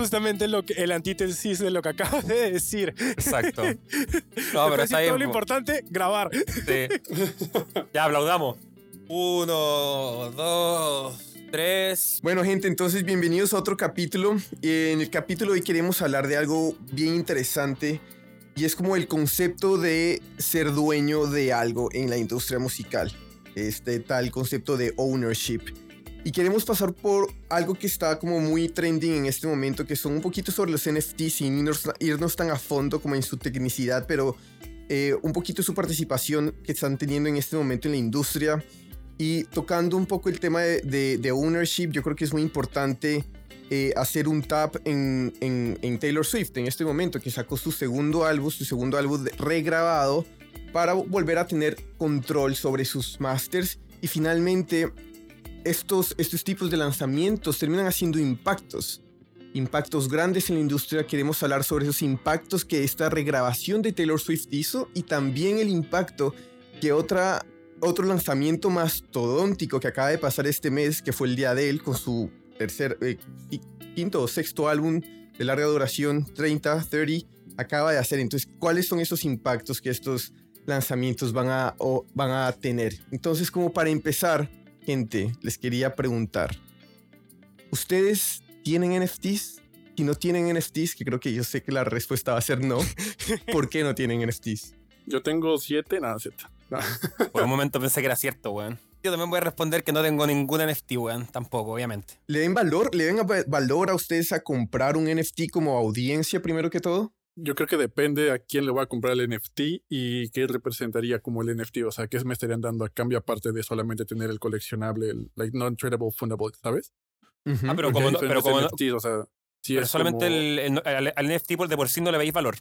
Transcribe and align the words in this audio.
justamente 0.00 0.48
lo 0.48 0.64
que, 0.64 0.72
el 0.72 0.92
antítesis 0.92 1.58
de 1.58 1.70
lo 1.70 1.82
que 1.82 1.90
acabas 1.90 2.26
de 2.26 2.52
decir. 2.52 2.94
Exacto. 2.98 3.62
No, 4.54 4.68
pero 4.70 4.82
está 4.82 5.04
todo 5.04 5.18
lo 5.18 5.24
importante, 5.24 5.84
grabar. 5.90 6.30
Sí. 6.32 6.88
Ya 7.94 8.04
aplaudamos. 8.04 8.56
Uno, 9.08 10.30
dos, 10.30 11.34
tres. 11.50 12.18
Bueno, 12.22 12.42
gente, 12.42 12.66
entonces 12.66 13.04
bienvenidos 13.04 13.52
a 13.52 13.58
otro 13.58 13.76
capítulo. 13.76 14.36
En 14.62 15.02
el 15.02 15.10
capítulo 15.10 15.52
hoy 15.52 15.60
queremos 15.60 16.00
hablar 16.00 16.26
de 16.28 16.38
algo 16.38 16.74
bien 16.92 17.14
interesante 17.14 18.00
y 18.56 18.64
es 18.64 18.74
como 18.74 18.96
el 18.96 19.06
concepto 19.06 19.76
de 19.76 20.22
ser 20.38 20.72
dueño 20.72 21.26
de 21.26 21.52
algo 21.52 21.90
en 21.92 22.08
la 22.08 22.16
industria 22.16 22.58
musical. 22.58 23.12
Este 23.54 24.00
tal 24.00 24.30
concepto 24.30 24.78
de 24.78 24.94
ownership. 24.96 25.89
Y 26.22 26.32
queremos 26.32 26.66
pasar 26.66 26.92
por 26.92 27.32
algo 27.48 27.74
que 27.74 27.86
está 27.86 28.18
como 28.18 28.40
muy 28.40 28.68
trending 28.68 29.14
en 29.14 29.26
este 29.26 29.46
momento, 29.46 29.86
que 29.86 29.96
son 29.96 30.12
un 30.12 30.20
poquito 30.20 30.52
sobre 30.52 30.70
los 30.70 30.86
NFTs 30.86 31.32
sin 31.32 31.66
irnos, 31.98 32.36
tan 32.36 32.50
a 32.50 32.56
fondo 32.56 33.00
como 33.00 33.14
en 33.14 33.22
su 33.22 33.38
tecnicidad, 33.38 34.06
pero 34.06 34.36
eh, 34.90 35.14
un 35.22 35.32
poquito 35.32 35.62
su 35.62 35.72
participación 35.72 36.54
que 36.62 36.72
están 36.72 36.98
teniendo 36.98 37.30
en 37.30 37.36
este 37.36 37.56
momento 37.56 37.88
en 37.88 37.92
la 37.92 37.98
industria. 37.98 38.62
Y 39.16 39.44
tocando 39.44 39.96
un 39.96 40.06
poco 40.06 40.28
el 40.28 40.40
tema 40.40 40.60
de, 40.60 41.32
ownership, 41.32 41.90
yo 41.90 42.02
creo 42.02 42.16
que 42.16 42.24
es 42.24 42.32
muy 42.32 42.42
importante 42.42 43.24
eh, 43.70 43.92
hacer 43.96 44.28
un 44.28 44.42
tap 44.42 44.76
en, 44.84 45.32
en, 45.40 45.98
Taylor 45.98 46.24
Swift 46.24 46.56
en 46.56 46.66
este 46.66 46.84
momento, 46.84 47.20
que 47.20 47.30
sacó 47.30 47.56
su 47.56 47.72
segundo 47.72 48.24
álbum, 48.24 48.50
su 48.50 48.64
segundo 48.64 48.98
álbum 48.98 49.24
regrabado, 49.38 50.26
para 50.72 50.92
volver 50.94 51.38
a 51.38 51.46
tener 51.46 51.76
control 51.96 52.56
sobre 52.56 52.84
sus 52.84 53.20
masters. 53.20 53.78
Y 54.02 54.06
finalmente 54.06 54.90
estos, 55.64 56.14
estos 56.18 56.44
tipos 56.44 56.70
de 56.70 56.76
lanzamientos 56.76 57.58
terminan 57.58 57.86
haciendo 57.86 58.18
impactos, 58.18 59.02
impactos 59.54 60.08
grandes 60.08 60.48
en 60.50 60.56
la 60.56 60.60
industria. 60.62 61.06
Queremos 61.06 61.42
hablar 61.42 61.64
sobre 61.64 61.84
esos 61.84 62.02
impactos 62.02 62.64
que 62.64 62.84
esta 62.84 63.10
regrabación 63.10 63.82
de 63.82 63.92
Taylor 63.92 64.20
Swift 64.20 64.46
hizo 64.50 64.88
y 64.94 65.02
también 65.02 65.58
el 65.58 65.68
impacto 65.68 66.34
que 66.80 66.92
otra, 66.92 67.44
otro 67.80 68.06
lanzamiento 68.06 68.70
mastodóntico 68.70 69.80
que 69.80 69.88
acaba 69.88 70.08
de 70.08 70.18
pasar 70.18 70.46
este 70.46 70.70
mes, 70.70 71.02
que 71.02 71.12
fue 71.12 71.28
el 71.28 71.36
día 71.36 71.54
de 71.54 71.68
él, 71.68 71.82
con 71.82 71.96
su 71.96 72.30
tercer, 72.58 72.98
eh, 73.00 73.18
quinto 73.94 74.22
o 74.22 74.28
sexto 74.28 74.68
álbum 74.68 75.00
de 75.38 75.44
larga 75.44 75.66
duración, 75.66 76.24
30, 76.34 76.84
30, 76.88 77.26
acaba 77.56 77.92
de 77.92 77.98
hacer. 77.98 78.20
Entonces, 78.20 78.48
¿cuáles 78.58 78.86
son 78.86 79.00
esos 79.00 79.24
impactos 79.24 79.80
que 79.80 79.90
estos 79.90 80.32
lanzamientos 80.66 81.32
van 81.32 81.48
a, 81.48 81.76
van 82.14 82.30
a 82.30 82.52
tener? 82.52 82.94
Entonces, 83.10 83.50
como 83.50 83.72
para 83.72 83.90
empezar, 83.90 84.50
gente, 84.90 85.32
les 85.40 85.56
quería 85.56 85.94
preguntar, 85.94 86.56
¿ustedes 87.70 88.42
tienen 88.64 89.00
NFTs? 89.00 89.62
Si 89.96 90.02
no 90.02 90.16
tienen 90.16 90.52
NFTs, 90.52 90.96
que 90.96 91.04
creo 91.04 91.20
que 91.20 91.32
yo 91.32 91.44
sé 91.44 91.62
que 91.62 91.70
la 91.70 91.84
respuesta 91.84 92.32
va 92.32 92.38
a 92.38 92.40
ser 92.40 92.64
no, 92.64 92.80
¿por 93.52 93.68
qué 93.68 93.84
no 93.84 93.94
tienen 93.94 94.26
NFTs? 94.26 94.74
Yo 95.06 95.22
tengo 95.22 95.58
siete, 95.58 96.00
nada, 96.00 96.18
siete. 96.18 96.44
Por 97.32 97.42
un 97.42 97.50
momento 97.50 97.80
pensé 97.80 98.00
que 98.00 98.06
era 98.06 98.16
cierto, 98.16 98.52
weón. 98.52 98.78
Yo 99.02 99.10
también 99.10 99.30
voy 99.30 99.38
a 99.38 99.40
responder 99.40 99.82
que 99.82 99.92
no 99.92 100.02
tengo 100.02 100.26
ningún 100.26 100.60
NFT, 100.66 100.92
weón. 100.96 101.26
Tampoco, 101.26 101.72
obviamente. 101.72 102.14
¿Le 102.26 102.40
den 102.40 102.54
valor? 102.54 102.94
¿Le 102.94 103.04
den 103.04 103.18
valor 103.46 103.90
a 103.90 103.94
ustedes 103.94 104.32
a 104.32 104.40
comprar 104.40 104.96
un 104.96 105.04
NFT 105.04 105.50
como 105.50 105.76
audiencia 105.76 106.42
primero 106.42 106.70
que 106.70 106.80
todo? 106.80 107.12
Yo 107.42 107.54
creo 107.54 107.66
que 107.66 107.76
depende 107.76 108.30
a 108.30 108.38
quién 108.38 108.64
le 108.66 108.72
voy 108.72 108.82
a 108.82 108.86
comprar 108.86 109.18
el 109.18 109.28
NFT 109.28 109.60
y 109.88 110.30
qué 110.30 110.46
representaría 110.46 111.20
como 111.20 111.42
el 111.42 111.56
NFT. 111.56 111.78
O 111.86 111.90
sea, 111.90 112.08
qué 112.08 112.22
me 112.24 112.32
estarían 112.32 112.60
dando 112.60 112.84
a 112.84 112.88
cambio 112.88 113.18
aparte 113.18 113.52
de 113.52 113.62
solamente 113.62 114.04
tener 114.04 114.30
el 114.30 114.38
coleccionable, 114.38 115.10
el 115.10 115.30
like 115.36 115.56
non-tradable 115.56 116.10
fundable, 116.10 116.52
¿sabes? 116.62 116.92
Ah, 117.46 117.72
pero 117.74 117.92
como, 117.92 118.10
pero 118.18 118.42
como 118.42 118.56
o 118.56 119.00
sea, 119.00 119.26
pero 119.66 119.86
solamente 119.86 120.26
el, 120.26 120.82
al, 120.84 121.28
NFT 121.28 121.56
por 121.56 121.68
de 121.68 121.76
por 121.76 121.88
sí 121.88 122.00
no 122.00 122.10
le 122.10 122.18
veis 122.18 122.32
valor. 122.32 122.56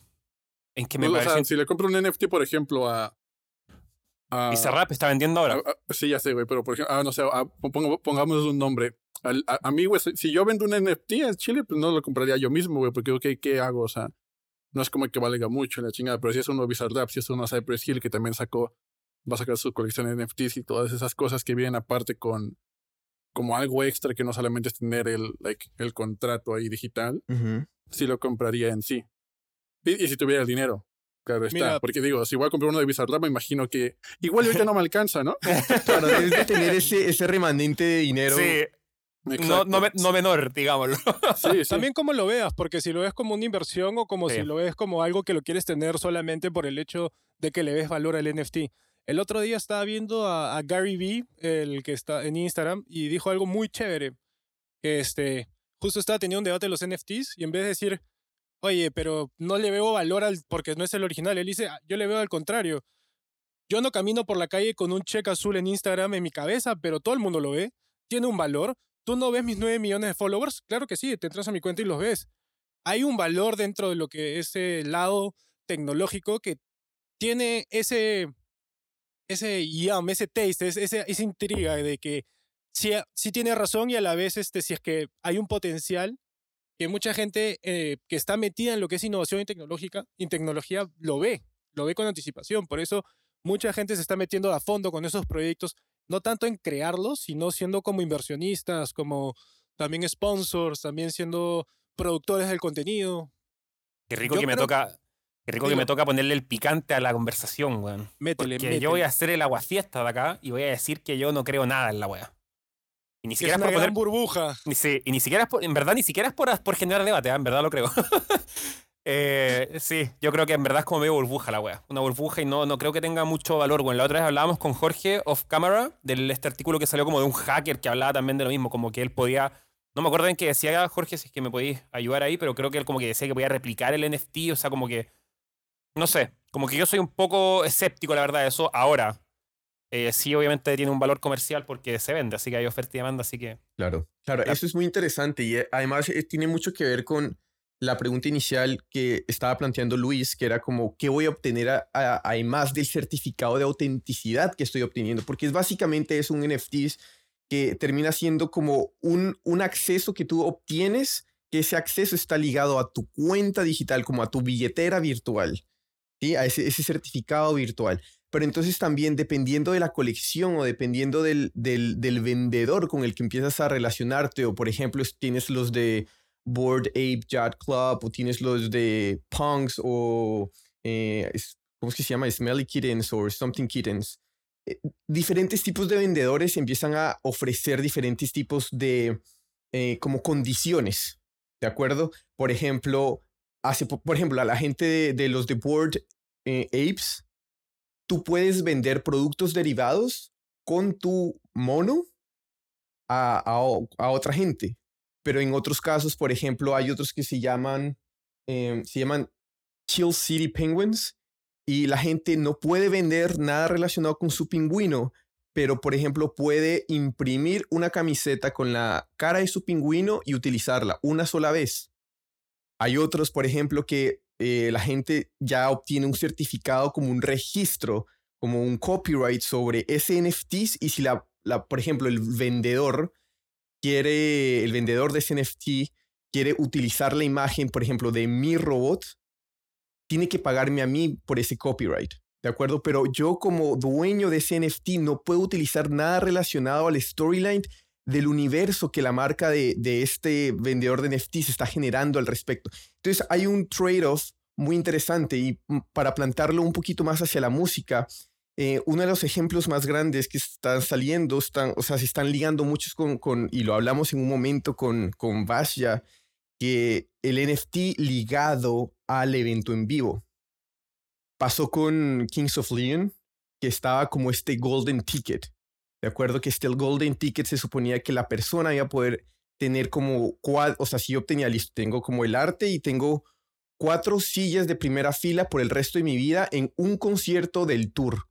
En 0.76 0.86
que 0.86 0.98
me 0.98 1.10
parece... 1.10 1.30
o 1.30 1.34
sea, 1.34 1.44
si 1.44 1.56
le 1.56 1.66
compro 1.66 1.88
un 1.88 2.02
NFT, 2.02 2.28
por 2.28 2.44
ejemplo, 2.44 2.90
a. 2.90 3.16
a 4.30 4.72
rap 4.72 4.92
está 4.92 5.08
vendiendo 5.08 5.40
ahora. 5.40 5.62
sí, 5.90 6.10
ya 6.10 6.20
sé, 6.20 6.34
güey, 6.34 6.46
pero 6.46 6.64
por 6.64 6.76
ejemplo, 6.76 6.96
ah, 6.96 7.04
no 7.04 7.12
sé, 7.12 7.24
pongamos 8.04 8.46
un 8.46 8.58
nombre. 8.58 8.96
a, 9.24 9.72
mí, 9.72 9.86
güey, 9.86 10.02
si 10.16 10.32
yo 10.32 10.46
vendo 10.46 10.66
un 10.66 10.72
NFT 10.72 11.12
en 11.14 11.36
Chile, 11.36 11.64
pues 11.64 11.80
no 11.80 11.92
lo 11.92 12.02
compraría 12.02 12.38
yo 12.38 12.50
mismo, 12.50 12.80
güey, 12.80 12.92
porque, 12.92 13.12
ok, 13.12 13.26
¿qué 13.42 13.60
hago? 13.60 13.82
O 13.82 13.90
sea, 13.90 14.10
no 14.72 14.82
es 14.82 14.90
como 14.90 15.08
que 15.08 15.20
valga 15.20 15.50
mucho 15.50 15.82
la 15.82 15.92
chingada, 15.92 16.20
pero 16.20 16.34
si 16.34 16.40
es 16.40 16.48
uno 16.48 16.68
Bizarrap, 16.68 17.10
si 17.10 17.20
es 17.20 17.30
uno 17.30 17.48
Cypress 17.48 17.88
Hill 17.88 18.00
que 18.00 18.10
también 18.10 18.34
sacó, 18.34 18.76
va 19.30 19.36
a 19.36 19.38
sacar 19.38 19.58
su 19.58 19.74
colección 19.74 20.08
de 20.08 20.24
NFTs 20.24 20.58
y 20.58 20.64
todas 20.64 20.92
esas 20.92 21.16
cosas 21.16 21.44
que 21.44 21.56
vienen 21.56 21.76
aparte 21.76 22.16
con 22.16 22.58
como 23.34 23.56
algo 23.56 23.84
extra 23.84 24.14
que 24.14 24.24
no 24.24 24.34
solamente 24.34 24.70
es 24.70 24.76
tener 24.76 25.08
el, 25.08 25.34
like, 25.40 25.68
el 25.78 25.94
contrato 25.94 26.56
ahí 26.56 26.68
digital, 26.68 27.24
si 27.90 28.08
lo 28.08 28.20
compraría 28.20 28.70
en 28.70 28.82
sí. 28.82 29.06
Y, 29.86 30.08
si 30.08 30.18
tuviera 30.18 30.42
el 30.42 30.48
dinero, 30.48 30.86
Claro 31.24 31.46
está, 31.46 31.80
porque 31.80 32.02
digo, 32.02 32.26
si 32.26 32.36
voy 32.36 32.48
a 32.48 32.50
comprar 32.50 32.70
uno 32.70 32.80
de 32.80 32.86
Bizarrap, 32.86 33.22
me 33.22 33.28
imagino 33.28 33.70
que 33.70 33.98
igual 34.20 34.46
ahorita 34.46 34.66
no 34.66 34.74
me 34.74 34.80
alcanza, 34.80 35.24
¿no? 35.24 35.38
claro, 35.86 36.08
debes 36.08 36.32
de 36.32 36.46
tener 36.46 36.74
ese, 36.74 37.08
ese 37.08 37.28
remanente 37.28 37.84
de 37.84 38.00
dinero. 38.00 38.36
Sí, 38.36 38.66
no, 39.24 39.66
no, 39.66 40.12
menor, 40.12 40.54
digámoslo. 40.54 40.96
Sí, 41.38 41.62
También 41.68 41.94
como 41.94 42.14
lo 42.14 42.26
veas, 42.26 42.54
porque 42.54 42.82
si 42.82 42.94
lo 42.94 43.02
ves 43.02 43.14
como 43.14 43.36
una 43.36 43.46
inversión 43.46 43.98
o 43.98 44.06
como 44.06 44.30
si 44.30 44.44
lo 44.44 44.56
ves 44.56 44.76
como 44.76 45.04
algo 45.04 45.24
que 45.24 45.34
lo 45.34 45.42
quieres 45.42 45.66
tener 45.66 46.00
solamente 46.00 46.52
por 46.52 46.66
el 46.66 46.80
hecho 46.80 47.12
de 47.38 47.52
que 47.52 47.64
le 47.64 47.74
ves 47.74 47.90
valor 47.90 48.16
al 48.16 48.34
NFT. 48.34 48.58
El 49.06 49.20
otro 49.20 49.42
día 49.42 49.58
estaba 49.58 49.84
viendo 49.86 50.28
a, 50.28 50.62
Gary 50.64 50.96
Vee, 50.96 51.26
el 51.38 51.84
que 51.84 51.94
está 51.94 52.24
en 52.26 52.36
Instagram, 52.36 52.84
y 52.88 53.08
dijo 53.08 53.30
algo 53.30 53.46
muy 53.46 53.68
chévere. 53.68 54.12
Que 54.82 55.00
este, 55.00 55.50
justo 55.82 56.00
estaba 56.00 56.20
teniendo 56.20 56.40
un 56.40 56.44
debate 56.46 56.68
de 56.68 56.70
los 56.70 56.86
NFTs 56.86 57.34
y 57.38 57.44
en 57.44 57.52
vez 57.52 57.64
de 57.64 57.68
decir, 57.70 58.02
oye, 58.62 58.92
pero 58.92 59.32
no 59.38 59.58
le 59.58 59.72
veo 59.72 59.94
valor 59.94 60.24
al, 60.24 60.38
porque 60.48 60.76
no 60.76 60.84
es 60.84 60.94
el 60.94 61.04
original, 61.04 61.38
él 61.38 61.48
dice, 61.48 61.68
ah, 61.68 61.80
yo 61.88 61.98
le 61.98 62.08
veo 62.08 62.20
al 62.20 62.30
contrario. 62.30 62.84
Yo 63.68 63.82
no 63.82 63.92
camino 63.92 64.26
por 64.26 64.38
la 64.38 64.48
calle 64.48 64.74
con 64.74 64.92
un 64.92 65.02
cheque 65.02 65.30
azul 65.30 65.56
en 65.56 65.68
Instagram 65.68 66.16
en 66.16 66.24
mi 66.24 66.32
cabeza, 66.32 66.76
pero 66.76 67.00
todo 67.00 67.14
el 67.14 67.20
mundo 67.20 67.40
lo 67.40 67.52
ve. 67.52 67.72
Tiene 68.10 68.26
un 68.26 68.38
valor. 68.38 68.76
¿Tú 69.10 69.16
no 69.16 69.32
ves 69.32 69.44
mis 69.44 69.58
9 69.58 69.80
millones 69.80 70.12
de 70.12 70.14
followers? 70.14 70.62
Claro 70.68 70.86
que 70.86 70.96
sí, 70.96 71.18
te 71.18 71.26
entras 71.26 71.48
a 71.48 71.52
mi 71.52 71.62
cuenta 71.62 71.82
y 71.82 71.86
los 71.86 71.98
ves. 71.98 72.28
Hay 72.86 73.04
un 73.04 73.18
valor 73.18 73.56
dentro 73.56 73.90
de 73.90 73.96
lo 73.96 74.08
que 74.08 74.38
es 74.38 74.56
el 74.56 74.92
lado 74.92 75.34
tecnológico 75.68 76.40
que 76.40 76.58
tiene 77.20 77.66
ese, 77.72 78.28
ese 79.28 79.68
yum, 79.68 80.08
ese 80.12 80.28
taste, 80.28 80.68
esa, 80.68 81.02
esa 81.02 81.24
intriga 81.24 81.76
de 81.78 81.98
que 81.98 82.26
sí, 82.72 82.92
sí, 83.16 83.32
tiene 83.32 83.56
razón 83.56 83.90
y 83.90 83.96
a 83.96 84.02
la 84.02 84.14
vez 84.14 84.38
este, 84.38 84.62
si 84.62 84.76
es 84.76 84.80
que 84.80 85.08
hay 85.24 85.40
un 85.40 85.48
potencial 85.48 86.20
que 86.78 86.88
mucha 86.88 87.16
gente 87.16 87.58
eh, 87.64 87.98
que 88.08 88.16
está 88.16 88.38
metida 88.38 88.76
en 88.76 88.80
lo 88.80 88.88
que 88.88 88.98
es 88.98 89.04
innovación 89.04 89.42
y, 89.42 89.46
tecnológica, 89.46 90.06
y 90.20 90.28
tecnología 90.28 90.88
lo 91.00 91.18
ve, 91.18 91.42
lo 91.74 91.86
ve 91.86 91.96
con 91.96 92.06
anticipación. 92.06 92.68
Por 92.68 92.80
eso 92.80 93.04
mucha 93.44 93.74
gente 93.74 93.96
se 93.96 94.04
está 94.04 94.16
metiendo 94.16 94.54
a 94.54 94.60
fondo 94.60 94.92
con 94.92 95.04
esos 95.04 95.26
proyectos 95.26 95.76
no 96.10 96.22
tanto 96.22 96.46
en 96.48 96.58
crearlos, 96.58 97.22
sino 97.22 97.52
siendo 97.52 97.82
como 97.82 98.02
inversionistas, 98.02 98.92
como 98.92 99.36
también 99.78 100.08
sponsors, 100.10 100.82
también 100.82 101.12
siendo 101.12 101.68
productores 101.96 102.50
del 102.50 102.60
contenido. 102.60 103.32
Qué 104.10 104.18
rico 104.18 104.36
que 104.38 104.48
me 104.48 104.58
toca. 104.58 105.00
Qué 105.46 105.54
rico 105.54 105.68
que 105.68 105.76
me 105.76 105.86
toca 105.86 106.06
ponerle 106.06 106.34
el 106.34 106.46
picante 106.46 106.94
a 106.94 107.00
la 107.00 107.14
conversación, 107.14 107.84
weón. 107.84 108.10
Métele, 108.20 108.60
Porque 108.60 108.80
yo 108.80 108.92
voy 108.92 109.02
a 109.02 109.08
hacer 109.08 109.30
el 109.32 109.42
aguafiesta 109.42 110.04
de 110.04 110.10
acá 110.10 110.40
y 110.42 110.52
voy 110.52 110.64
a 110.64 110.68
decir 110.68 111.02
que 111.02 111.18
yo 111.18 111.32
no 111.32 111.44
creo 111.44 111.66
nada 111.66 111.90
en 111.90 112.00
la 112.00 112.08
weá. 112.08 112.34
Y 113.24 113.28
ni 113.28 113.36
siquiera 113.36 113.56
es, 113.58 113.62
por 113.64 113.74
poner 113.74 113.92
burbuja. 113.92 114.58
Ni, 114.66 114.76
y 115.06 115.12
ni 115.12 115.20
siquiera 115.20 115.48
en 115.62 115.74
verdad, 115.74 115.94
ni 115.94 116.04
siquiera 116.04 116.30
es 116.30 116.36
por, 116.36 116.62
por 116.62 116.76
generar 116.76 117.04
debate, 117.04 117.30
¿eh? 117.30 117.34
en 117.34 117.44
verdad 117.44 117.64
lo 117.64 117.70
creo. 117.70 117.92
Eh, 119.12 119.80
sí, 119.80 120.12
yo 120.22 120.32
creo 120.32 120.46
que 120.46 120.54
en 120.54 120.62
verdad 120.62 120.82
es 120.82 120.86
como 120.86 121.00
medio 121.00 121.16
burbuja 121.16 121.52
la 121.52 121.60
wea. 121.60 121.84
Una 121.90 122.02
burbuja 122.02 122.44
y 122.44 122.46
no, 122.46 122.68
no 122.68 122.78
creo 122.78 122.94
que 122.94 123.02
tenga 123.02 123.24
mucho 123.24 123.58
valor. 123.58 123.82
Bueno, 123.82 123.98
la 123.98 124.04
otra 124.04 124.20
vez 124.20 124.28
hablábamos 124.28 124.60
con 124.60 124.74
Jorge 124.74 125.24
off 125.26 125.46
camera 125.46 125.98
de 126.04 126.32
este 126.32 126.48
artículo 126.48 126.78
que 126.78 126.86
salió 126.86 127.06
como 127.06 127.20
de 127.20 127.26
un 127.26 127.32
hacker 127.32 127.80
que 127.80 127.90
hablaba 127.90 128.14
también 128.14 128.38
de 128.38 128.44
lo 128.44 128.52
mismo, 128.52 128.70
como 128.70 128.92
que 128.92 129.02
él 129.02 129.12
podía. 129.12 129.52
No 129.96 130.04
me 130.04 130.10
acuerdo 130.10 130.28
en 130.28 130.36
qué 130.36 130.46
decía 130.46 130.88
Jorge, 130.88 131.18
si 131.18 131.26
es 131.26 131.32
que 131.32 131.42
me 131.42 131.50
podéis 131.50 131.82
ayudar 131.92 132.22
ahí, 132.22 132.38
pero 132.38 132.54
creo 132.54 132.70
que 132.70 132.78
él 132.78 132.86
como 132.86 133.00
que 133.00 133.08
decía 133.08 133.28
que 133.28 133.34
podía 133.34 133.50
replicar 133.50 133.96
el 133.96 134.08
NFT, 134.08 134.52
o 134.52 134.56
sea, 134.56 134.70
como 134.70 134.88
que. 134.88 135.12
No 135.96 136.06
sé, 136.06 136.32
como 136.52 136.68
que 136.68 136.78
yo 136.78 136.86
soy 136.86 137.00
un 137.00 137.08
poco 137.08 137.66
escéptico, 137.66 138.14
la 138.14 138.22
verdad, 138.22 138.42
de 138.42 138.50
eso 138.50 138.70
ahora. 138.76 139.20
Eh, 139.92 140.12
sí, 140.14 140.36
obviamente 140.36 140.76
tiene 140.76 140.92
un 140.92 141.00
valor 141.00 141.20
comercial 141.20 141.66
porque 141.66 141.98
se 141.98 142.14
vende, 142.14 142.36
así 142.36 142.52
que 142.52 142.58
hay 142.58 142.68
oferta 142.68 142.96
y 142.96 143.00
demanda, 143.00 143.22
así 143.22 143.40
que. 143.40 143.58
Claro, 143.76 144.08
claro, 144.24 144.44
eso 144.44 144.68
es 144.68 144.76
muy 144.76 144.86
interesante 144.86 145.42
y 145.42 145.56
eh, 145.56 145.68
además 145.72 146.10
eh, 146.10 146.22
tiene 146.22 146.46
mucho 146.46 146.72
que 146.74 146.84
ver 146.84 147.04
con 147.04 147.40
la 147.80 147.98
pregunta 147.98 148.28
inicial 148.28 148.84
que 148.90 149.24
estaba 149.28 149.58
planteando 149.58 149.96
Luis, 149.96 150.36
que 150.36 150.46
era 150.46 150.60
como, 150.60 150.96
¿qué 150.98 151.08
voy 151.08 151.26
a 151.26 151.30
obtener 151.30 151.84
además 151.94 152.74
del 152.74 152.86
certificado 152.86 153.58
de 153.58 153.64
autenticidad 153.64 154.54
que 154.54 154.64
estoy 154.64 154.82
obteniendo? 154.82 155.24
Porque 155.24 155.46
es 155.46 155.54
básicamente 155.54 156.20
es 156.20 156.30
un 156.30 156.42
NFT 156.42 156.76
que 157.50 157.76
termina 157.76 158.12
siendo 158.12 158.52
como 158.52 158.92
un, 159.02 159.38
un 159.44 159.62
acceso 159.62 160.14
que 160.14 160.26
tú 160.26 160.44
obtienes, 160.44 161.26
que 161.52 161.60
ese 161.60 161.78
acceso 161.78 162.16
está 162.16 162.38
ligado 162.38 162.80
a 162.80 162.92
tu 162.92 163.08
cuenta 163.08 163.64
digital, 163.64 164.04
como 164.04 164.22
a 164.24 164.30
tu 164.30 164.42
billetera 164.42 165.00
virtual, 165.00 165.66
¿sí? 166.22 166.36
a 166.36 166.46
ese, 166.46 166.68
ese 166.68 166.84
certificado 166.84 167.54
virtual. 167.54 168.02
Pero 168.30 168.46
entonces 168.46 168.78
también 168.78 169.16
dependiendo 169.16 169.72
de 169.72 169.80
la 169.80 169.90
colección 169.90 170.58
o 170.58 170.64
dependiendo 170.64 171.24
del, 171.24 171.52
del, 171.56 172.00
del 172.00 172.20
vendedor 172.20 172.88
con 172.88 173.04
el 173.04 173.16
que 173.16 173.24
empiezas 173.24 173.60
a 173.62 173.70
relacionarte, 173.70 174.46
o 174.46 174.54
por 174.54 174.70
ejemplo 174.70 175.04
tienes 175.18 175.50
los 175.50 175.72
de 175.72 176.08
Board 176.50 176.88
Ape 176.90 177.22
Yacht 177.28 177.58
Club, 177.58 178.04
o 178.04 178.10
tienes 178.10 178.42
los 178.42 178.70
de 178.70 179.22
Punks, 179.30 179.80
o 179.84 180.52
eh, 180.84 181.32
¿cómo 181.80 181.90
es 181.90 181.96
que 181.96 182.04
se 182.04 182.10
llama? 182.10 182.30
Smelly 182.30 182.66
Kittens 182.66 183.14
o 183.14 183.30
Something 183.30 183.68
Kittens. 183.68 184.20
Eh, 184.68 184.80
diferentes 185.08 185.64
tipos 185.64 185.88
de 185.88 185.98
vendedores 185.98 186.58
empiezan 186.58 186.96
a 186.96 187.20
ofrecer 187.24 187.82
diferentes 187.82 188.32
tipos 188.32 188.68
de 188.72 189.20
eh, 189.74 190.00
como 190.00 190.22
condiciones, 190.22 191.20
¿de 191.62 191.68
acuerdo? 191.68 192.12
Por 192.38 192.52
ejemplo, 192.52 193.24
hace, 193.64 193.86
por 193.86 194.16
ejemplo, 194.16 194.42
a 194.42 194.46
la 194.46 194.58
gente 194.58 195.14
de, 195.14 195.30
los 195.30 195.48
de 195.48 195.56
Board 195.56 196.04
Apes, 196.46 197.26
tú 198.08 198.24
puedes 198.24 198.64
vender 198.64 199.04
productos 199.04 199.54
derivados 199.54 200.32
con 200.66 200.98
tu 200.98 201.40
mono 201.54 202.06
a, 203.08 203.40
a, 203.40 204.10
otra 204.10 204.34
gente. 204.34 204.78
Pero 205.30 205.42
en 205.42 205.54
otros 205.54 205.80
casos, 205.80 206.16
por 206.16 206.32
ejemplo, 206.32 206.76
hay 206.76 206.90
otros 206.90 207.14
que 207.14 207.22
se 207.22 207.40
llaman, 207.40 208.00
em, 208.48 208.84
se 208.84 209.00
llaman 209.00 209.30
Chill 209.88 210.12
City 210.12 210.48
Penguins 210.48 211.20
y 211.68 211.86
la 211.86 212.00
gente 212.00 212.36
no 212.36 212.60
puede 212.60 212.90
vender 212.90 213.38
nada 213.38 213.68
relacionado 213.68 214.18
con 214.18 214.32
su 214.32 214.50
pingüino, 214.50 215.14
pero 215.54 215.82
por 215.82 215.94
ejemplo 215.94 216.34
puede 216.34 216.84
imprimir 216.88 217.68
una 217.70 217.92
camiseta 217.92 218.56
con 218.56 218.74
la 218.74 219.08
cara 219.18 219.38
de 219.38 219.46
su 219.46 219.64
pingüino 219.64 220.22
y 220.26 220.34
utilizarla 220.34 220.98
una 221.04 221.28
sola 221.28 221.52
vez. 221.52 221.92
Hay 222.80 222.98
otros, 222.98 223.30
por 223.30 223.46
ejemplo, 223.46 223.86
que 223.86 224.24
eh, 224.40 224.72
la 224.74 224.80
gente 224.80 225.32
ya 225.40 225.70
obtiene 225.70 226.08
un 226.08 226.16
certificado 226.16 226.92
como 226.92 227.12
un 227.12 227.22
registro, 227.22 228.08
como 228.40 228.64
un 228.64 228.80
copyright 228.80 229.42
sobre 229.42 229.86
ese 229.90 230.20
NFTs 230.20 230.78
y 230.80 230.90
si 230.90 231.04
la, 231.04 231.24
la, 231.44 231.68
por 231.68 231.78
ejemplo, 231.78 232.08
el 232.08 232.20
vendedor 232.20 233.14
quiere, 233.82 234.64
el 234.64 234.72
vendedor 234.72 235.14
de 235.14 235.20
ese 235.20 235.36
NFT 235.36 235.92
quiere 236.32 236.56
utilizar 236.58 237.16
la 237.16 237.24
imagen, 237.24 237.70
por 237.70 237.84
ejemplo, 237.84 238.12
de 238.12 238.28
mi 238.28 238.58
robot, 238.58 239.06
tiene 240.10 240.28
que 240.28 240.40
pagarme 240.40 240.82
a 240.82 240.88
mí 240.88 241.20
por 241.26 241.40
ese 241.40 241.58
copyright. 241.58 242.14
¿De 242.42 242.50
acuerdo? 242.50 242.82
Pero 242.82 243.04
yo 243.12 243.38
como 243.38 243.76
dueño 243.76 244.30
de 244.30 244.38
ese 244.38 244.60
NFT 244.60 245.00
no 245.00 245.22
puedo 245.22 245.42
utilizar 245.42 245.90
nada 245.90 246.20
relacionado 246.20 246.88
al 246.88 247.00
storyline 247.02 247.64
del 248.06 248.28
universo 248.28 248.92
que 248.92 249.02
la 249.02 249.12
marca 249.12 249.50
de, 249.50 249.76
de 249.78 250.02
este 250.02 250.54
vendedor 250.58 251.02
de 251.02 251.16
NFTs 251.16 251.50
está 251.50 251.66
generando 251.66 252.18
al 252.18 252.28
respecto. 252.28 252.72
Entonces 253.04 253.26
hay 253.30 253.46
un 253.46 253.68
trade-off 253.68 254.32
muy 254.56 254.76
interesante 254.76 255.38
y 255.38 255.60
mm, 255.68 255.80
para 255.94 256.14
plantarlo 256.14 256.62
un 256.62 256.74
poquito 256.74 257.04
más 257.04 257.22
hacia 257.22 257.42
la 257.42 257.50
música, 257.50 258.08
eh, 258.62 258.82
uno 258.86 259.04
de 259.04 259.08
los 259.08 259.24
ejemplos 259.24 259.70
más 259.70 259.86
grandes 259.86 260.28
que 260.28 260.38
están 260.38 260.82
saliendo, 260.82 261.38
están, 261.38 261.74
o 261.78 261.82
sea, 261.82 261.98
se 261.98 262.04
están 262.04 262.30
ligando 262.30 262.66
muchos 262.66 262.94
con, 262.94 263.18
con 263.18 263.48
y 263.54 263.64
lo 263.64 263.74
hablamos 263.74 264.12
en 264.12 264.20
un 264.20 264.28
momento 264.28 264.76
con, 264.76 265.12
con 265.12 265.46
Vasya, 265.46 266.04
que 266.60 267.08
el 267.24 267.42
NFT 267.42 267.98
ligado 268.00 268.94
al 269.08 269.34
evento 269.34 269.72
en 269.72 269.88
vivo. 269.88 270.26
Pasó 271.40 271.72
con 271.72 272.28
Kings 272.30 272.58
of 272.58 272.70
Leon, 272.72 273.14
que 273.62 273.70
estaba 273.70 274.10
como 274.10 274.30
este 274.30 274.58
golden 274.58 275.04
ticket. 275.04 275.54
De 276.02 276.10
acuerdo 276.10 276.42
que 276.42 276.50
este 276.50 276.68
el 276.68 276.76
golden 276.76 277.16
ticket 277.16 277.46
se 277.46 277.56
suponía 277.56 278.04
que 278.04 278.12
la 278.12 278.28
persona 278.28 278.74
iba 278.74 278.84
a 278.84 278.90
poder 278.90 279.26
tener 279.58 279.90
como, 279.90 280.38
o 280.44 280.86
sea, 280.86 281.00
si 281.00 281.14
yo 281.14 281.20
obtenía 281.20 281.48
listo, 281.48 281.72
tengo 281.74 282.02
como 282.02 282.26
el 282.26 282.36
arte 282.36 282.68
y 282.68 282.80
tengo 282.80 283.24
cuatro 283.80 284.20
sillas 284.20 284.68
de 284.68 284.76
primera 284.76 285.14
fila 285.14 285.48
por 285.48 285.62
el 285.62 285.70
resto 285.70 285.98
de 285.98 286.04
mi 286.04 286.18
vida 286.18 286.50
en 286.52 286.74
un 286.76 286.98
concierto 286.98 287.66
del 287.66 287.94
tour 287.94 288.29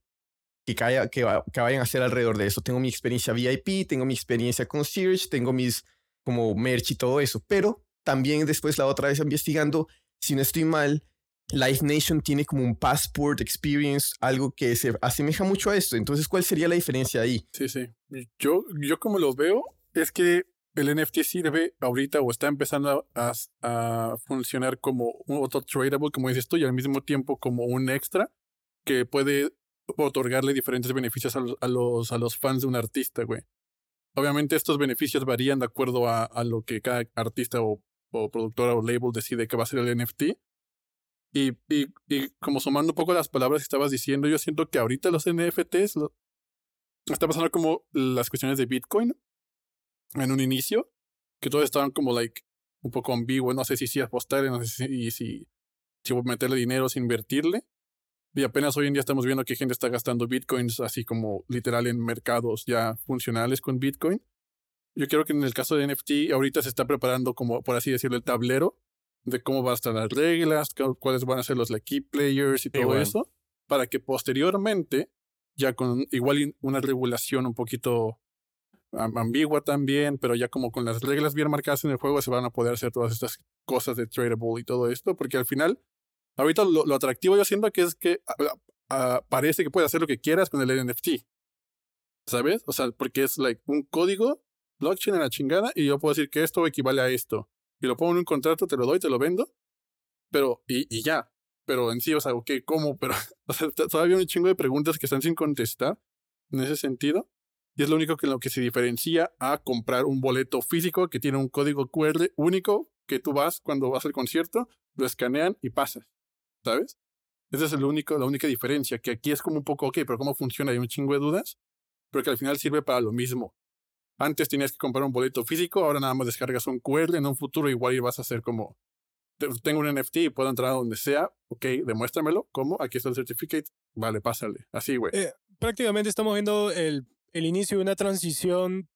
que, 0.74 1.08
que, 1.10 1.26
que 1.52 1.60
vayan 1.60 1.80
a 1.80 1.82
hacer 1.82 2.02
alrededor 2.02 2.38
de 2.38 2.46
eso. 2.46 2.60
Tengo 2.60 2.80
mi 2.80 2.88
experiencia 2.88 3.32
VIP, 3.32 3.86
tengo 3.88 4.04
mi 4.04 4.14
experiencia 4.14 4.66
con 4.66 4.84
Search, 4.84 5.28
tengo 5.28 5.52
mis 5.52 5.84
como 6.24 6.54
merch 6.54 6.90
y 6.90 6.94
todo 6.94 7.20
eso, 7.20 7.42
pero 7.46 7.82
también 8.04 8.44
después 8.44 8.76
la 8.76 8.86
otra 8.86 9.08
vez 9.08 9.18
investigando, 9.18 9.88
si 10.20 10.34
no 10.34 10.42
estoy 10.42 10.64
mal, 10.64 11.02
Live 11.50 11.78
Nation 11.82 12.20
tiene 12.20 12.44
como 12.44 12.62
un 12.62 12.76
passport 12.76 13.40
experience, 13.40 14.14
algo 14.20 14.52
que 14.52 14.76
se 14.76 14.94
asemeja 15.00 15.44
mucho 15.44 15.70
a 15.70 15.76
esto. 15.76 15.96
Entonces, 15.96 16.28
¿cuál 16.28 16.44
sería 16.44 16.68
la 16.68 16.74
diferencia 16.74 17.22
ahí? 17.22 17.46
Sí, 17.52 17.68
sí. 17.68 17.86
Yo, 18.38 18.64
yo 18.80 18.98
como 18.98 19.18
lo 19.18 19.34
veo, 19.34 19.62
es 19.94 20.12
que 20.12 20.44
el 20.74 20.94
NFT 20.94 21.22
sirve 21.22 21.74
ahorita 21.80 22.20
o 22.20 22.30
está 22.30 22.46
empezando 22.46 23.08
a, 23.14 23.32
a, 23.62 24.16
funcionar 24.26 24.78
como 24.78 25.12
un 25.26 25.42
otro 25.42 25.62
tradable, 25.62 26.10
como 26.12 26.28
dices 26.28 26.46
tú, 26.46 26.56
y 26.56 26.64
al 26.64 26.72
mismo 26.72 27.02
tiempo 27.02 27.38
como 27.38 27.64
un 27.64 27.88
extra 27.88 28.30
que 28.84 29.06
puede 29.06 29.50
otorgarle 29.96 30.52
diferentes 30.52 30.92
beneficios 30.92 31.36
a, 31.36 31.68
los, 31.68 32.12
a 32.12 32.18
los 32.18 32.36
fans 32.38 32.62
de 32.62 32.68
un 32.68 32.76
artista, 32.76 33.24
güey. 33.24 33.42
Obviamente 34.14 34.56
estos 34.56 34.78
beneficios 34.78 35.24
varían 35.24 35.58
de 35.58 35.66
acuerdo 35.66 36.08
a, 36.08 36.24
a 36.24 36.44
lo 36.44 36.62
que 36.62 36.80
cada 36.80 37.04
artista 37.14 37.60
o 37.60 37.82
o 38.10 38.30
productora 38.30 38.74
o 38.74 38.82
label 38.82 39.12
decide 39.12 39.46
que 39.46 39.56
va 39.56 39.64
a 39.64 39.66
ser 39.66 39.80
el 39.80 39.96
NFT. 39.96 40.22
Y, 41.32 41.50
y, 41.68 41.86
y, 42.08 42.30
como 42.40 42.58
sumando 42.58 42.92
un 42.92 42.96
poco 42.96 43.12
las 43.12 43.28
palabras 43.28 43.60
que 43.60 43.64
estabas 43.64 43.90
diciendo, 43.90 44.28
yo 44.28 44.38
siento 44.38 44.68
que 44.70 44.78
ahorita 44.78 45.10
los 45.10 45.26
NFTs 45.26 45.96
lo, 45.96 46.14
está 47.06 47.26
pasando 47.26 47.50
como 47.50 47.84
las 47.92 48.30
cuestiones 48.30 48.58
de 48.58 48.66
Bitcoin 48.66 49.14
en 50.14 50.32
un 50.32 50.40
inicio, 50.40 50.90
que 51.40 51.50
todos 51.50 51.64
estaban 51.64 51.90
como 51.90 52.14
like 52.14 52.42
un 52.80 52.90
poco 52.90 53.12
ambiguos, 53.12 53.54
no 53.54 53.64
sé 53.64 53.76
si 53.76 53.86
sí 53.86 54.00
apostar, 54.00 54.44
no 54.44 54.64
sé 54.64 54.86
si, 54.88 55.10
si, 55.10 55.48
si 56.02 56.14
meterle 56.24 56.56
dinero, 56.56 56.88
si 56.88 56.98
invertirle. 56.98 57.66
Y 58.34 58.44
apenas 58.44 58.76
hoy 58.76 58.86
en 58.86 58.92
día 58.92 59.00
estamos 59.00 59.24
viendo 59.24 59.44
que 59.44 59.56
gente 59.56 59.72
está 59.72 59.88
gastando 59.88 60.28
bitcoins 60.28 60.80
así 60.80 61.04
como 61.04 61.44
literal 61.48 61.86
en 61.86 62.04
mercados 62.04 62.64
ya 62.66 62.96
funcionales 63.06 63.60
con 63.60 63.78
bitcoin. 63.78 64.22
Yo 64.94 65.06
creo 65.06 65.24
que 65.24 65.32
en 65.32 65.42
el 65.42 65.54
caso 65.54 65.76
de 65.76 65.86
NFT, 65.86 66.32
ahorita 66.32 66.62
se 66.62 66.68
está 66.68 66.86
preparando 66.86 67.34
como, 67.34 67.62
por 67.62 67.76
así 67.76 67.90
decirlo, 67.90 68.16
el 68.16 68.24
tablero 68.24 68.76
de 69.24 69.42
cómo 69.42 69.62
van 69.62 69.72
a 69.72 69.74
estar 69.74 69.94
las 69.94 70.08
reglas, 70.08 70.74
cuáles 70.98 71.24
van 71.24 71.38
a 71.38 71.42
ser 71.42 71.56
los 71.56 71.70
key 71.84 72.00
players 72.00 72.66
y 72.66 72.70
todo 72.70 72.98
eso, 72.98 73.30
para 73.66 73.86
que 73.86 74.00
posteriormente, 74.00 75.10
ya 75.56 75.74
con 75.74 76.06
igual 76.10 76.54
una 76.60 76.80
regulación 76.80 77.46
un 77.46 77.54
poquito 77.54 78.18
ambigua 78.92 79.60
también, 79.60 80.18
pero 80.18 80.34
ya 80.34 80.48
como 80.48 80.70
con 80.70 80.84
las 80.84 81.02
reglas 81.02 81.34
bien 81.34 81.50
marcadas 81.50 81.84
en 81.84 81.90
el 81.90 81.98
juego, 81.98 82.22
se 82.22 82.30
van 82.30 82.44
a 82.44 82.50
poder 82.50 82.74
hacer 82.74 82.90
todas 82.90 83.12
estas 83.12 83.38
cosas 83.64 83.96
de 83.96 84.06
tradable 84.06 84.60
y 84.60 84.64
todo 84.64 84.90
esto, 84.90 85.14
porque 85.14 85.36
al 85.36 85.46
final, 85.46 85.78
ahorita 86.38 86.64
lo, 86.64 86.94
atractivo 86.94 87.36
yo 87.36 87.44
siento 87.44 87.70
que 87.70 87.82
es 87.82 87.94
que 87.94 88.22
parece 89.28 89.64
que 89.64 89.70
puedes 89.70 89.86
hacer 89.86 90.00
lo 90.00 90.06
que 90.06 90.18
quieras 90.18 90.48
con 90.48 90.62
el 90.62 90.86
NFT. 90.86 91.24
¿Sabes? 92.26 92.62
O 92.66 92.72
sea, 92.72 92.90
porque 92.90 93.24
es 93.24 93.38
like 93.38 93.62
un 93.66 93.82
código 93.82 94.42
blockchain 94.80 95.16
en 95.16 95.22
la 95.22 95.30
chingada 95.30 95.72
y 95.74 95.86
yo 95.86 95.98
puedo 95.98 96.14
decir 96.14 96.30
que 96.30 96.42
esto 96.42 96.66
equivale 96.66 97.00
a 97.00 97.08
esto. 97.08 97.50
Y 97.80 97.86
lo 97.86 97.96
pongo 97.96 98.12
en 98.12 98.18
un 98.18 98.24
contrato, 98.24 98.66
te 98.66 98.76
lo 98.76 98.86
doy, 98.86 98.98
te 98.98 99.08
lo 99.08 99.18
vendo, 99.18 99.52
pero, 100.30 100.62
y, 100.66 100.86
y 100.94 101.02
ya. 101.02 101.30
Pero 101.64 101.92
en 101.92 102.00
sí, 102.00 102.14
o 102.14 102.20
sea, 102.20 102.34
ok, 102.34 102.50
¿cómo? 102.64 102.98
Pero, 102.98 103.14
o 103.46 103.52
sea, 103.52 103.70
todavía 103.70 104.16
hay 104.16 104.22
un 104.22 104.26
chingo 104.26 104.48
de 104.48 104.54
preguntas 104.54 104.98
que 104.98 105.06
están 105.06 105.22
sin 105.22 105.34
contestar 105.34 105.98
en 106.50 106.60
ese 106.60 106.76
sentido. 106.76 107.30
Y 107.76 107.82
es 107.84 107.88
lo 107.88 107.96
único 107.96 108.16
que 108.16 108.26
lo 108.26 108.40
que 108.40 108.50
se 108.50 108.60
diferencia 108.60 109.32
a 109.38 109.58
comprar 109.58 110.04
un 110.04 110.20
boleto 110.20 110.60
físico 110.60 111.08
que 111.08 111.20
tiene 111.20 111.38
un 111.38 111.48
código 111.48 111.88
QR 111.88 112.32
único 112.36 112.90
que 113.06 113.20
tú 113.20 113.32
vas 113.32 113.60
cuando 113.60 113.88
vas 113.90 114.04
al 114.04 114.12
concierto, 114.12 114.68
lo 114.96 115.06
escanean 115.06 115.56
y 115.62 115.70
pasas. 115.70 116.04
¿Sabes? 116.64 116.98
Esa 117.50 117.64
es 117.64 117.72
el 117.72 117.84
único, 117.84 118.18
la 118.18 118.26
única 118.26 118.46
diferencia, 118.46 118.98
que 118.98 119.12
aquí 119.12 119.30
es 119.30 119.40
como 119.40 119.56
un 119.56 119.64
poco, 119.64 119.86
ok, 119.86 119.98
pero 120.06 120.18
¿cómo 120.18 120.34
funciona? 120.34 120.72
Hay 120.72 120.78
un 120.78 120.88
chingo 120.88 121.14
de 121.14 121.20
dudas, 121.20 121.58
pero 122.10 122.22
que 122.22 122.30
al 122.30 122.38
final 122.38 122.58
sirve 122.58 122.82
para 122.82 123.00
lo 123.00 123.12
mismo. 123.12 123.54
Antes 124.18 124.48
tenías 124.48 124.72
que 124.72 124.78
comprar 124.78 125.04
un 125.04 125.12
boleto 125.12 125.44
físico, 125.44 125.84
ahora 125.84 126.00
nada 126.00 126.12
más 126.14 126.26
descargas 126.26 126.66
un 126.66 126.80
QR. 126.80 127.16
En 127.16 127.26
un 127.26 127.36
futuro 127.36 127.70
igual 127.70 128.00
vas 128.00 128.18
a 128.18 128.22
hacer 128.22 128.42
como, 128.42 128.76
tengo 129.62 129.80
un 129.80 129.94
NFT 129.94 130.16
y 130.16 130.30
puedo 130.30 130.50
entrar 130.50 130.70
a 130.70 130.74
donde 130.74 130.96
sea. 130.96 131.30
Ok, 131.48 131.64
demuéstramelo. 131.86 132.48
¿Cómo? 132.52 132.76
Aquí 132.80 132.98
está 132.98 133.08
el 133.08 133.14
certificate. 133.14 133.70
Vale, 133.94 134.20
pásale. 134.20 134.66
Así, 134.72 134.96
güey. 134.96 135.12
Eh, 135.14 135.32
prácticamente 135.58 136.08
estamos 136.08 136.34
viendo 136.34 136.70
el, 136.72 137.06
el 137.32 137.46
inicio 137.46 137.78
de 137.78 137.82
una 137.82 137.94
transición 137.94 138.88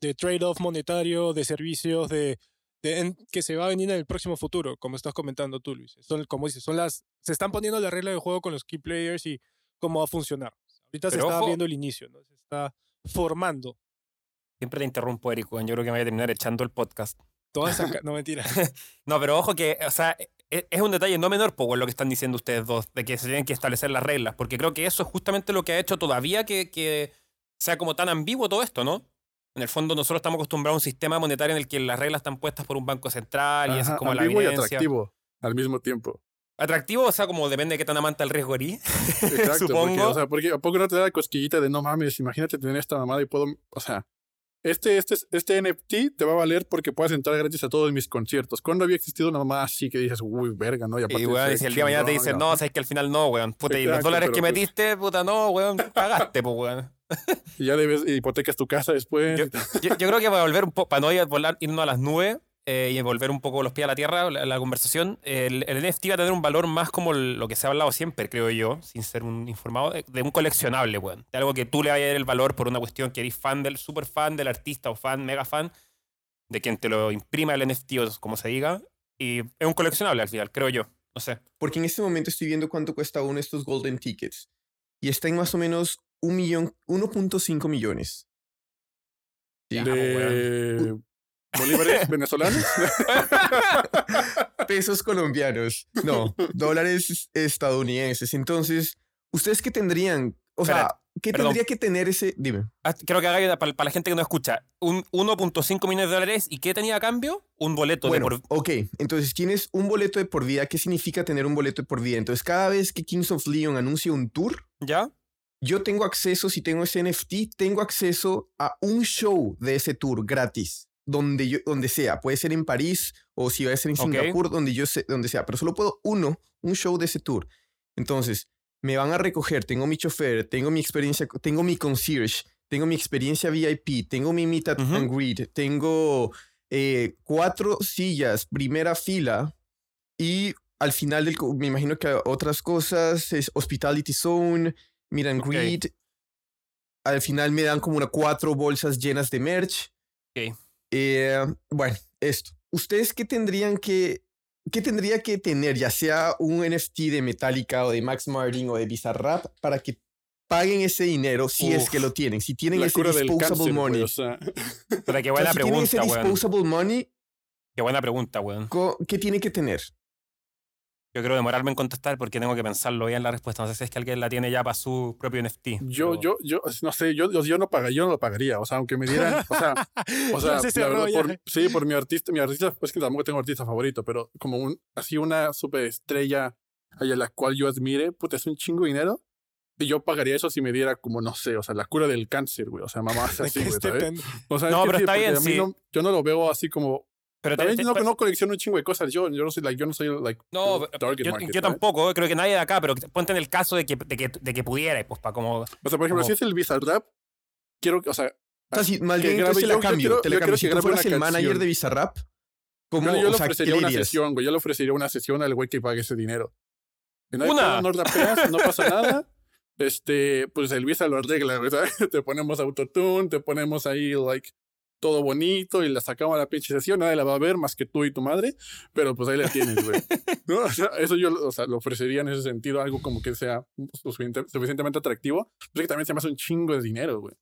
de 0.00 0.14
trade-off 0.14 0.60
monetario, 0.60 1.34
de 1.34 1.44
servicios, 1.44 2.08
de, 2.08 2.38
de 2.82 3.14
que 3.30 3.42
se 3.42 3.56
va 3.56 3.66
a 3.66 3.68
venir 3.68 3.90
en 3.90 3.96
el 3.96 4.06
próximo 4.06 4.36
futuro, 4.36 4.76
como 4.76 4.96
estás 4.96 5.12
comentando 5.12 5.60
tú, 5.60 5.74
Luis. 5.74 5.96
Son, 6.00 6.24
como 6.24 6.46
dices, 6.46 6.62
son 6.62 6.76
las, 6.76 7.04
se 7.20 7.32
están 7.32 7.52
poniendo 7.52 7.78
la 7.80 7.90
regla 7.90 8.10
de 8.10 8.16
juego 8.16 8.40
con 8.40 8.52
los 8.52 8.64
key 8.64 8.78
players 8.78 9.26
y 9.26 9.40
cómo 9.78 10.00
va 10.00 10.04
a 10.04 10.08
funcionar. 10.08 10.54
Ahorita 10.92 11.10
se 11.10 11.18
está 11.18 11.44
viendo 11.44 11.64
el 11.64 11.72
inicio, 11.72 12.08
¿no? 12.08 12.22
Se 12.24 12.34
está 12.34 12.74
formando 13.04 13.76
Siempre 14.60 14.80
te 14.80 14.84
interrumpo, 14.84 15.32
Eric, 15.32 15.46
yo 15.50 15.58
creo 15.58 15.76
que 15.76 15.84
me 15.84 15.92
voy 15.92 16.00
a 16.00 16.04
terminar 16.04 16.30
echando 16.30 16.62
el 16.62 16.70
podcast. 16.70 17.18
Toda 17.50 17.70
esa... 17.70 17.86
No, 18.04 18.12
mentira. 18.12 18.44
no, 19.06 19.18
pero 19.18 19.38
ojo 19.38 19.54
que, 19.54 19.78
o 19.86 19.90
sea, 19.90 20.14
e, 20.50 20.68
es 20.70 20.80
un 20.82 20.90
detalle 20.90 21.16
no 21.16 21.30
menor, 21.30 21.54
por 21.54 21.78
lo 21.78 21.86
que 21.86 21.90
están 21.90 22.10
diciendo 22.10 22.36
ustedes 22.36 22.66
dos, 22.66 22.92
de 22.92 23.06
que 23.06 23.16
se 23.16 23.24
tienen 23.24 23.46
que 23.46 23.54
establecer 23.54 23.90
las 23.90 24.02
reglas, 24.02 24.34
porque 24.34 24.58
creo 24.58 24.74
que 24.74 24.84
eso 24.84 25.02
es 25.02 25.08
justamente 25.08 25.54
lo 25.54 25.62
que 25.62 25.72
ha 25.72 25.78
hecho 25.78 25.96
todavía 25.96 26.44
que, 26.44 26.70
que 26.70 27.10
sea 27.58 27.78
como 27.78 27.96
tan 27.96 28.10
ambiguo 28.10 28.50
todo 28.50 28.62
esto, 28.62 28.84
¿no? 28.84 29.06
En 29.54 29.62
el 29.62 29.68
fondo 29.68 29.94
nosotros 29.94 30.18
estamos 30.18 30.36
acostumbrados 30.36 30.74
a 30.74 30.78
un 30.78 30.80
sistema 30.80 31.18
monetario 31.18 31.56
en 31.56 31.62
el 31.62 31.68
que 31.68 31.80
las 31.80 31.98
reglas 31.98 32.20
están 32.20 32.38
puestas 32.38 32.66
por 32.66 32.76
un 32.76 32.86
banco 32.86 33.10
central 33.10 33.76
y 33.76 33.80
es 33.80 33.90
como 33.90 34.14
la 34.14 34.24
evidencia. 34.24 34.52
y 34.52 34.54
atractivo 34.54 35.12
al 35.40 35.54
mismo 35.54 35.80
tiempo. 35.80 36.20
Atractivo, 36.56 37.04
o 37.04 37.12
sea, 37.12 37.26
como 37.26 37.48
depende 37.48 37.74
de 37.74 37.78
qué 37.78 37.84
tan 37.86 37.96
amante 37.96 38.22
el 38.22 38.30
riesgo 38.30 38.54
eres. 38.54 38.82
Exacto, 39.22 39.66
Supongo. 39.66 39.86
Porque, 39.86 40.02
o 40.02 40.14
sea, 40.14 40.26
porque 40.26 40.50
a 40.50 40.58
poco 40.58 40.78
no 40.78 40.88
te 40.88 40.96
da 40.96 41.10
cosquillita 41.10 41.60
de 41.60 41.70
no 41.70 41.82
mames, 41.82 42.20
imagínate 42.20 42.58
tener 42.58 42.76
esta 42.76 42.98
mamada 42.98 43.22
y 43.22 43.26
puedo, 43.26 43.46
o 43.70 43.80
sea, 43.80 44.06
este, 44.62 44.98
este, 44.98 45.14
este 45.30 45.62
NFT 45.62 46.16
te 46.16 46.24
va 46.24 46.32
a 46.32 46.36
valer 46.36 46.66
porque 46.68 46.92
puedes 46.92 47.12
entrar 47.12 47.36
gratis 47.38 47.64
a 47.64 47.68
todos 47.68 47.92
mis 47.92 48.08
conciertos. 48.08 48.60
¿Cuándo 48.60 48.84
había 48.84 48.96
existido 48.96 49.28
una 49.28 49.38
mamá 49.38 49.62
así 49.62 49.88
que 49.88 49.98
dices, 49.98 50.20
uy, 50.22 50.50
verga, 50.54 50.86
no? 50.86 50.98
Y, 50.98 51.04
y 51.08 51.26
weón, 51.26 51.56
si 51.56 51.66
el 51.66 51.74
día 51.74 51.84
de 51.84 51.90
mañana 51.90 52.04
te 52.04 52.12
dicen, 52.12 52.38
no, 52.38 52.56
sabes 52.56 52.72
que 52.72 52.80
al 52.80 52.86
final 52.86 53.10
no, 53.10 53.28
weón. 53.28 53.54
Puta, 53.54 53.78
y 53.78 53.86
los 53.86 54.02
dólares 54.02 54.30
que 54.30 54.40
pues 54.40 54.52
metiste, 54.52 54.96
puta, 54.96 55.24
no, 55.24 55.50
weón, 55.50 55.78
pagaste, 55.94 56.42
pues, 56.42 56.56
weón. 56.56 56.92
Y 57.58 57.66
ya 57.66 57.76
debes, 57.76 58.06
hipotecas 58.06 58.54
tu 58.54 58.66
casa 58.66 58.92
después. 58.92 59.38
Yo, 59.38 59.46
yo, 59.82 59.96
yo 59.96 60.08
creo 60.08 60.20
que 60.20 60.30
para 60.30 60.42
volver 60.42 60.64
un 60.64 60.70
poco, 60.70 60.88
para 60.88 61.00
no 61.00 61.12
ir 61.12 61.20
a 61.20 61.24
volar, 61.24 61.56
irnos 61.60 61.82
a 61.82 61.86
las 61.86 61.98
nubes, 61.98 62.38
eh, 62.66 62.92
y 62.92 63.00
volver 63.00 63.30
un 63.30 63.40
poco 63.40 63.62
los 63.62 63.72
pies 63.72 63.84
a 63.84 63.88
la 63.88 63.94
tierra, 63.94 64.30
la, 64.30 64.44
la 64.44 64.58
conversación, 64.58 65.18
el, 65.22 65.64
el, 65.66 65.88
NFT 65.88 66.10
va 66.10 66.14
a 66.14 66.16
tener 66.18 66.32
un 66.32 66.42
valor 66.42 66.66
más 66.66 66.90
como 66.90 67.12
lo 67.12 67.48
que 67.48 67.56
se 67.56 67.66
ha 67.66 67.70
hablado 67.70 67.90
siempre, 67.90 68.28
creo 68.28 68.50
yo, 68.50 68.78
sin 68.82 69.02
ser 69.02 69.22
un 69.22 69.48
informado, 69.48 69.90
de, 69.90 70.04
de 70.06 70.22
un 70.22 70.30
coleccionable, 70.30 70.98
weón. 70.98 71.26
De 71.32 71.38
algo 71.38 71.54
que 71.54 71.64
tú 71.64 71.82
le 71.82 71.90
vayas 71.90 72.04
a 72.04 72.08
dar 72.08 72.16
el 72.16 72.24
valor 72.24 72.54
por 72.54 72.68
una 72.68 72.78
cuestión 72.78 73.10
que 73.10 73.20
eres 73.20 73.34
fan 73.34 73.62
del, 73.62 73.76
super 73.76 74.04
fan 74.04 74.36
del 74.36 74.48
artista 74.48 74.90
o 74.90 74.94
fan, 74.94 75.24
mega 75.24 75.44
fan, 75.44 75.72
de 76.50 76.60
quien 76.60 76.76
te 76.76 76.88
lo 76.88 77.10
imprima 77.12 77.54
el 77.54 77.66
NFT 77.66 77.92
o 77.98 78.20
como 78.20 78.36
se 78.36 78.48
diga. 78.48 78.82
Y 79.18 79.40
es 79.40 79.66
un 79.66 79.74
coleccionable 79.74 80.22
al 80.22 80.28
final, 80.28 80.50
creo 80.50 80.68
yo. 80.68 80.86
No 81.14 81.20
sé. 81.20 81.40
Porque 81.58 81.78
en 81.78 81.86
este 81.86 82.02
momento 82.02 82.30
estoy 82.30 82.48
viendo 82.48 82.68
cuánto 82.68 82.94
cuesta 82.94 83.22
uno 83.22 83.34
de 83.34 83.40
estos 83.40 83.64
Golden 83.64 83.98
Tickets. 83.98 84.50
Y 85.02 85.08
está 85.08 85.28
en 85.28 85.36
más 85.36 85.54
o 85.54 85.58
menos 85.58 85.98
un 86.22 86.36
millón, 86.36 86.76
1.5 86.86 87.68
millones. 87.68 88.28
Sí, 89.70 89.80
de... 89.80 91.00
¿Bolívares 91.58 92.08
venezolanos? 92.08 92.64
Pesos 94.68 95.02
colombianos. 95.02 95.88
No, 96.04 96.34
dólares 96.54 97.30
estadounidenses. 97.34 98.34
Entonces, 98.34 98.98
¿ustedes 99.32 99.62
qué 99.62 99.70
tendrían? 99.70 100.36
O 100.54 100.64
sea, 100.64 100.74
Espera, 100.76 101.00
¿qué 101.22 101.32
perdón. 101.32 101.46
tendría 101.48 101.64
que 101.64 101.76
tener 101.76 102.08
ese? 102.08 102.34
Dime. 102.36 102.66
Ah, 102.84 102.94
Creo 102.94 103.20
que 103.20 103.26
haga 103.26 103.58
para, 103.58 103.72
para 103.72 103.86
la 103.86 103.90
gente 103.90 104.10
que 104.10 104.14
no 104.14 104.22
escucha. 104.22 104.64
Un 104.78 105.02
1.5 105.12 105.88
millones 105.88 106.08
de 106.08 106.14
dólares. 106.14 106.46
¿Y 106.48 106.58
qué 106.58 106.74
tenía 106.74 106.96
a 106.96 107.00
cambio? 107.00 107.44
Un 107.56 107.74
boleto 107.74 108.08
Bueno, 108.08 108.28
de 108.28 108.38
por... 108.38 108.58
ok. 108.58 108.68
Entonces, 108.98 109.34
tienes 109.34 109.68
un 109.72 109.88
boleto 109.88 110.18
de 110.18 110.26
por 110.26 110.44
vida. 110.44 110.66
¿Qué 110.66 110.78
significa 110.78 111.24
tener 111.24 111.46
un 111.46 111.54
boleto 111.54 111.82
de 111.82 111.86
por 111.86 112.00
vida? 112.00 112.18
Entonces, 112.18 112.44
cada 112.44 112.68
vez 112.68 112.92
que 112.92 113.04
Kings 113.04 113.30
of 113.32 113.46
Leon 113.46 113.76
anuncia 113.76 114.12
un 114.12 114.30
tour, 114.30 114.66
¿Ya? 114.80 115.10
yo 115.62 115.82
tengo 115.82 116.04
acceso, 116.04 116.48
si 116.48 116.62
tengo 116.62 116.84
ese 116.84 117.02
NFT, 117.02 117.54
tengo 117.56 117.80
acceso 117.80 118.50
a 118.58 118.76
un 118.80 119.02
show 119.02 119.56
de 119.60 119.74
ese 119.76 119.94
tour 119.94 120.24
gratis. 120.24 120.88
Donde, 121.10 121.48
yo, 121.48 121.58
donde 121.66 121.88
sea, 121.88 122.20
puede 122.20 122.36
ser 122.36 122.52
en 122.52 122.64
París 122.64 123.12
o 123.34 123.50
si 123.50 123.64
va 123.64 123.72
a 123.72 123.76
ser 123.76 123.90
en. 123.90 123.96
Singapur, 123.96 124.50
donde 124.50 124.72
yo 124.72 124.86
sé, 124.86 125.04
donde 125.08 125.28
sea, 125.28 125.44
pero 125.44 125.58
solo 125.58 125.74
puedo 125.74 125.98
uno, 126.04 126.40
un 126.60 126.74
show 126.74 126.96
de 126.98 127.06
ese 127.06 127.18
tour. 127.18 127.48
Entonces, 127.96 128.48
me 128.82 128.96
van 128.96 129.12
a 129.12 129.18
recoger, 129.18 129.64
tengo 129.64 129.86
mi 129.86 129.96
chofer, 129.96 130.44
tengo 130.48 130.70
mi 130.70 130.80
experiencia, 130.80 131.26
tengo 131.40 131.62
mi 131.62 131.76
concierge, 131.76 132.44
tengo 132.68 132.86
mi 132.86 132.94
experiencia 132.94 133.50
VIP, 133.50 134.08
tengo 134.08 134.32
mi 134.32 134.46
meet 134.46 134.68
Ujú. 134.68 134.94
and 134.94 135.10
greet, 135.12 135.52
tengo 135.52 136.30
eh, 136.70 137.16
cuatro 137.24 137.76
sillas, 137.80 138.46
primera 138.46 138.94
fila 138.94 139.54
y 140.16 140.54
al 140.78 140.92
final 140.92 141.24
del, 141.24 141.36
me 141.56 141.66
imagino 141.66 141.98
que 141.98 142.16
otras 142.24 142.62
cosas 142.62 143.32
es 143.32 143.50
hospitality 143.54 144.12
zone, 144.12 144.74
meet 145.10 145.26
and 145.26 145.40
Ok. 145.40 145.48
greet. 145.48 145.94
Al 147.04 147.20
final 147.20 147.50
me 147.50 147.62
dan 147.62 147.80
como 147.80 147.96
una 147.96 148.06
cuatro 148.06 148.54
bolsas 148.54 148.98
llenas 148.98 149.30
de 149.30 149.40
merch. 149.40 149.92
Ok. 150.36 150.56
Eh, 150.90 151.44
bueno, 151.70 151.96
esto. 152.20 152.50
¿Ustedes 152.70 153.12
qué 153.12 153.24
tendrían 153.24 153.76
que, 153.76 154.24
qué 154.70 154.80
tendría 154.82 155.22
que 155.22 155.38
tener, 155.38 155.76
ya 155.76 155.90
sea 155.90 156.34
un 156.38 156.64
NFT 156.68 156.98
de 157.10 157.22
Metallica 157.22 157.84
o 157.86 157.90
de 157.90 158.02
Max 158.02 158.28
Martin 158.28 158.68
o 158.70 158.76
de 158.76 158.86
Bizarrap, 158.86 159.46
para 159.60 159.78
que 159.78 159.98
paguen 160.48 160.80
ese 160.80 161.04
dinero 161.04 161.48
si 161.48 161.72
es 161.72 161.88
que 161.90 162.00
lo 162.00 162.12
tienen? 162.12 162.40
Si 162.40 162.54
tienen 162.54 162.80
ese 162.82 163.02
disposable 163.02 163.36
cáncer, 163.38 163.72
money. 163.72 164.00
güey, 164.00 164.02
o 164.02 164.08
sea, 164.08 164.38
Pero 165.04 165.22
qué 165.22 165.30
O 165.30 165.32
sea, 165.36 165.52
buena 165.52 165.52
si 165.52 165.58
tienen 165.58 165.82
ese 165.84 165.96
pregunta, 165.96 166.02
weón. 166.02 166.32
disposable 166.32 166.64
money, 166.68 167.12
Qué 167.76 167.82
buena 167.82 168.00
pregunta, 168.00 168.40
weón. 168.40 168.68
¿qué 169.06 169.18
tiene 169.18 169.38
que 169.40 169.50
tener? 169.50 169.80
Yo 171.12 171.22
creo 171.24 171.34
demorarme 171.34 171.70
en 171.70 171.74
contestar 171.74 172.16
porque 172.18 172.38
tengo 172.38 172.54
que 172.54 172.62
pensarlo 172.62 173.06
bien 173.06 173.24
la 173.24 173.32
respuesta. 173.32 173.62
No 173.64 173.68
sé 173.68 173.74
si 173.74 173.82
es 173.84 173.90
que 173.90 173.98
alguien 173.98 174.20
la 174.20 174.28
tiene 174.28 174.48
ya 174.50 174.62
para 174.62 174.74
su 174.74 175.16
propio 175.18 175.42
NFT. 175.42 175.68
yo, 175.82 176.10
pero- 176.12 176.20
yo, 176.20 176.36
yo, 176.42 176.60
no 176.82 176.92
sé, 176.92 177.16
yo, 177.16 177.30
yo, 177.42 177.58
no 177.58 177.68
pagaría, 177.68 177.96
yo 177.96 178.04
no 178.04 178.10
lo 178.12 178.18
pagaría. 178.20 178.60
O 178.60 178.64
sea, 178.64 178.78
aunque 178.78 178.96
me 178.96 179.06
dieran, 179.06 179.44
o 179.48 179.54
sea, 179.56 179.74
o 180.34 180.40
sea, 180.40 180.52
Ya 180.52 180.58
se 180.60 180.66
la 180.66 180.70
cerró 180.86 181.04
verdad, 181.04 181.22
por- 181.22 181.40
sí, 181.46 181.68
por 181.68 181.84
mi 181.84 181.94
artista, 181.94 182.30
mi 182.30 182.38
artista, 182.38 182.72
pues 182.78 182.92
que 182.92 183.00
tampoco 183.00 183.24
tengo 183.24 183.38
artista 183.40 183.66
favorito, 183.66 184.04
pero 184.04 184.30
como 184.38 184.58
un, 184.58 184.80
así 184.94 185.16
una 185.16 185.52
superestrella 185.52 186.54
a 186.98 187.04
la 187.04 187.28
cual 187.28 187.56
yo 187.56 187.66
admire, 187.66 188.12
puta, 188.12 188.36
es 188.36 188.46
un 188.46 188.56
chingo 188.56 188.82
de 188.84 188.88
dinero. 188.88 189.20
Y 189.78 189.86
yo 189.86 190.04
pagaría 190.04 190.36
eso 190.36 190.50
si 190.50 190.60
me 190.60 190.72
diera 190.72 190.94
como, 190.96 191.22
no 191.22 191.34
sé, 191.34 191.56
o 191.56 191.62
sea, 191.62 191.74
la 191.74 191.86
cura 191.86 192.06
del 192.06 192.28
cáncer, 192.28 192.68
güey. 192.68 192.84
O 192.84 192.88
sea, 192.88 193.02
mamás 193.02 193.38
De 193.38 193.46
así, 193.46 193.60
güey, 193.64 193.74
O 194.48 194.58
sea, 194.58 194.68
es 194.68 194.72
No, 194.74 194.82
que 194.82 194.86
pero 194.88 194.98
sí, 194.98 195.02
está 195.04 195.14
bien, 195.14 195.36
sí. 195.40 195.56
no- 195.56 195.74
yo 195.92 196.02
no 196.02 196.10
lo 196.12 196.22
veo 196.22 196.50
así 196.50 196.68
como... 196.68 197.06
Pero 197.42 197.56
También 197.56 197.76
te- 197.78 197.84
no, 197.84 197.94
pero- 197.94 198.04
no 198.04 198.16
colecciono 198.16 198.52
un 198.52 198.58
chingo 198.58 198.76
de 198.76 198.84
cosas. 198.84 199.10
Yo, 199.12 199.28
yo 199.30 199.44
no 199.44 199.50
soy, 199.50 199.62
like, 199.62 199.78
yo 199.80 199.86
no 199.86 199.94
soy, 199.94 200.08
like, 200.22 200.40
No, 200.52 200.86
target 200.88 201.24
yo, 201.24 201.30
market, 201.30 201.48
yo 201.48 201.60
¿sabes? 201.60 201.62
tampoco, 201.62 202.12
creo 202.12 202.28
que 202.28 202.34
nadie 202.34 202.52
de 202.52 202.58
acá, 202.58 202.80
pero 202.80 202.94
ponte 203.12 203.32
en 203.32 203.38
el 203.38 203.48
caso 203.48 203.76
de 203.76 203.86
que, 203.86 203.96
de 203.96 204.16
que, 204.16 204.30
de 204.40 204.54
que 204.54 204.62
pudiera, 204.62 205.06
pues 205.08 205.20
para 205.20 205.32
como... 205.32 205.60
O 205.60 205.66
sea, 205.66 205.76
por 205.98 206.06
ejemplo, 206.06 206.16
como- 206.16 206.24
si 206.24 206.32
es 206.32 206.42
el 206.42 206.52
Bizarrap, 206.52 207.06
quiero 207.80 208.02
que, 208.02 208.10
o 208.10 208.14
sea, 208.14 208.34
O 208.70 208.74
sea, 208.74 208.84
si, 208.84 209.00
más 209.00 209.20
que 209.20 209.28
bien 209.28 209.38
grabe- 209.38 209.48
entonces 209.60 209.68
la 209.68 209.80
cambio. 209.80 210.08
quiero- 210.08 210.20
te 210.20 210.28
la 210.28 210.38
cambio. 210.38 210.56
Si 210.58 210.68
tú 210.68 210.76
fueras 210.82 211.04
el 211.06 211.18
manager 211.18 211.58
de 211.58 211.66
Bizarrap, 211.66 212.18
¿cómo, 212.90 213.06
Yo, 213.10 213.20
yo 213.22 213.28
o 213.28 213.30
le 213.30 213.36
sea, 213.38 213.46
¿qué 213.46 213.52
ofrecería 213.52 213.74
una 213.76 213.88
dirías? 213.88 214.06
sesión, 214.06 214.34
güey. 214.34 214.44
Yo 214.44 214.50
le 214.50 214.56
ofrecería 214.58 214.92
una 214.92 215.08
sesión 215.08 215.42
al 215.42 215.54
güey 215.54 215.68
que 215.70 215.80
pague 215.80 216.02
ese 216.02 216.14
dinero. 216.16 216.52
Una. 217.32 217.80
no 217.80 217.92
rapeas, 217.92 218.50
no 218.50 218.58
pasa 218.58 218.86
nada. 218.90 219.28
Este, 219.78 220.46
pues 220.48 220.70
el 220.72 220.84
Visa 220.84 221.08
lo 221.08 221.16
arregla, 221.16 221.58
¿sabes? 221.70 221.96
Te 222.10 222.22
ponemos 222.22 222.60
autotune, 222.60 223.28
te 223.30 223.40
ponemos 223.40 223.86
ahí, 223.86 224.12
like, 224.12 224.50
todo 225.00 225.22
bonito 225.22 225.82
y 225.82 225.88
la 225.88 226.00
sacamos 226.00 226.34
a 226.36 226.38
la 226.38 226.46
pinche 226.46 226.72
sesión. 226.74 227.00
Nadie 227.00 227.16
la 227.16 227.24
va 227.24 227.34
a 227.34 227.38
ver 227.38 227.56
más 227.56 227.74
que 227.74 227.86
tú 227.86 228.04
y 228.04 228.12
tu 228.12 228.20
madre, 228.22 228.54
pero 228.92 229.14
pues 229.14 229.28
ahí 229.28 229.36
la 229.38 229.48
tienes, 229.48 229.84
güey. 229.84 230.00
¿No? 230.46 230.60
O 230.64 230.70
sea, 230.70 230.90
eso 230.98 231.16
yo, 231.16 231.32
o 231.46 231.50
sea, 231.52 231.66
lo 231.66 231.78
ofrecería 231.78 232.20
en 232.20 232.28
ese 232.28 232.42
sentido, 232.42 232.80
algo 232.80 233.00
como 233.02 233.20
que 233.22 233.34
sea 233.34 233.64
suficiente- 234.02 234.44
suficientemente 234.48 234.98
atractivo. 234.98 235.50
Pero 235.72 235.82
que 235.84 235.88
también 235.88 236.06
se 236.06 236.14
me 236.14 236.18
hace 236.18 236.28
un 236.28 236.36
chingo 236.36 236.74
de 236.74 236.82
dinero, 236.82 237.20
güey. 237.20 237.34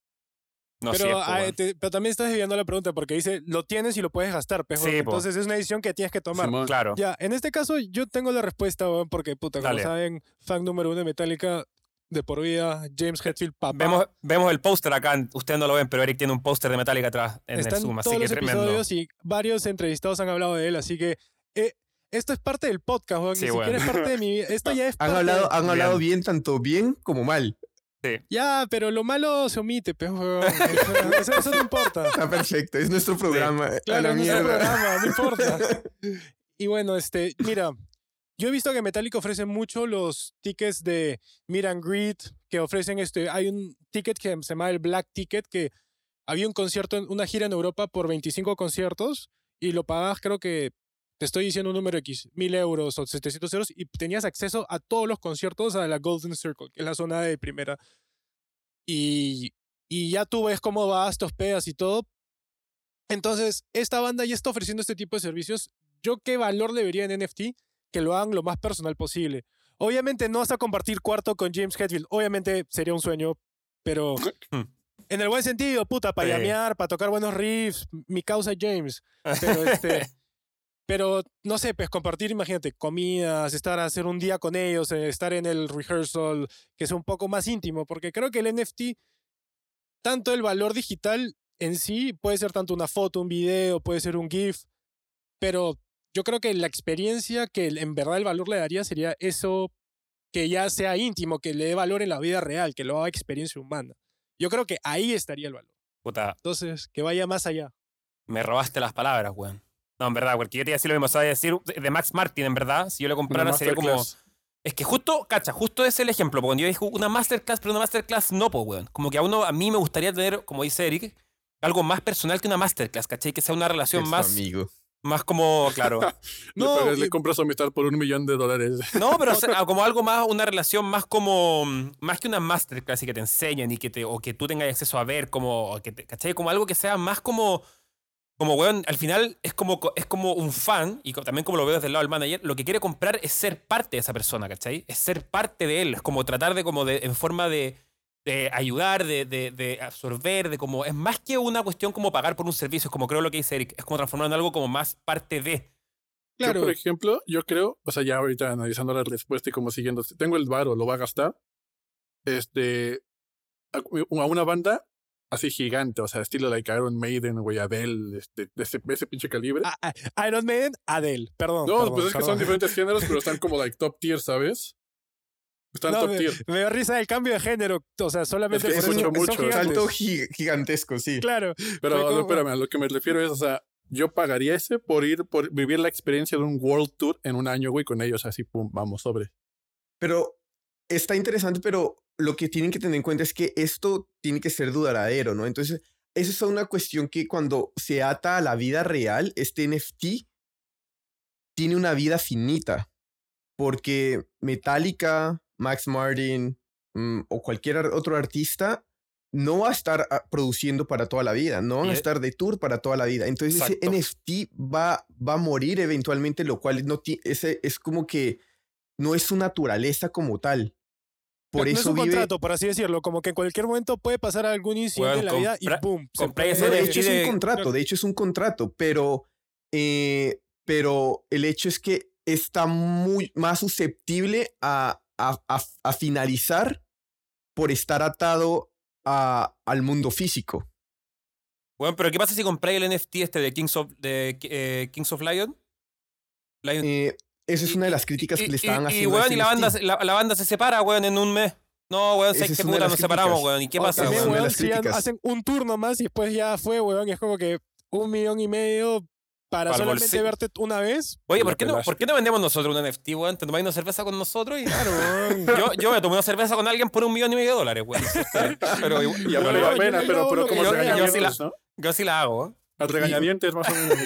No 0.81 0.93
pero, 0.93 1.05
sé, 1.07 1.11
ah, 1.13 1.45
te- 1.57 1.75
pero 1.75 1.91
también 1.91 2.13
estás 2.13 2.29
desviando 2.29 2.57
la 2.57 2.65
pregunta 2.65 2.93
porque 2.93 3.15
dice, 3.15 3.43
lo 3.47 3.65
tienes 3.65 3.97
y 3.97 4.01
lo 4.03 4.11
puedes 4.11 4.33
gastar, 4.33 4.65
pejo. 4.65 4.85
Sí, 4.85 4.91
po. 5.03 5.11
Entonces 5.11 5.35
es 5.35 5.47
una 5.47 5.55
decisión 5.57 5.83
que 5.83 5.93
tienes 5.93 6.13
que 6.13 6.21
tomar. 6.21 6.47
Simón. 6.47 6.67
claro. 6.67 6.95
Ya, 6.97 7.17
en 7.19 7.33
este 7.33 7.51
caso 7.51 7.79
yo 7.81 8.07
tengo 8.07 8.31
la 8.31 8.43
respuesta, 8.43 8.87
porque, 9.11 9.35
puta, 9.35 9.59
como 9.59 9.71
Dale. 9.71 9.83
saben, 9.83 10.23
fan 10.41 10.65
número 10.65 10.91
uno 10.91 10.99
de 11.01 11.05
Metallica 11.05 11.65
de 12.11 12.23
por 12.23 12.41
vida, 12.41 12.87
James 12.97 13.25
Hetfield, 13.25 13.55
papá. 13.59 13.77
Vemos, 13.79 14.07
vemos 14.23 14.51
el 14.51 14.61
póster 14.61 14.93
acá, 14.93 15.15
ustedes 15.35 15.61
no 15.61 15.67
lo 15.67 15.75
ven, 15.75 15.89
pero 15.89 16.03
Eric 16.03 16.17
tiene 16.19 16.33
un 16.33 16.43
póster 16.43 16.71
de 16.71 16.77
Metallica 16.77 17.09
atrás 17.09 17.41
en 17.47 17.61
Está 17.61 17.77
el 17.77 17.77
en 17.77 17.83
Zoom, 17.83 17.99
así 17.99 18.05
todos 18.09 18.17
que 18.17 18.25
los 18.25 18.31
tremendo. 18.33 18.63
episodios 18.63 18.93
y 18.93 19.09
varios 19.23 19.67
entrevistados 19.67 20.21
han 20.21 20.29
hablado 20.29 20.55
de 20.55 20.69
él, 20.69 20.77
así 20.77 20.97
que 20.97 21.19
eh, 21.55 21.73
esto 22.11 22.33
es 22.33 22.39
parte 22.39 22.67
del 22.69 22.81
podcast, 22.81 23.21
weón, 23.23 23.37
Sí, 23.37 23.45
ni 23.47 23.51
siquiera 23.51 23.77
es 23.79 23.85
parte 23.85 24.09
de 24.11 24.19
mi... 24.19 24.39
Esto 24.41 24.73
ya 24.73 24.89
es 24.89 24.95
Han 24.99 25.09
parte 25.09 25.17
hablado, 25.19 25.49
de- 25.49 25.57
han 25.57 25.69
hablado 25.71 25.99
bien, 25.99 26.23
tanto 26.23 26.59
bien 26.59 26.95
como 27.03 27.25
mal. 27.25 27.59
Ya, 28.31 28.65
pero 28.71 28.91
lo 28.91 29.05
malo 29.05 29.49
se 29.51 29.61
omite, 29.61 29.93
weón. 30.01 30.43
Eso, 31.21 31.51
no 31.51 31.61
importa. 31.61 32.07
Está 32.09 32.31
perfecto, 32.31 32.79
es 32.79 32.89
nuestro 32.89 33.19
programa. 33.19 33.67
a 33.67 33.81
Claro, 33.81 34.11
es 34.11 34.15
mierda. 34.17 34.41
programa, 34.43 34.97
no 35.01 35.07
importa. 35.07 35.59
Y 36.61 36.67
bueno, 36.67 36.97
este, 36.97 37.35
mira, 37.45 37.71
yo 38.39 38.49
he 38.49 38.51
visto 38.51 38.73
que 38.73 38.83
Metallica 38.83 39.19
ofrece 39.19 39.45
mucho 39.45 39.87
los 39.87 40.35
tickets 40.43 40.83
de 40.83 41.21
Meet 41.49 41.65
and 41.65 41.85
Greet, 41.85 42.23
que 42.49 42.61
ofrecen 42.61 42.99
este, 42.99 43.29
hay 43.29 43.49
un 43.49 43.77
ticket 43.91 44.19
que 44.19 44.37
se 44.43 44.49
llama 44.51 44.71
el 44.71 44.79
Black 44.79 45.09
Ticket, 45.13 45.47
que 45.49 45.71
había 46.27 46.47
un 46.47 46.53
concierto, 46.53 47.05
una 47.09 47.27
gira 47.27 47.47
en 47.47 47.53
Europa 47.53 47.87
por 47.87 48.09
25 48.09 48.57
conciertos 48.57 49.31
y 49.61 49.73
lo 49.73 49.85
pagabas 49.85 50.21
creo 50.21 50.39
que, 50.39 50.71
te 51.19 51.27
estoy 51.27 51.47
diciendo 51.47 51.71
un 51.71 51.77
número 51.77 51.99
X, 51.99 52.29
1000 52.35 52.55
euros 52.55 52.97
o 52.97 53.05
700 53.05 53.53
euros 53.53 53.73
y 53.75 53.87
tenías 53.87 54.25
acceso 54.25 54.67
a 54.69 54.79
todos 54.79 55.09
los 55.09 55.19
conciertos 55.19 55.75
a 55.75 55.89
la 55.89 55.99
Golden 55.99 56.37
Circle, 56.37 56.69
que 56.73 56.81
es 56.81 56.87
la 56.87 56.95
zona 56.95 57.21
de 57.23 57.37
primera. 57.39 57.77
Y, 58.87 59.51
y 59.89 60.11
ya 60.11 60.27
tú 60.27 60.45
ves 60.45 60.61
cómo 60.61 60.87
vas, 60.87 61.19
te 61.19 61.25
hospedas 61.25 61.67
y 61.67 61.75
todo, 61.75 62.07
entonces, 63.09 63.65
esta 63.73 64.01
banda 64.01 64.25
ya 64.27 64.35
está 64.35 64.51
ofreciendo 64.51 64.83
este 64.83 64.95
tipo 64.95 65.17
de 65.17 65.21
servicios. 65.21 65.71
¿Yo 66.03 66.19
qué 66.19 66.37
valor 66.37 66.73
le 66.73 66.85
vería 66.85 67.05
en 67.05 67.19
NFT? 67.19 67.57
Que 67.91 68.01
lo 68.01 68.15
hagan 68.17 68.35
lo 68.35 68.43
más 68.43 68.59
personal 68.59 68.97
posible. 68.97 69.45
Obviamente 69.79 70.29
no 70.29 70.41
vas 70.41 70.51
a 70.51 70.59
compartir 70.59 71.01
cuarto 71.01 71.37
con 71.37 71.53
James 71.53 71.79
Hetfield. 71.79 72.07
Obviamente 72.11 72.67
sería 72.69 72.95
un 72.95 73.01
sueño, 73.01 73.39
pero 73.83 74.17
en 75.09 75.21
el 75.21 75.29
buen 75.29 75.43
sentido, 75.43 75.87
puta, 75.87 76.13
para 76.13 76.29
llamear, 76.29 76.77
para 76.77 76.89
tocar 76.89 77.11
buenos 77.11 77.33
riffs, 77.35 77.87
mi 78.07 78.23
causa 78.23 78.53
James. 78.59 79.03
Pero 79.41 79.65
este... 79.65 80.07
Pero, 80.89 81.23
no 81.45 81.59
sé, 81.59 81.75
pues 81.75 81.91
compartir, 81.91 82.31
imagínate, 82.31 82.73
comidas, 82.73 83.53
estar 83.53 83.79
a 83.79 83.85
hacer 83.85 84.07
un 84.07 84.19
día 84.19 84.39
con 84.39 84.57
ellos, 84.57 84.91
eh, 84.91 85.09
estar 85.09 85.35
en 85.35 85.45
el 85.45 85.69
rehearsal, 85.69 86.49
que 86.79 86.85
es 86.85 86.93
un 86.93 87.05
poco 87.05 87.29
más 87.29 87.47
íntimo, 87.47 87.85
porque 87.85 88.11
creo 88.11 88.31
que 88.31 88.39
el 88.39 88.55
NFT, 88.55 88.97
tanto 90.01 90.33
el 90.33 90.41
valor 90.41 90.73
digital 90.73 91.37
en 91.59 91.77
sí, 91.77 92.15
puede 92.15 92.39
ser 92.39 92.53
tanto 92.53 92.73
una 92.73 92.89
foto, 92.89 93.21
un 93.21 93.29
video, 93.29 93.81
puede 93.81 94.01
ser 94.01 94.17
un 94.17 94.31
GIF, 94.31 94.63
pero 95.39 95.79
yo 96.15 96.25
creo 96.25 96.41
que 96.41 96.53
la 96.55 96.67
experiencia 96.67 97.47
que 97.47 97.69
en 97.69 97.95
verdad 97.95 98.17
el 98.17 98.25
valor 98.25 98.49
le 98.49 98.57
daría 98.57 98.85
sería 98.85 99.15
eso 99.19 99.71
que 100.33 100.49
ya 100.49 100.69
sea 100.71 100.97
íntimo, 100.97 101.39
que 101.39 101.55
le 101.55 101.65
dé 101.67 101.75
valor 101.75 102.03
en 102.03 102.11
la 102.11 102.19
vida 102.19 102.41
real, 102.41 102.75
que 102.75 102.85
lo 102.85 102.99
haga 102.99 103.09
experiencia 103.09 103.61
humana. 103.61 103.95
Yo 104.39 104.51
creo 104.51 104.67
que 104.67 104.79
ahí 104.85 105.15
estaría 105.15 105.49
el 105.49 105.55
valor. 105.55 105.73
Puta, 106.03 106.35
Entonces, 106.37 106.89
que 106.89 107.03
vaya 107.03 107.27
más 107.27 107.47
allá. 107.47 107.71
me 108.27 108.43
robaste 108.43 108.81
las 108.81 108.93
palabras, 108.93 109.33
weón. 109.35 109.63
No, 109.99 110.07
en 110.07 110.15
verdad, 110.15 110.37
porque 110.37 110.59
yo 110.59 110.65
te 110.65 110.71
iba 110.71 110.75
a 110.75 110.79
decir 110.79 110.91
lo 110.91 110.95
mismo. 110.95 111.07
O 111.07 111.09
sea, 111.09 111.23
decir 111.23 111.57
de 111.65 111.91
Max 111.91 112.15
Martin, 112.15 112.45
en 112.45 112.55
verdad, 112.55 112.89
si 112.89 113.03
yo 113.03 113.09
le 113.09 113.17
comprara 113.17 113.53
sería 113.53 113.75
como. 113.75 114.01
Es 114.65 114.75
que 114.75 114.85
justo, 114.85 115.27
cacha, 115.29 115.53
justo 115.53 115.85
es 115.85 115.99
el 115.99 116.09
ejemplo. 116.09 116.41
porque 116.41 116.49
Cuando 116.49 116.63
yo 116.63 116.69
dije 116.69 116.85
una 116.85 117.09
masterclass, 117.09 117.59
pero 117.59 117.73
una 117.73 117.81
masterclass 117.81 118.33
no, 118.33 118.51
pues, 118.51 118.65
weón. 118.67 118.89
Como 118.93 119.11
que 119.11 119.19
a 119.19 119.23
uno, 119.23 119.45
a 119.45 119.53
mí 119.53 119.71
me 119.71 119.79
gustaría 119.79 120.13
tener, 120.13 120.45
como 120.45 120.63
dice 120.63 120.87
Eric, 120.87 121.17
algo 121.61 121.83
más 121.83 122.01
personal 122.01 122.41
que 122.41 122.47
una 122.47 122.57
masterclass, 122.57 123.09
¿cachai? 123.09 123.33
Que 123.33 123.41
sea 123.41 123.55
una 123.55 123.67
relación 123.67 124.05
Es 124.05 124.09
más, 124.09 124.31
amigo. 124.31 124.71
Más 125.03 125.25
como, 125.25 125.71
claro. 125.75 126.01
No, 126.55 126.91
le 126.91 127.07
y- 127.07 127.09
compras 127.09 127.37
su 127.37 127.43
amistad 127.43 127.71
por 127.73 127.87
un 127.87 127.97
millón 127.99 128.27
de 128.27 128.37
dólares. 128.37 128.81
No, 128.95 129.17
pero 129.19 129.33
como 129.67 129.85
algo 129.85 130.03
más, 130.03 130.27
una 130.29 130.45
relación 130.45 130.85
más 130.85 131.07
como, 131.07 131.65
más 132.01 132.19
que 132.21 132.29
una 132.29 132.41
masterclass 132.41 133.03
y 133.03 133.07
que 133.07 133.15
te 133.15 133.21
enseñen 133.21 133.71
y 133.71 133.77
que 133.79 133.91
te, 133.91 134.05
o 134.05 134.19
que 134.19 134.35
tú 134.35 134.47
tengas 134.47 134.69
acceso 134.69 134.99
a 134.99 135.05
ver, 135.05 135.31
como, 135.31 135.79
que 135.83 135.93
te- 135.93 136.05
¿cachai? 136.07 136.35
Como 136.35 136.51
algo 136.51 136.67
que 136.67 136.75
sea 136.75 136.97
más 136.97 137.21
como, 137.21 137.63
como, 138.37 138.55
weón, 138.55 138.85
al 138.87 138.97
final 138.97 139.39
es 139.43 139.55
como, 139.55 139.81
es 139.97 140.07
como 140.07 140.33
un 140.33 140.53
fan, 140.53 141.01
y 141.05 141.13
también 141.13 141.45
como 141.45 141.59
lo 141.59 141.67
veo 141.67 141.75
desde 141.77 141.87
el 141.89 141.93
lado 141.93 142.03
del 142.03 142.09
manager, 142.11 142.41
lo 142.45 142.55
que 142.57 142.65
quiere 142.65 142.81
comprar 142.81 143.19
es 143.23 143.33
ser 143.33 143.65
parte 143.67 143.97
de 143.97 144.01
esa 144.01 144.13
persona, 144.13 144.49
¿cachai? 144.49 144.85
Es 144.89 144.99
ser 144.99 145.29
parte 145.29 145.67
de 145.67 145.83
él, 145.83 145.95
es 145.95 146.03
como 146.03 146.25
tratar 146.25 146.55
de, 146.55 146.63
como 146.65 146.85
de, 146.85 147.01
en 147.03 147.15
forma 147.15 147.49
de, 147.49 147.77
de 148.29 148.51
ayudar, 148.53 149.07
de, 149.07 149.25
de, 149.25 149.51
de 149.51 149.81
absorber, 149.81 150.51
de 150.51 150.59
como, 150.59 150.85
es 150.85 150.93
más 150.93 151.19
que 151.19 151.39
una 151.39 151.63
cuestión 151.63 151.93
como 151.93 152.13
pagar 152.13 152.37
por 152.37 152.45
un 152.45 152.53
servicio, 152.53 152.89
es 152.89 152.93
como 152.93 153.07
creo 153.07 153.23
lo 153.23 153.31
que 153.31 153.39
dice 153.39 153.57
Eric, 153.57 153.75
es 153.77 153.85
como 153.85 153.97
transformar 153.97 154.27
en 154.27 154.35
algo 154.35 154.53
como 154.53 154.69
más 154.69 154.97
parte 155.05 155.41
de. 155.41 155.73
Claro. 156.39 156.61
Yo, 156.61 156.67
por 156.67 156.71
ejemplo, 156.71 157.23
yo 157.27 157.43
creo, 157.43 157.79
o 157.83 157.91
sea, 157.91 158.03
ya 158.03 158.17
ahorita 158.19 158.53
analizando 158.53 158.93
la 158.93 159.03
respuesta 159.03 159.49
y 159.49 159.53
como 159.53 159.71
siguiendo, 159.71 160.03
si 160.03 160.15
tengo 160.17 160.37
el 160.37 160.47
varo, 160.47 160.77
lo 160.77 160.87
va 160.87 160.95
a 160.95 160.99
gastar. 160.99 161.37
Este, 162.27 163.01
a, 163.73 163.79
a 163.79 164.27
una 164.27 164.45
banda 164.45 164.87
así 165.31 165.51
gigante, 165.51 166.03
o 166.03 166.09
sea, 166.09 166.21
estilo 166.21 166.51
like 166.51 166.71
Iron 166.71 166.99
Maiden, 166.99 167.41
güey, 167.41 167.59
Adele, 167.59 168.19
este, 168.19 168.51
de 168.55 168.63
ese, 168.63 168.81
ese 168.89 169.07
pinche 169.07 169.29
calibre. 169.29 169.63
Ah, 169.65 169.93
ah, 170.17 170.29
Iron 170.29 170.45
Maiden, 170.45 170.73
Adele. 170.87 171.29
Perdón. 171.37 171.67
no, 171.67 171.79
perdón, 171.79 171.95
pues 171.95 172.07
es 172.07 172.13
que 172.13 172.19
perdón. 172.19 172.31
son 172.31 172.39
diferentes 172.39 172.75
géneros, 172.75 173.05
pero 173.07 173.19
están 173.19 173.39
como 173.39 173.57
like 173.59 173.77
top 173.77 173.99
tier, 173.99 174.21
¿sabes? 174.21 174.78
Están 175.75 175.93
No, 175.93 176.01
top 176.01 176.11
me, 176.11 176.19
tier. 176.19 176.33
me 176.47 176.61
da 176.61 176.71
risa 176.71 176.99
el 176.99 177.07
cambio 177.07 177.33
de 177.35 177.41
género. 177.41 177.85
O 178.01 178.11
sea, 178.11 178.25
solamente 178.25 178.69
Es 178.69 178.75
que 178.75 178.81
por 178.81 178.91
es 178.91 178.97
eso 178.99 179.11
mucho, 179.11 179.33
son 179.35 179.45
mucho. 179.47 179.53
Salto 179.53 179.87
gi- 179.89 180.27
gigantesco, 180.35 180.99
sí. 180.99 181.21
Claro. 181.21 181.55
Pero 181.81 181.97
fue 181.97 182.05
no, 182.05 182.09
como- 182.09 182.21
espérame, 182.21 182.47
a 182.49 182.57
lo 182.57 182.69
que 182.69 182.79
me 182.79 182.89
refiero 182.89 183.23
es, 183.25 183.31
o 183.31 183.37
sea, 183.37 183.63
yo 183.91 184.13
pagaría 184.13 184.55
ese 184.55 184.79
por 184.79 185.05
ir, 185.05 185.25
por 185.27 185.53
vivir 185.53 185.79
la 185.79 185.89
experiencia 185.89 186.37
de 186.39 186.45
un 186.45 186.59
World 186.61 186.91
Tour 186.97 187.21
en 187.23 187.37
un 187.37 187.49
año, 187.49 187.71
güey, 187.71 187.85
con 187.85 188.01
ellos, 188.03 188.25
así, 188.25 188.45
pum, 188.45 188.71
vamos, 188.73 189.03
sobre. 189.03 189.31
Pero 189.99 190.39
está 190.89 191.17
interesante, 191.17 191.61
pero 191.61 192.03
lo 192.19 192.35
que 192.37 192.49
tienen 192.49 192.71
que 192.71 192.79
tener 192.79 192.97
en 192.97 193.03
cuenta 193.03 193.23
es 193.23 193.33
que 193.35 193.53
esto 193.57 194.09
tiene 194.23 194.41
que 194.41 194.51
ser 194.51 194.73
duradero, 194.73 195.35
¿no? 195.35 195.47
Entonces, 195.47 195.81
esa 196.15 196.31
es 196.31 196.43
una 196.43 196.65
cuestión 196.67 197.09
que 197.09 197.27
cuando 197.29 197.73
se 197.77 198.03
ata 198.03 198.37
a 198.37 198.41
la 198.41 198.57
vida 198.57 198.83
real, 198.85 199.33
este 199.37 199.69
NFT 199.69 200.27
tiene 201.57 201.77
una 201.77 201.95
vida 201.95 202.19
finita. 202.19 202.89
Porque 203.57 204.23
Metallica, 204.41 205.41
Max 205.59 205.87
Martin 205.89 206.59
mm, 206.95 207.21
o 207.29 207.43
cualquier 207.43 207.77
otro 207.87 208.17
artista 208.17 208.85
no 209.31 209.59
va 209.59 209.69
a 209.69 209.73
estar 209.73 210.07
ah, 210.11 210.25
produciendo 210.31 210.87
para 210.87 211.07
toda 211.07 211.23
la 211.23 211.33
vida, 211.33 211.61
no 211.61 211.79
van 211.81 211.91
a 211.91 211.93
estar 211.93 212.19
de 212.21 212.33
tour 212.33 212.59
para 212.59 212.79
toda 212.79 212.97
la 212.97 213.05
vida. 213.05 213.27
Entonces 213.27 213.61
Exacto. 213.61 213.79
ese 213.83 213.91
NFT 213.99 214.51
va, 214.59 215.07
va 215.27 215.35
a 215.35 215.37
morir 215.37 215.81
eventualmente, 215.81 216.45
lo 216.45 216.61
cual 216.61 216.87
no 216.87 216.99
ti- 217.01 217.21
ese 217.25 217.61
es 217.63 217.79
como 217.79 218.07
que 218.07 218.39
no 218.99 219.15
es 219.15 219.23
su 219.25 219.37
naturaleza 219.37 220.09
como 220.09 220.39
tal. 220.41 220.75
Por 221.53 221.67
no 221.67 221.71
eso 221.73 221.81
es 221.81 221.87
un 221.87 221.95
vive. 221.95 222.07
contrato, 222.09 222.39
por 222.41 222.53
así 222.53 222.67
decirlo. 222.69 223.01
Como 223.03 223.21
que 223.21 223.31
en 223.31 223.35
cualquier 223.35 223.67
momento 223.67 223.99
puede 223.99 224.19
pasar 224.19 224.47
algún 224.47 224.77
incidente 224.79 225.17
Weón, 225.17 225.19
en 225.21 225.25
la 225.27 225.33
vida 225.35 225.57
y 225.61 225.69
¡boom! 225.83 226.09
se 226.15 226.29
puede- 226.31 226.51
ese 226.53 226.65
No, 226.67 226.71
de 226.71 226.77
NFT 226.83 226.91
hecho 226.91 227.01
es 227.01 227.07
de- 227.07 227.23
un 227.25 227.31
contrato, 227.31 227.73
de 227.73 227.81
hecho 227.81 227.95
es 227.97 228.05
un 228.05 228.13
contrato, 228.15 228.75
pero, 228.79 229.25
eh, 229.73 230.41
pero 230.67 231.25
el 231.31 231.45
hecho 231.45 231.69
es 231.69 231.79
que 231.79 232.11
está 232.27 232.67
muy 232.67 233.31
más 233.35 233.61
susceptible 233.61 234.51
a, 234.63 235.01
a, 235.19 235.41
a- 235.49 235.63
a 235.83 235.93
finalizar 235.93 236.83
por 237.55 237.71
estar 237.73 238.03
atado 238.03 238.71
a, 239.07 239.55
al 239.67 239.83
mundo 239.83 240.11
físico. 240.11 240.69
Bueno, 241.79 241.97
pero 241.97 242.11
¿qué 242.11 242.19
pasa 242.19 242.35
si 242.35 242.43
compráis 242.43 242.81
el 242.83 242.91
NFT 242.95 243.17
este 243.17 243.41
de 243.41 243.53
Kings 243.53 243.77
of, 243.77 243.91
de, 243.99 244.39
eh, 244.43 244.91
Kings 244.93 245.13
of 245.13 245.21
Lion? 245.23 245.57
Lion- 246.65 246.85
Eh, 246.85 247.17
esa 247.49 247.65
es 247.65 247.71
Y- 247.73 247.77
una 247.77 247.87
de 247.87 247.91
las 247.93 248.05
críticas 248.05 248.41
y, 248.41 248.45
que 248.45 248.49
le 248.51 248.55
y- 248.55 248.57
estaban 248.57 248.83
y, 248.85 248.87
haciendo. 248.87 249.17
a 249.17 249.21
weón, 249.21 249.33
y 249.33 249.37
la 249.37 249.45
banda, 249.47 249.71
la, 249.81 249.99
la 250.05 250.15
banda 250.15 250.35
se 250.37 250.45
separa, 250.45 250.83
weón, 250.83 251.05
en 251.05 251.17
un 251.19 251.33
mes. 251.33 251.57
No, 251.91 252.17
weón, 252.17 252.35
sé 252.35 252.47
de 252.49 252.65
puta 252.65 252.81
nos 252.89 252.99
separamos, 252.99 253.43
weón. 253.43 253.63
¿Y 253.63 253.69
qué 253.69 253.79
pasa, 253.81 254.09
weón, 254.11 254.51
si 254.51 254.71
hacen 254.73 255.19
un 255.23 255.43
turno 255.43 255.77
más 255.79 256.01
y 256.01 256.05
después 256.05 256.35
ya 256.35 256.59
fue, 256.59 256.81
weón. 256.81 257.09
y 257.09 257.13
Es 257.13 257.19
como 257.19 257.39
que 257.39 257.59
un 257.91 258.11
millón 258.11 258.41
y 258.41 258.49
medio 258.49 259.07
para 259.49 259.71
Pa'l 259.71 259.79
solamente 259.79 260.05
bolsillo. 260.05 260.23
verte 260.25 260.49
una 260.59 260.81
vez. 260.81 261.19
Oye, 261.27 261.43
¿por 261.43 261.57
qué, 261.57 261.65
no. 261.67 261.81
¿por 261.83 261.97
qué 261.97 262.05
no 262.07 262.15
vendemos 262.15 262.41
nosotros 262.41 262.77
un 262.77 262.83
NFT, 262.87 263.09
weón? 263.15 263.37
Te 263.37 263.47
tomáis 263.47 263.63
una 263.63 263.73
cerveza 263.73 264.05
con 264.05 264.19
nosotros 264.19 264.61
y 264.61 264.65
Claro, 264.65 264.91
weón. 264.91 265.47
yo, 265.47 265.73
yo 265.81 265.93
me 265.93 266.01
tomé 266.01 266.15
una 266.15 266.23
cerveza 266.23 266.55
con 266.55 266.69
alguien 266.69 266.89
por 266.91 267.05
un 267.05 267.13
millón 267.13 267.33
y 267.33 267.37
medio 267.37 267.51
de 267.53 267.57
dólares, 267.57 267.85
weón. 267.87 268.05
Pero 268.81 269.03
igual- 269.03 269.23
Ya 269.25 269.41
yo, 269.41 269.45
vale 269.47 269.61
no, 269.61 269.73
yo 269.73 269.79
pena, 269.79 270.03
pero, 270.07 270.29
pero 270.29 270.47
como 270.47 270.63
yo- 270.63 270.71
yo 270.71 270.73
regañadientes, 270.73 271.13
sí 271.15 271.21
la- 271.21 271.47
¿no? 271.47 271.53
yo 271.77 271.93
sí 271.93 272.05
la 272.05 272.21
hago. 272.21 272.55
A 272.81 272.87
regañadientes, 272.87 273.53
más 273.55 273.69
o 273.69 273.75
menos. 273.75 273.99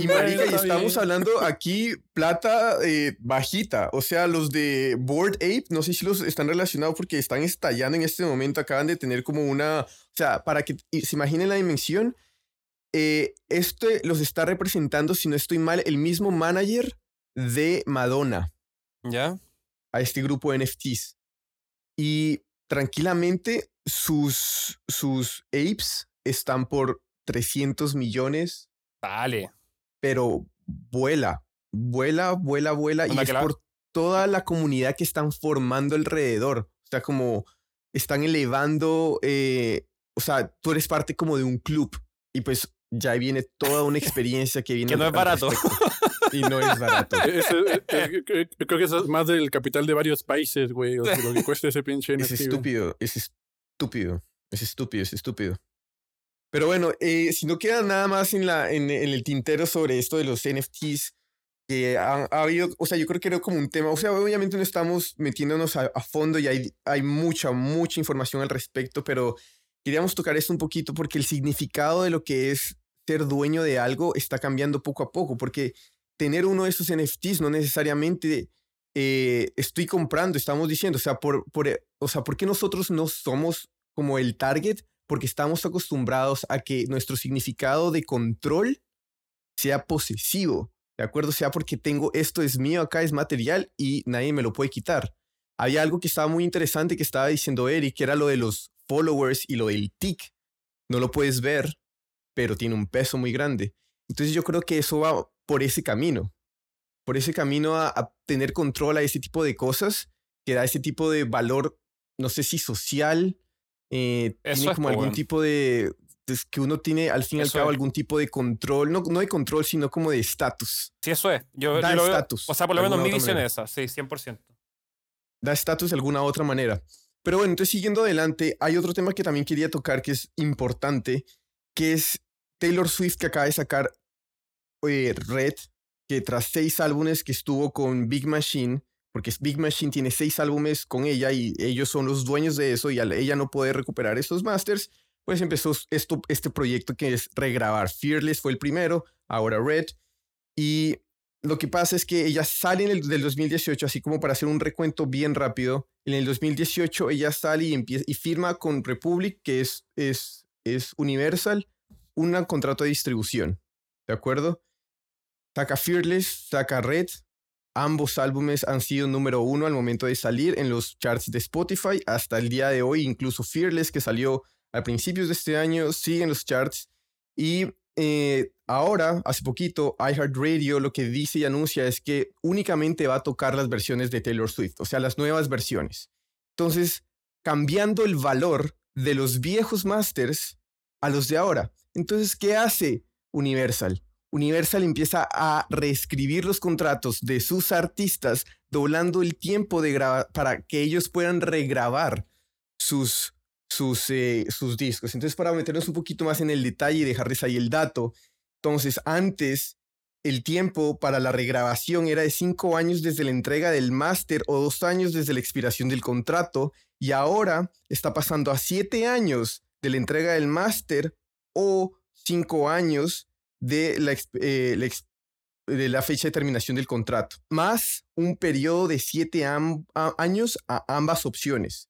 Y 0.00 0.06
marica, 0.06 0.44
y 0.44 0.48
Está 0.50 0.56
estamos 0.58 0.96
hablando 0.96 1.40
aquí 1.42 1.94
plata 2.12 2.76
eh, 2.84 3.16
bajita. 3.18 3.88
O 3.92 4.02
sea, 4.02 4.28
los 4.28 4.50
de 4.50 4.94
Board 5.00 5.34
Ape, 5.36 5.64
no 5.70 5.82
sé 5.82 5.92
si 5.94 6.04
los 6.06 6.20
están 6.20 6.46
relacionados 6.46 6.94
porque 6.94 7.18
están 7.18 7.42
estallando 7.42 7.96
en 7.96 8.04
este 8.04 8.24
momento. 8.24 8.60
Acaban 8.60 8.86
de 8.86 8.94
tener 8.94 9.24
como 9.24 9.42
una. 9.44 9.80
O 9.80 10.14
sea, 10.14 10.44
para 10.44 10.62
que 10.62 10.76
y 10.92 11.00
se 11.00 11.16
imaginen 11.16 11.48
la 11.48 11.56
dimensión, 11.56 12.14
eh, 12.92 13.34
este 13.48 14.00
los 14.06 14.20
está 14.20 14.44
representando, 14.44 15.14
si 15.14 15.28
no 15.28 15.36
estoy 15.36 15.58
mal, 15.58 15.82
el 15.86 15.96
mismo 15.96 16.30
manager 16.30 16.98
de 17.36 17.82
Madonna 17.86 18.52
¿Ya? 19.04 19.38
a 19.92 20.00
este 20.00 20.22
grupo 20.22 20.52
de 20.52 20.58
NFTs. 20.64 21.16
Y 21.98 22.42
tranquilamente 22.68 23.70
sus, 23.86 24.80
sus 24.88 25.44
apes 25.52 26.08
están 26.24 26.66
por 26.66 27.00
300 27.26 27.94
millones 27.94 28.68
Dale. 29.02 29.50
pero 30.00 30.46
vuela, 30.66 31.44
vuela, 31.72 32.32
vuela, 32.32 32.72
vuela 32.72 33.06
y 33.06 33.18
es 33.18 33.28
la- 33.32 33.40
por 33.40 33.60
toda 33.92 34.26
la 34.26 34.44
comunidad 34.44 34.94
que 34.96 35.04
están 35.04 35.32
formando 35.32 35.96
alrededor. 35.96 36.70
O 36.84 36.88
sea, 36.90 37.02
como 37.02 37.44
están 37.94 38.22
elevando, 38.22 39.18
eh, 39.22 39.86
o 40.16 40.20
sea, 40.20 40.48
tú 40.60 40.72
eres 40.72 40.86
parte 40.88 41.16
como 41.16 41.36
de 41.36 41.44
un 41.44 41.58
club 41.58 41.90
y 42.34 42.40
pues 42.42 42.72
ya 42.90 43.14
viene 43.14 43.44
toda 43.58 43.82
una 43.84 43.98
experiencia 43.98 44.62
que 44.62 44.74
viene 44.74 44.90
Que 44.92 44.96
no 44.96 45.06
es 45.06 45.12
barato. 45.12 45.48
Y 46.32 46.42
no 46.42 46.60
es 46.60 46.78
barato. 46.78 47.16
Eh, 47.92 48.22
eh, 48.28 48.48
creo 48.66 48.78
que 48.78 48.84
es 48.84 48.92
más 49.06 49.26
del 49.26 49.50
capital 49.50 49.86
de 49.86 49.94
varios 49.94 50.22
países, 50.22 50.72
güey. 50.72 50.98
O 50.98 51.04
sea, 51.04 51.18
lo 51.18 51.34
que 51.34 51.42
cuesta 51.42 51.68
ese 51.68 51.82
pinche 51.82 52.14
Es 52.14 52.20
NFT, 52.20 52.28
güey. 52.30 52.42
estúpido, 52.42 52.96
es 53.00 53.16
estúpido, 53.16 54.22
es 54.50 54.62
estúpido, 54.62 55.02
es 55.02 55.12
estúpido. 55.12 55.56
Pero 56.52 56.66
bueno, 56.66 56.92
eh, 57.00 57.32
si 57.32 57.46
no 57.46 57.58
queda 57.58 57.82
nada 57.82 58.08
más 58.08 58.34
en, 58.34 58.46
la, 58.46 58.72
en, 58.72 58.90
en 58.90 59.10
el 59.10 59.22
tintero 59.22 59.66
sobre 59.66 59.98
esto 59.98 60.16
de 60.16 60.24
los 60.24 60.42
NFTs, 60.48 61.14
que 61.68 61.96
ha, 61.98 62.26
ha 62.30 62.42
habido, 62.42 62.68
o 62.78 62.86
sea, 62.86 62.98
yo 62.98 63.06
creo 63.06 63.20
que 63.20 63.28
era 63.28 63.38
como 63.38 63.56
un 63.56 63.68
tema, 63.68 63.90
o 63.90 63.96
sea, 63.96 64.12
obviamente 64.12 64.56
no 64.56 64.62
estamos 64.62 65.14
metiéndonos 65.18 65.76
a, 65.76 65.90
a 65.94 66.00
fondo 66.00 66.38
y 66.40 66.48
hay, 66.48 66.72
hay 66.84 67.02
mucha, 67.02 67.52
mucha 67.52 68.00
información 68.00 68.42
al 68.42 68.48
respecto, 68.48 69.04
pero 69.04 69.36
queríamos 69.84 70.16
tocar 70.16 70.36
esto 70.36 70.52
un 70.52 70.58
poquito 70.58 70.92
porque 70.94 71.18
el 71.18 71.24
significado 71.24 72.02
de 72.02 72.10
lo 72.10 72.24
que 72.24 72.50
es 72.50 72.76
ser 73.10 73.26
dueño 73.26 73.64
de 73.64 73.80
algo 73.80 74.14
está 74.14 74.38
cambiando 74.38 74.84
poco 74.84 75.02
a 75.02 75.10
poco, 75.10 75.36
porque 75.36 75.72
tener 76.16 76.46
uno 76.46 76.62
de 76.62 76.70
esos 76.70 76.94
NFTs 76.94 77.40
no 77.40 77.50
necesariamente 77.50 78.48
eh, 78.94 79.50
estoy 79.56 79.86
comprando, 79.86 80.38
estamos 80.38 80.68
diciendo, 80.68 80.96
o 80.96 81.00
sea, 81.00 81.16
por, 81.16 81.44
eh, 81.66 81.82
o 81.98 82.06
sea, 82.06 82.22
¿por 82.22 82.36
qué 82.36 82.46
nosotros 82.46 82.88
no 82.90 83.08
somos 83.08 83.68
como 83.96 84.16
el 84.18 84.36
target? 84.36 84.78
Porque 85.08 85.26
estamos 85.26 85.66
acostumbrados 85.66 86.46
a 86.48 86.60
que 86.60 86.84
nuestro 86.86 87.16
significado 87.16 87.90
de 87.90 88.04
control 88.04 88.80
sea 89.56 89.86
posesivo, 89.86 90.70
¿de 90.96 91.04
acuerdo? 91.04 91.32
Sea 91.32 91.50
porque 91.50 91.76
tengo 91.76 92.12
esto 92.14 92.42
es 92.42 92.58
mío, 92.58 92.80
acá 92.80 93.02
es 93.02 93.12
material 93.12 93.72
y 93.76 94.04
nadie 94.06 94.32
me 94.32 94.42
lo 94.42 94.52
puede 94.52 94.70
quitar. 94.70 95.12
Había 95.58 95.82
algo 95.82 95.98
que 95.98 96.06
estaba 96.06 96.28
muy 96.28 96.44
interesante 96.44 96.96
que 96.96 97.02
estaba 97.02 97.26
diciendo 97.26 97.68
Eric, 97.68 97.96
que 97.96 98.04
era 98.04 98.14
lo 98.14 98.28
de 98.28 98.36
los 98.36 98.70
followers 98.86 99.44
y 99.48 99.56
lo 99.56 99.66
del 99.66 99.90
tick. 99.98 100.30
No 100.88 101.00
lo 101.00 101.10
puedes 101.10 101.40
ver, 101.40 101.74
pero 102.34 102.56
tiene 102.56 102.74
un 102.74 102.86
peso 102.86 103.18
muy 103.18 103.32
grande. 103.32 103.74
Entonces 104.08 104.34
yo 104.34 104.42
creo 104.42 104.62
que 104.62 104.78
eso 104.78 105.00
va 105.00 105.30
por 105.46 105.62
ese 105.62 105.82
camino, 105.82 106.32
por 107.04 107.16
ese 107.16 107.32
camino 107.32 107.76
a, 107.76 107.88
a 107.88 108.14
tener 108.26 108.52
control 108.52 108.96
a 108.96 109.02
ese 109.02 109.20
tipo 109.20 109.42
de 109.44 109.54
cosas, 109.54 110.10
que 110.46 110.54
da 110.54 110.64
ese 110.64 110.80
tipo 110.80 111.10
de 111.10 111.24
valor, 111.24 111.78
no 112.18 112.28
sé 112.28 112.42
si 112.42 112.58
social, 112.58 113.36
eh, 113.90 114.36
tiene 114.42 114.74
como 114.74 114.88
algún 114.88 115.12
tipo 115.12 115.40
de, 115.42 115.92
es 116.26 116.44
que 116.44 116.60
uno 116.60 116.78
tiene 116.78 117.10
al 117.10 117.24
fin 117.24 117.40
y 117.40 117.42
al 117.42 117.50
cabo 117.50 117.70
es. 117.70 117.74
algún 117.74 117.90
tipo 117.90 118.18
de 118.18 118.28
control, 118.28 118.92
no, 118.92 119.02
no 119.08 119.20
de 119.20 119.26
control, 119.28 119.64
sino 119.64 119.90
como 119.90 120.10
de 120.12 120.20
estatus. 120.20 120.92
Sí, 121.02 121.10
eso 121.10 121.30
es. 121.32 121.42
Yo, 121.52 121.80
Da 121.80 121.90
yo 121.90 121.96
lo 121.96 122.04
veo- 122.04 122.26
O 122.46 122.54
sea, 122.54 122.66
por 122.66 122.76
lo 122.76 122.82
menos 122.82 123.00
mi 123.02 123.10
visión 123.12 123.36
es 123.38 123.52
esa, 123.52 123.66
sí, 123.66 123.82
100%. 123.88 124.38
da 125.42 125.52
estatus 125.52 125.90
de 125.90 125.94
alguna 125.96 126.22
otra 126.22 126.44
manera. 126.44 126.82
Pero 127.22 127.38
bueno, 127.38 127.52
entonces 127.52 127.70
siguiendo 127.72 128.02
adelante, 128.02 128.56
hay 128.60 128.76
otro 128.76 128.92
tema 128.94 129.12
que 129.12 129.22
también 129.22 129.44
quería 129.44 129.70
tocar 129.70 130.00
que 130.02 130.12
es 130.12 130.30
importante 130.36 131.24
que 131.74 131.92
es 131.92 132.20
Taylor 132.60 132.88
Swift 132.88 133.16
que 133.16 133.26
acaba 133.26 133.46
de 133.46 133.52
sacar 133.52 133.92
eh, 134.86 135.14
Red, 135.26 135.54
que 136.08 136.20
tras 136.20 136.46
seis 136.46 136.80
álbumes 136.80 137.24
que 137.24 137.32
estuvo 137.32 137.72
con 137.72 138.08
Big 138.08 138.26
Machine, 138.26 138.82
porque 139.12 139.32
Big 139.40 139.58
Machine 139.58 139.90
tiene 139.90 140.10
seis 140.10 140.38
álbumes 140.38 140.86
con 140.86 141.04
ella 141.04 141.32
y 141.32 141.54
ellos 141.58 141.88
son 141.88 142.06
los 142.06 142.24
dueños 142.24 142.56
de 142.56 142.72
eso 142.72 142.90
y 142.90 142.98
al 142.98 143.12
ella 143.12 143.36
no 143.36 143.50
puede 143.50 143.72
recuperar 143.72 144.18
esos 144.18 144.42
masters, 144.42 144.90
pues 145.24 145.40
empezó 145.40 145.72
esto, 145.90 146.22
este 146.28 146.50
proyecto 146.50 146.96
que 146.96 147.12
es 147.12 147.28
regrabar. 147.34 147.90
Fearless 147.90 148.40
fue 148.40 148.52
el 148.52 148.58
primero, 148.58 149.04
ahora 149.28 149.58
Red. 149.60 149.86
Y 150.56 150.96
lo 151.42 151.58
que 151.58 151.68
pasa 151.68 151.96
es 151.96 152.04
que 152.04 152.26
ella 152.26 152.44
sale 152.44 152.84
en 152.84 152.90
el 152.90 153.08
del 153.08 153.22
2018, 153.22 153.86
así 153.86 154.00
como 154.00 154.20
para 154.20 154.32
hacer 154.32 154.48
un 154.48 154.60
recuento 154.60 155.06
bien 155.06 155.34
rápido. 155.34 155.88
En 156.04 156.14
el 156.14 156.24
2018 156.24 157.10
ella 157.10 157.32
sale 157.32 157.64
y, 157.64 157.74
empieza, 157.74 158.04
y 158.06 158.14
firma 158.14 158.54
con 158.56 158.84
Republic, 158.84 159.40
que 159.42 159.60
es, 159.60 159.86
es, 159.96 160.46
es 160.74 160.92
Universal, 160.96 161.68
un 162.14 162.32
contrato 162.44 162.84
de 162.84 162.90
distribución. 162.90 163.60
¿De 164.06 164.14
acuerdo? 164.14 164.62
Saca 165.54 165.76
Fearless, 165.76 166.48
saca 166.48 166.80
Red. 166.80 167.06
Ambos 167.74 168.18
álbumes 168.18 168.64
han 168.64 168.80
sido 168.80 169.06
número 169.06 169.42
uno 169.42 169.66
al 169.66 169.72
momento 169.72 170.06
de 170.06 170.16
salir 170.16 170.58
en 170.58 170.70
los 170.70 170.98
charts 170.98 171.30
de 171.30 171.38
Spotify 171.38 172.02
hasta 172.06 172.38
el 172.38 172.48
día 172.48 172.68
de 172.68 172.82
hoy. 172.82 173.02
Incluso 173.02 173.42
Fearless, 173.42 173.92
que 173.92 174.00
salió 174.00 174.42
a 174.72 174.82
principios 174.82 175.28
de 175.28 175.34
este 175.34 175.56
año, 175.56 175.92
sigue 175.92 176.22
en 176.22 176.28
los 176.28 176.44
charts. 176.44 176.88
Y 177.36 177.66
eh, 177.96 178.52
ahora, 178.66 179.22
hace 179.24 179.42
poquito, 179.42 179.96
iHeartRadio 179.98 180.80
lo 180.80 180.92
que 180.92 181.04
dice 181.04 181.40
y 181.40 181.44
anuncia 181.44 181.86
es 181.86 182.00
que 182.00 182.30
únicamente 182.42 183.06
va 183.06 183.16
a 183.16 183.22
tocar 183.22 183.54
las 183.54 183.68
versiones 183.68 184.10
de 184.10 184.20
Taylor 184.20 184.50
Swift, 184.50 184.74
o 184.78 184.84
sea, 184.84 185.00
las 185.00 185.18
nuevas 185.18 185.48
versiones. 185.48 186.10
Entonces, 186.56 187.04
cambiando 187.42 188.04
el 188.04 188.16
valor 188.16 188.76
de 188.94 189.14
los 189.14 189.40
viejos 189.40 189.84
masters 189.84 190.59
a 191.00 191.10
los 191.10 191.28
de 191.28 191.36
ahora. 191.36 191.72
Entonces, 191.94 192.36
¿qué 192.36 192.56
hace 192.56 193.04
Universal? 193.32 194.02
Universal 194.32 194.84
empieza 194.84 195.28
a 195.30 195.66
reescribir 195.70 196.44
los 196.44 196.60
contratos 196.60 197.18
de 197.20 197.40
sus 197.40 197.72
artistas, 197.72 198.44
doblando 198.70 199.22
el 199.22 199.36
tiempo 199.36 199.82
de 199.82 199.98
para 200.32 200.62
que 200.62 200.82
ellos 200.82 201.08
puedan 201.08 201.40
regrabar 201.40 202.26
sus, 202.78 203.34
sus, 203.68 204.08
eh, 204.10 204.46
sus 204.48 204.76
discos. 204.76 205.14
Entonces, 205.14 205.34
para 205.34 205.52
meternos 205.52 205.88
un 205.88 205.94
poquito 205.94 206.24
más 206.24 206.40
en 206.40 206.50
el 206.50 206.62
detalle 206.62 206.98
y 206.98 207.04
dejarles 207.04 207.42
ahí 207.42 207.56
el 207.56 207.70
dato, 207.70 208.14
entonces 208.62 209.00
antes 209.04 209.78
el 210.22 210.44
tiempo 210.44 210.98
para 210.98 211.18
la 211.18 211.32
regrabación 211.32 212.06
era 212.06 212.22
de 212.22 212.30
cinco 212.30 212.76
años 212.76 213.02
desde 213.02 213.24
la 213.24 213.30
entrega 213.30 213.70
del 213.70 213.90
máster 213.90 214.42
o 214.46 214.60
dos 214.60 214.82
años 214.82 215.12
desde 215.12 215.32
la 215.32 215.40
expiración 215.40 215.88
del 215.88 216.02
contrato 216.02 216.72
y 216.98 217.12
ahora 217.12 217.72
está 217.88 218.12
pasando 218.12 218.50
a 218.50 218.58
siete 218.58 219.06
años 219.06 219.64
de 219.82 219.90
la 219.90 219.96
entrega 219.96 220.32
del 220.34 220.46
máster 220.46 221.14
o 221.52 221.92
cinco 222.12 222.68
años 222.68 223.28
de 223.60 223.98
la, 223.98 224.12
eh, 224.40 224.76
de 225.66 225.88
la, 225.88 226.02
fecha 226.02 226.28
de 226.28 226.32
terminación 226.32 226.76
del 226.76 226.86
contrato, 226.86 227.36
más 227.48 228.04
un 228.14 228.36
periodo 228.36 228.88
de 228.88 228.98
siete 228.98 229.44
años 229.46 230.58
a 230.68 230.84
ambas 230.88 231.26
opciones. 231.26 231.88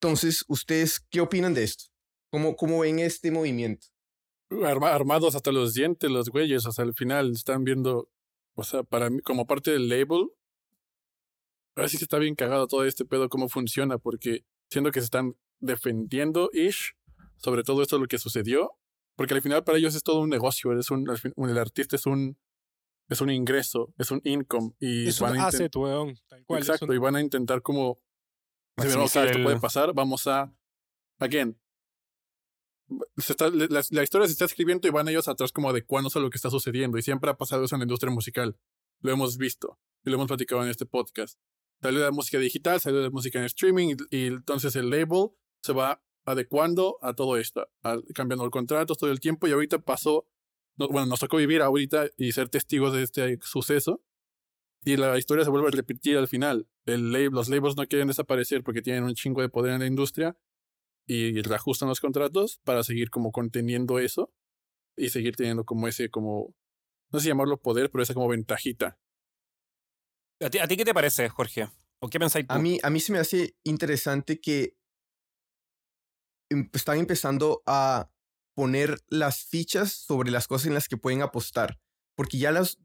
Entonces, 0.00 0.44
¿ustedes 0.48 1.00
qué 1.10 1.20
opinan 1.20 1.54
de 1.54 1.64
esto? 1.64 1.84
¿Cómo, 2.30 2.56
cómo 2.56 2.80
ven 2.80 3.00
este 3.00 3.30
movimiento? 3.30 3.88
armados 4.50 5.34
hasta 5.34 5.52
los 5.52 5.74
dientes, 5.74 6.10
los 6.10 6.28
güeyes, 6.28 6.66
hasta 6.66 6.82
el 6.82 6.94
final 6.94 7.32
están 7.32 7.64
viendo, 7.64 8.08
o 8.54 8.64
sea, 8.64 8.82
para 8.82 9.08
mí, 9.10 9.20
como 9.20 9.46
parte 9.46 9.70
del 9.70 9.88
label, 9.88 10.28
ahora 11.76 11.88
sí 11.88 11.98
que 11.98 12.04
está 12.04 12.18
bien 12.18 12.34
cagado 12.34 12.66
todo 12.66 12.84
este 12.84 13.04
pedo, 13.04 13.28
cómo 13.28 13.48
funciona, 13.48 13.98
porque 13.98 14.44
siento 14.68 14.90
que 14.90 15.00
se 15.00 15.04
están 15.04 15.36
defendiendo, 15.60 16.50
ish, 16.52 16.96
sobre 17.42 17.62
todo 17.62 17.82
esto 17.82 17.98
lo 17.98 18.06
que 18.06 18.18
sucedió, 18.18 18.72
porque 19.16 19.34
al 19.34 19.42
final 19.42 19.64
para 19.64 19.78
ellos 19.78 19.94
es 19.94 20.02
todo 20.02 20.20
un 20.20 20.30
negocio, 20.30 20.78
es 20.78 20.90
un, 20.90 21.06
el 21.08 21.58
artista 21.58 21.96
es 21.96 22.06
un, 22.06 22.38
es 23.08 23.20
un 23.20 23.30
ingreso, 23.30 23.92
es 23.98 24.10
un 24.10 24.20
income. 24.24 24.72
Y 24.78 25.08
es 25.08 25.20
un 25.20 25.38
asset, 25.38 25.74
weón. 25.74 26.16
Exacto, 26.48 26.92
y 26.94 26.98
van 26.98 27.16
a 27.16 27.20
intentar 27.20 27.62
como, 27.62 28.00
si 28.78 28.88
esto 28.88 29.42
puede 29.42 29.58
pasar, 29.58 29.92
vamos 29.92 30.26
a, 30.26 30.54
again, 31.18 31.58
está, 33.16 33.50
la, 33.50 34.02
historia 34.02 34.26
se 34.26 34.32
está 34.32 34.44
escribiendo 34.44 34.88
y 34.88 34.90
van 34.90 35.08
ellos 35.08 35.28
atrás 35.28 35.52
como 35.52 35.70
adecuándose 35.70 36.18
a 36.18 36.22
lo 36.22 36.30
que 36.30 36.36
está 36.36 36.50
sucediendo. 36.50 36.98
Y 36.98 37.02
siempre 37.02 37.30
ha 37.30 37.36
pasado 37.36 37.64
eso 37.64 37.74
en 37.74 37.80
la 37.80 37.84
industria 37.84 38.12
musical. 38.12 38.56
Lo 39.00 39.12
hemos 39.12 39.36
visto 39.38 39.78
y 40.04 40.10
lo 40.10 40.16
hemos 40.16 40.28
platicado 40.28 40.62
en 40.62 40.68
este 40.68 40.86
podcast. 40.86 41.38
Salió 41.80 42.00
la 42.00 42.10
música 42.10 42.38
digital, 42.38 42.80
salió 42.80 43.00
la 43.00 43.10
música 43.10 43.38
en 43.38 43.46
streaming 43.46 43.96
y, 44.10 44.26
entonces 44.26 44.76
el 44.76 44.90
label 44.90 45.30
se 45.62 45.72
va 45.72 46.02
adecuando 46.24 46.98
a 47.02 47.14
todo 47.14 47.36
esto, 47.36 47.68
cambiando 48.14 48.44
el 48.44 48.50
contrato 48.50 48.94
todo 48.94 49.10
el 49.10 49.20
tiempo 49.20 49.46
y 49.46 49.52
ahorita 49.52 49.78
pasó, 49.78 50.26
bueno, 50.76 51.06
nos 51.06 51.20
tocó 51.20 51.36
vivir 51.36 51.62
ahorita 51.62 52.08
y 52.16 52.32
ser 52.32 52.48
testigos 52.48 52.92
de 52.92 53.02
este 53.02 53.38
suceso 53.42 54.02
y 54.84 54.96
la 54.96 55.18
historia 55.18 55.44
se 55.44 55.50
vuelve 55.50 55.68
a 55.68 55.70
repetir 55.72 56.16
al 56.16 56.28
final. 56.28 56.66
El 56.86 57.12
los 57.12 57.48
labels 57.48 57.76
no 57.76 57.86
quieren 57.86 58.08
desaparecer 58.08 58.62
porque 58.62 58.82
tienen 58.82 59.04
un 59.04 59.14
chingo 59.14 59.42
de 59.42 59.48
poder 59.48 59.74
en 59.74 59.80
la 59.80 59.86
industria 59.86 60.36
y 61.06 61.42
reajustan 61.42 61.88
los 61.88 62.00
contratos 62.00 62.60
para 62.64 62.82
seguir 62.82 63.10
como 63.10 63.32
conteniendo 63.32 63.98
eso 63.98 64.32
y 64.96 65.10
seguir 65.10 65.36
teniendo 65.36 65.64
como 65.64 65.88
ese, 65.88 66.08
como, 66.08 66.54
no 67.10 67.18
sé 67.18 67.24
si 67.24 67.28
llamarlo 67.28 67.60
poder, 67.60 67.90
pero 67.90 68.02
esa 68.02 68.14
como 68.14 68.28
ventajita. 68.28 68.98
¿A 70.40 70.50
ti, 70.50 70.58
¿A 70.58 70.68
ti, 70.68 70.76
qué 70.76 70.84
te 70.84 70.94
parece, 70.94 71.28
Jorge? 71.28 71.68
¿O 71.98 72.08
qué 72.08 72.18
pensáis 72.18 72.46
A 72.48 72.58
mí, 72.58 72.78
a 72.82 72.90
mí 72.90 73.00
se 73.00 73.12
me 73.12 73.18
hace 73.18 73.56
interesante 73.64 74.40
que 74.40 74.76
están 76.72 76.98
empezando 76.98 77.62
a 77.66 78.10
poner 78.54 79.00
las 79.08 79.44
fichas 79.44 79.92
sobre 79.92 80.30
las 80.30 80.46
cosas 80.46 80.66
en 80.66 80.74
las 80.74 80.88
que 80.88 80.96
pueden 80.96 81.22
apostar. 81.22 81.78
Porque 82.16 82.38
ya 82.38 82.50
las, 82.52 82.78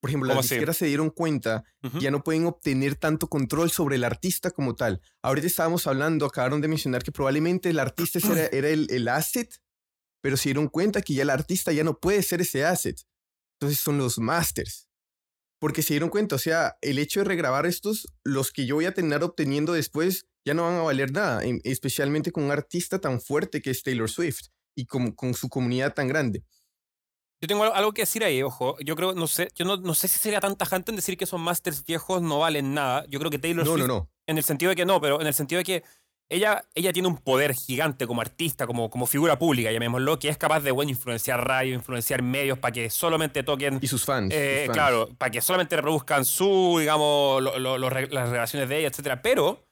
por 0.00 0.08
ejemplo, 0.10 0.32
las 0.32 0.48
disqueras 0.48 0.76
se 0.76 0.86
dieron 0.86 1.10
cuenta 1.10 1.64
ya 2.00 2.10
no 2.10 2.24
pueden 2.24 2.46
obtener 2.46 2.94
tanto 2.94 3.28
control 3.28 3.70
sobre 3.70 3.96
el 3.96 4.04
artista 4.04 4.50
como 4.50 4.74
tal. 4.74 5.02
Ahorita 5.22 5.46
estábamos 5.46 5.86
hablando, 5.86 6.26
acabaron 6.26 6.60
de 6.60 6.68
mencionar 6.68 7.02
que 7.02 7.12
probablemente 7.12 7.70
el 7.70 7.78
artista 7.78 8.18
era, 8.18 8.46
era 8.52 8.68
el, 8.68 8.86
el, 8.90 9.08
asset, 9.08 9.60
pero 10.22 10.36
se 10.36 10.50
dieron 10.50 10.68
cuenta 10.68 11.02
que 11.02 11.14
ya 11.14 11.22
el 11.22 11.30
artista 11.30 11.72
ya 11.72 11.84
no 11.84 11.98
puede 11.98 12.22
ser 12.22 12.40
ese 12.40 12.64
asset. 12.64 12.98
Entonces 13.58 13.80
son 13.80 13.98
los 13.98 14.18
masters. 14.18 14.88
Porque 15.60 15.82
se 15.82 15.92
dieron 15.92 16.08
cuenta, 16.08 16.36
o 16.36 16.38
sea, 16.38 16.78
el 16.80 16.98
hecho 16.98 17.20
de 17.20 17.24
regrabar 17.24 17.66
estos, 17.66 18.06
los 18.24 18.50
que 18.50 18.64
yo 18.64 18.76
voy 18.76 18.86
a 18.86 18.94
tener 18.94 19.22
obteniendo 19.22 19.74
después, 19.74 20.26
ya 20.44 20.54
no 20.54 20.64
van 20.64 20.76
a 20.76 20.82
valer 20.82 21.12
nada, 21.12 21.44
em, 21.44 21.60
especialmente 21.64 22.32
con 22.32 22.44
un 22.44 22.50
artista 22.50 22.98
tan 22.98 23.20
fuerte 23.20 23.60
que 23.60 23.70
es 23.70 23.82
Taylor 23.82 24.08
Swift 24.08 24.48
y 24.74 24.86
con, 24.86 25.12
con 25.12 25.34
su 25.34 25.48
comunidad 25.48 25.94
tan 25.94 26.08
grande. 26.08 26.44
Yo 27.42 27.48
tengo 27.48 27.64
algo 27.64 27.92
que 27.92 28.02
decir 28.02 28.22
ahí, 28.22 28.42
ojo. 28.42 28.76
Yo 28.80 28.94
creo, 28.96 29.14
no 29.14 29.26
sé, 29.26 29.48
yo 29.54 29.64
no, 29.64 29.78
no 29.78 29.94
sé 29.94 30.08
si 30.08 30.18
sería 30.18 30.40
tan 30.40 30.56
tajante 30.56 30.92
en 30.92 30.96
decir 30.96 31.16
que 31.16 31.24
esos 31.24 31.40
masters 31.40 31.84
viejos 31.84 32.20
no 32.20 32.40
valen 32.40 32.74
nada. 32.74 33.06
Yo 33.08 33.18
creo 33.18 33.30
que 33.30 33.38
Taylor 33.38 33.64
no, 33.64 33.76
No, 33.78 33.86
no. 33.86 34.10
En 34.26 34.36
el 34.36 34.44
sentido 34.44 34.68
de 34.68 34.76
que 34.76 34.84
no, 34.84 35.00
pero 35.00 35.20
en 35.20 35.26
el 35.26 35.32
sentido 35.32 35.58
de 35.58 35.64
que 35.64 35.84
ella, 36.28 36.62
ella 36.74 36.92
tiene 36.92 37.08
un 37.08 37.16
poder 37.16 37.54
gigante 37.54 38.06
como 38.06 38.20
artista, 38.20 38.66
como, 38.66 38.90
como 38.90 39.06
figura 39.06 39.38
pública, 39.38 39.72
llamémoslo, 39.72 40.18
que 40.18 40.28
es 40.28 40.36
capaz 40.36 40.60
de 40.60 40.70
bueno, 40.70 40.90
influenciar 40.90 41.44
radio, 41.44 41.74
influenciar 41.74 42.22
medios 42.22 42.58
para 42.58 42.72
que 42.72 42.90
solamente 42.90 43.42
toquen. 43.42 43.78
Y 43.80 43.88
sus 43.88 44.04
fans, 44.04 44.32
eh, 44.32 44.64
sus 44.66 44.74
Claro, 44.74 45.08
para 45.18 45.30
que 45.30 45.40
solamente 45.40 45.74
reproduzcan 45.76 46.24
su, 46.24 46.76
digamos, 46.78 47.42
las 47.42 48.30
relaciones 48.30 48.68
de 48.68 48.78
ella, 48.78 48.88
etc. 48.88 49.18
Pero 49.20 49.66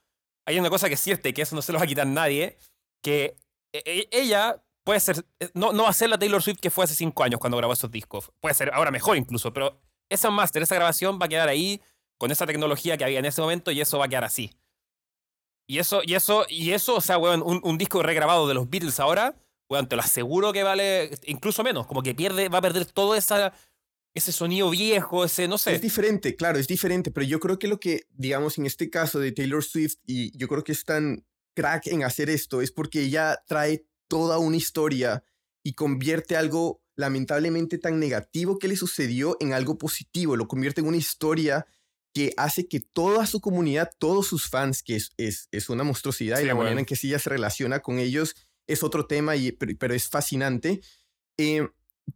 hay 0.49 0.59
una 0.59 0.71
cosa 0.71 0.89
que 0.89 0.95
es 0.95 1.01
cierta 1.01 1.29
y 1.29 1.35
que 1.35 1.43
eso 1.43 1.55
no 1.55 1.61
se 1.61 1.73
lo 1.73 1.79
va 1.79 1.85
a 1.85 1.87
quitar 1.87 2.07
nadie, 2.07 2.57
que 3.03 3.37
e, 3.71 3.83
e, 3.85 4.09
ella 4.13 4.63
puede 4.83 4.99
ser, 4.99 5.23
eh, 5.41 5.51
no, 5.53 5.75
no 5.75 5.83
va 5.83 5.91
a 5.91 5.93
ser 5.93 6.09
la 6.09 6.19
Taylor 6.19 6.43
Swift 6.43 6.59
que 6.59 6.71
fue 6.71 6.85
hace 6.85 6.95
cinco 6.95 7.23
años 7.23 7.39
cuando 7.39 7.59
grabó 7.59 7.75
esos 7.75 7.91
discos. 7.91 8.33
Puede 8.41 8.55
ser 8.55 8.73
ahora 8.73 8.91
mejor 8.91 9.19
incluso, 9.19 9.53
pero 9.53 9.79
esa 10.09 10.31
master, 10.31 10.63
esa 10.63 10.75
grabación 10.75 11.19
va 11.21 11.27
a 11.27 11.29
quedar 11.29 11.51
ahí 11.51 11.83
con 12.17 12.31
esa 12.31 12.47
tecnología 12.47 12.97
que 12.97 13.05
había 13.05 13.19
en 13.19 13.27
ese 13.27 13.43
momento 13.43 13.71
y 13.71 13.83
eso 13.83 13.99
va 13.99 14.07
a 14.07 14.09
quedar 14.09 14.25
así. 14.25 14.51
Y 15.67 15.81
eso, 15.81 16.01
y 16.03 16.15
eso, 16.15 16.47
y 16.49 16.73
eso, 16.73 16.97
o 16.97 17.01
sea, 17.03 17.19
weón, 17.19 17.43
un, 17.43 17.77
disco 17.77 18.03
regrabado 18.03 18.49
de 18.49 18.55
los 18.55 18.71
Beatles 18.71 18.99
ahora, 19.01 19.37
weón, 19.69 19.87
te 19.87 19.97
lo 19.97 20.03
aseguro 20.03 20.55
que 20.55 20.63
vale 20.63 21.11
incluso 21.27 21.63
menos, 21.63 21.87
como 21.87 22.03
que 22.03 22.15
pierde, 22.15 22.49
va 22.49 22.59
a 22.59 22.63
perder 22.63 22.87
todo 22.87 23.15
esa, 23.15 23.53
ese 24.15 24.33
sonido 24.33 24.71
viejo, 24.71 25.25
ese, 25.25 25.49
no 25.49 25.59
sé. 25.59 25.75
Es 25.75 25.83
diferente, 25.83 26.35
claro, 26.35 26.59
es 26.59 26.67
diferente, 26.67 27.11
pero 27.11 27.27
yo 27.27 27.41
creo 27.41 27.59
que 27.59 27.69
lo 27.69 27.79
que, 27.79 28.07
digamos, 28.11 28.59
en 28.59 28.67
este 28.67 28.91
caso 28.91 29.21
de 29.21 29.33
Taylor 29.33 29.63
Swift, 29.63 29.97
y 30.07 30.37
yo 30.37 30.49
creo 30.49 30.65
que 30.65 30.73
es 30.73 30.85
tan 30.85 31.25
crack 31.55 31.87
en 31.89 32.05
hacer 32.05 32.31
esto, 32.31 32.61
es 32.61 32.73
porque 32.73 33.03
ella 33.03 33.43
trae 33.47 33.87
toda 34.09 34.39
una 34.39 34.57
historia 34.57 35.25
y 35.63 35.75
convierte 35.75 36.37
algo 36.37 36.83
lamentablemente 36.97 37.79
tan 37.79 38.01
negativo 38.01 38.59
que 38.59 38.69
le 38.69 38.77
sucedió 38.77 39.37
en 39.41 39.53
algo 39.53 39.79
positivo, 39.79 40.37
lo 40.37 40.49
convierte 40.49 40.81
en 40.81 40.89
una 40.89 40.97
historia 40.97 41.67
que 42.13 42.33
hace 42.37 42.67
que 42.67 42.81
toda 42.81 43.27
su 43.27 43.41
comunidad, 43.41 43.91
todos 43.99 44.27
sus 44.27 44.49
fans, 44.49 44.83
que 44.83 44.97
es, 44.97 45.11
es, 45.17 45.49
es 45.53 45.69
una 45.69 45.85
monstruosidad 45.85 46.41
y 46.41 46.47
la 46.47 46.55
manera 46.55 46.81
en 46.81 46.87
que 46.87 46.97
ella 47.01 47.19
se 47.19 47.31
relaciona 47.31 47.81
con 47.81 47.99
ellos 47.99 48.35
es 48.69 48.83
otro 48.83 49.07
tema, 49.07 49.35
y, 49.35 49.51
pero, 49.53 49.95
es 49.95 50.09
fascinante, 50.09 50.81
eh, 51.39 51.67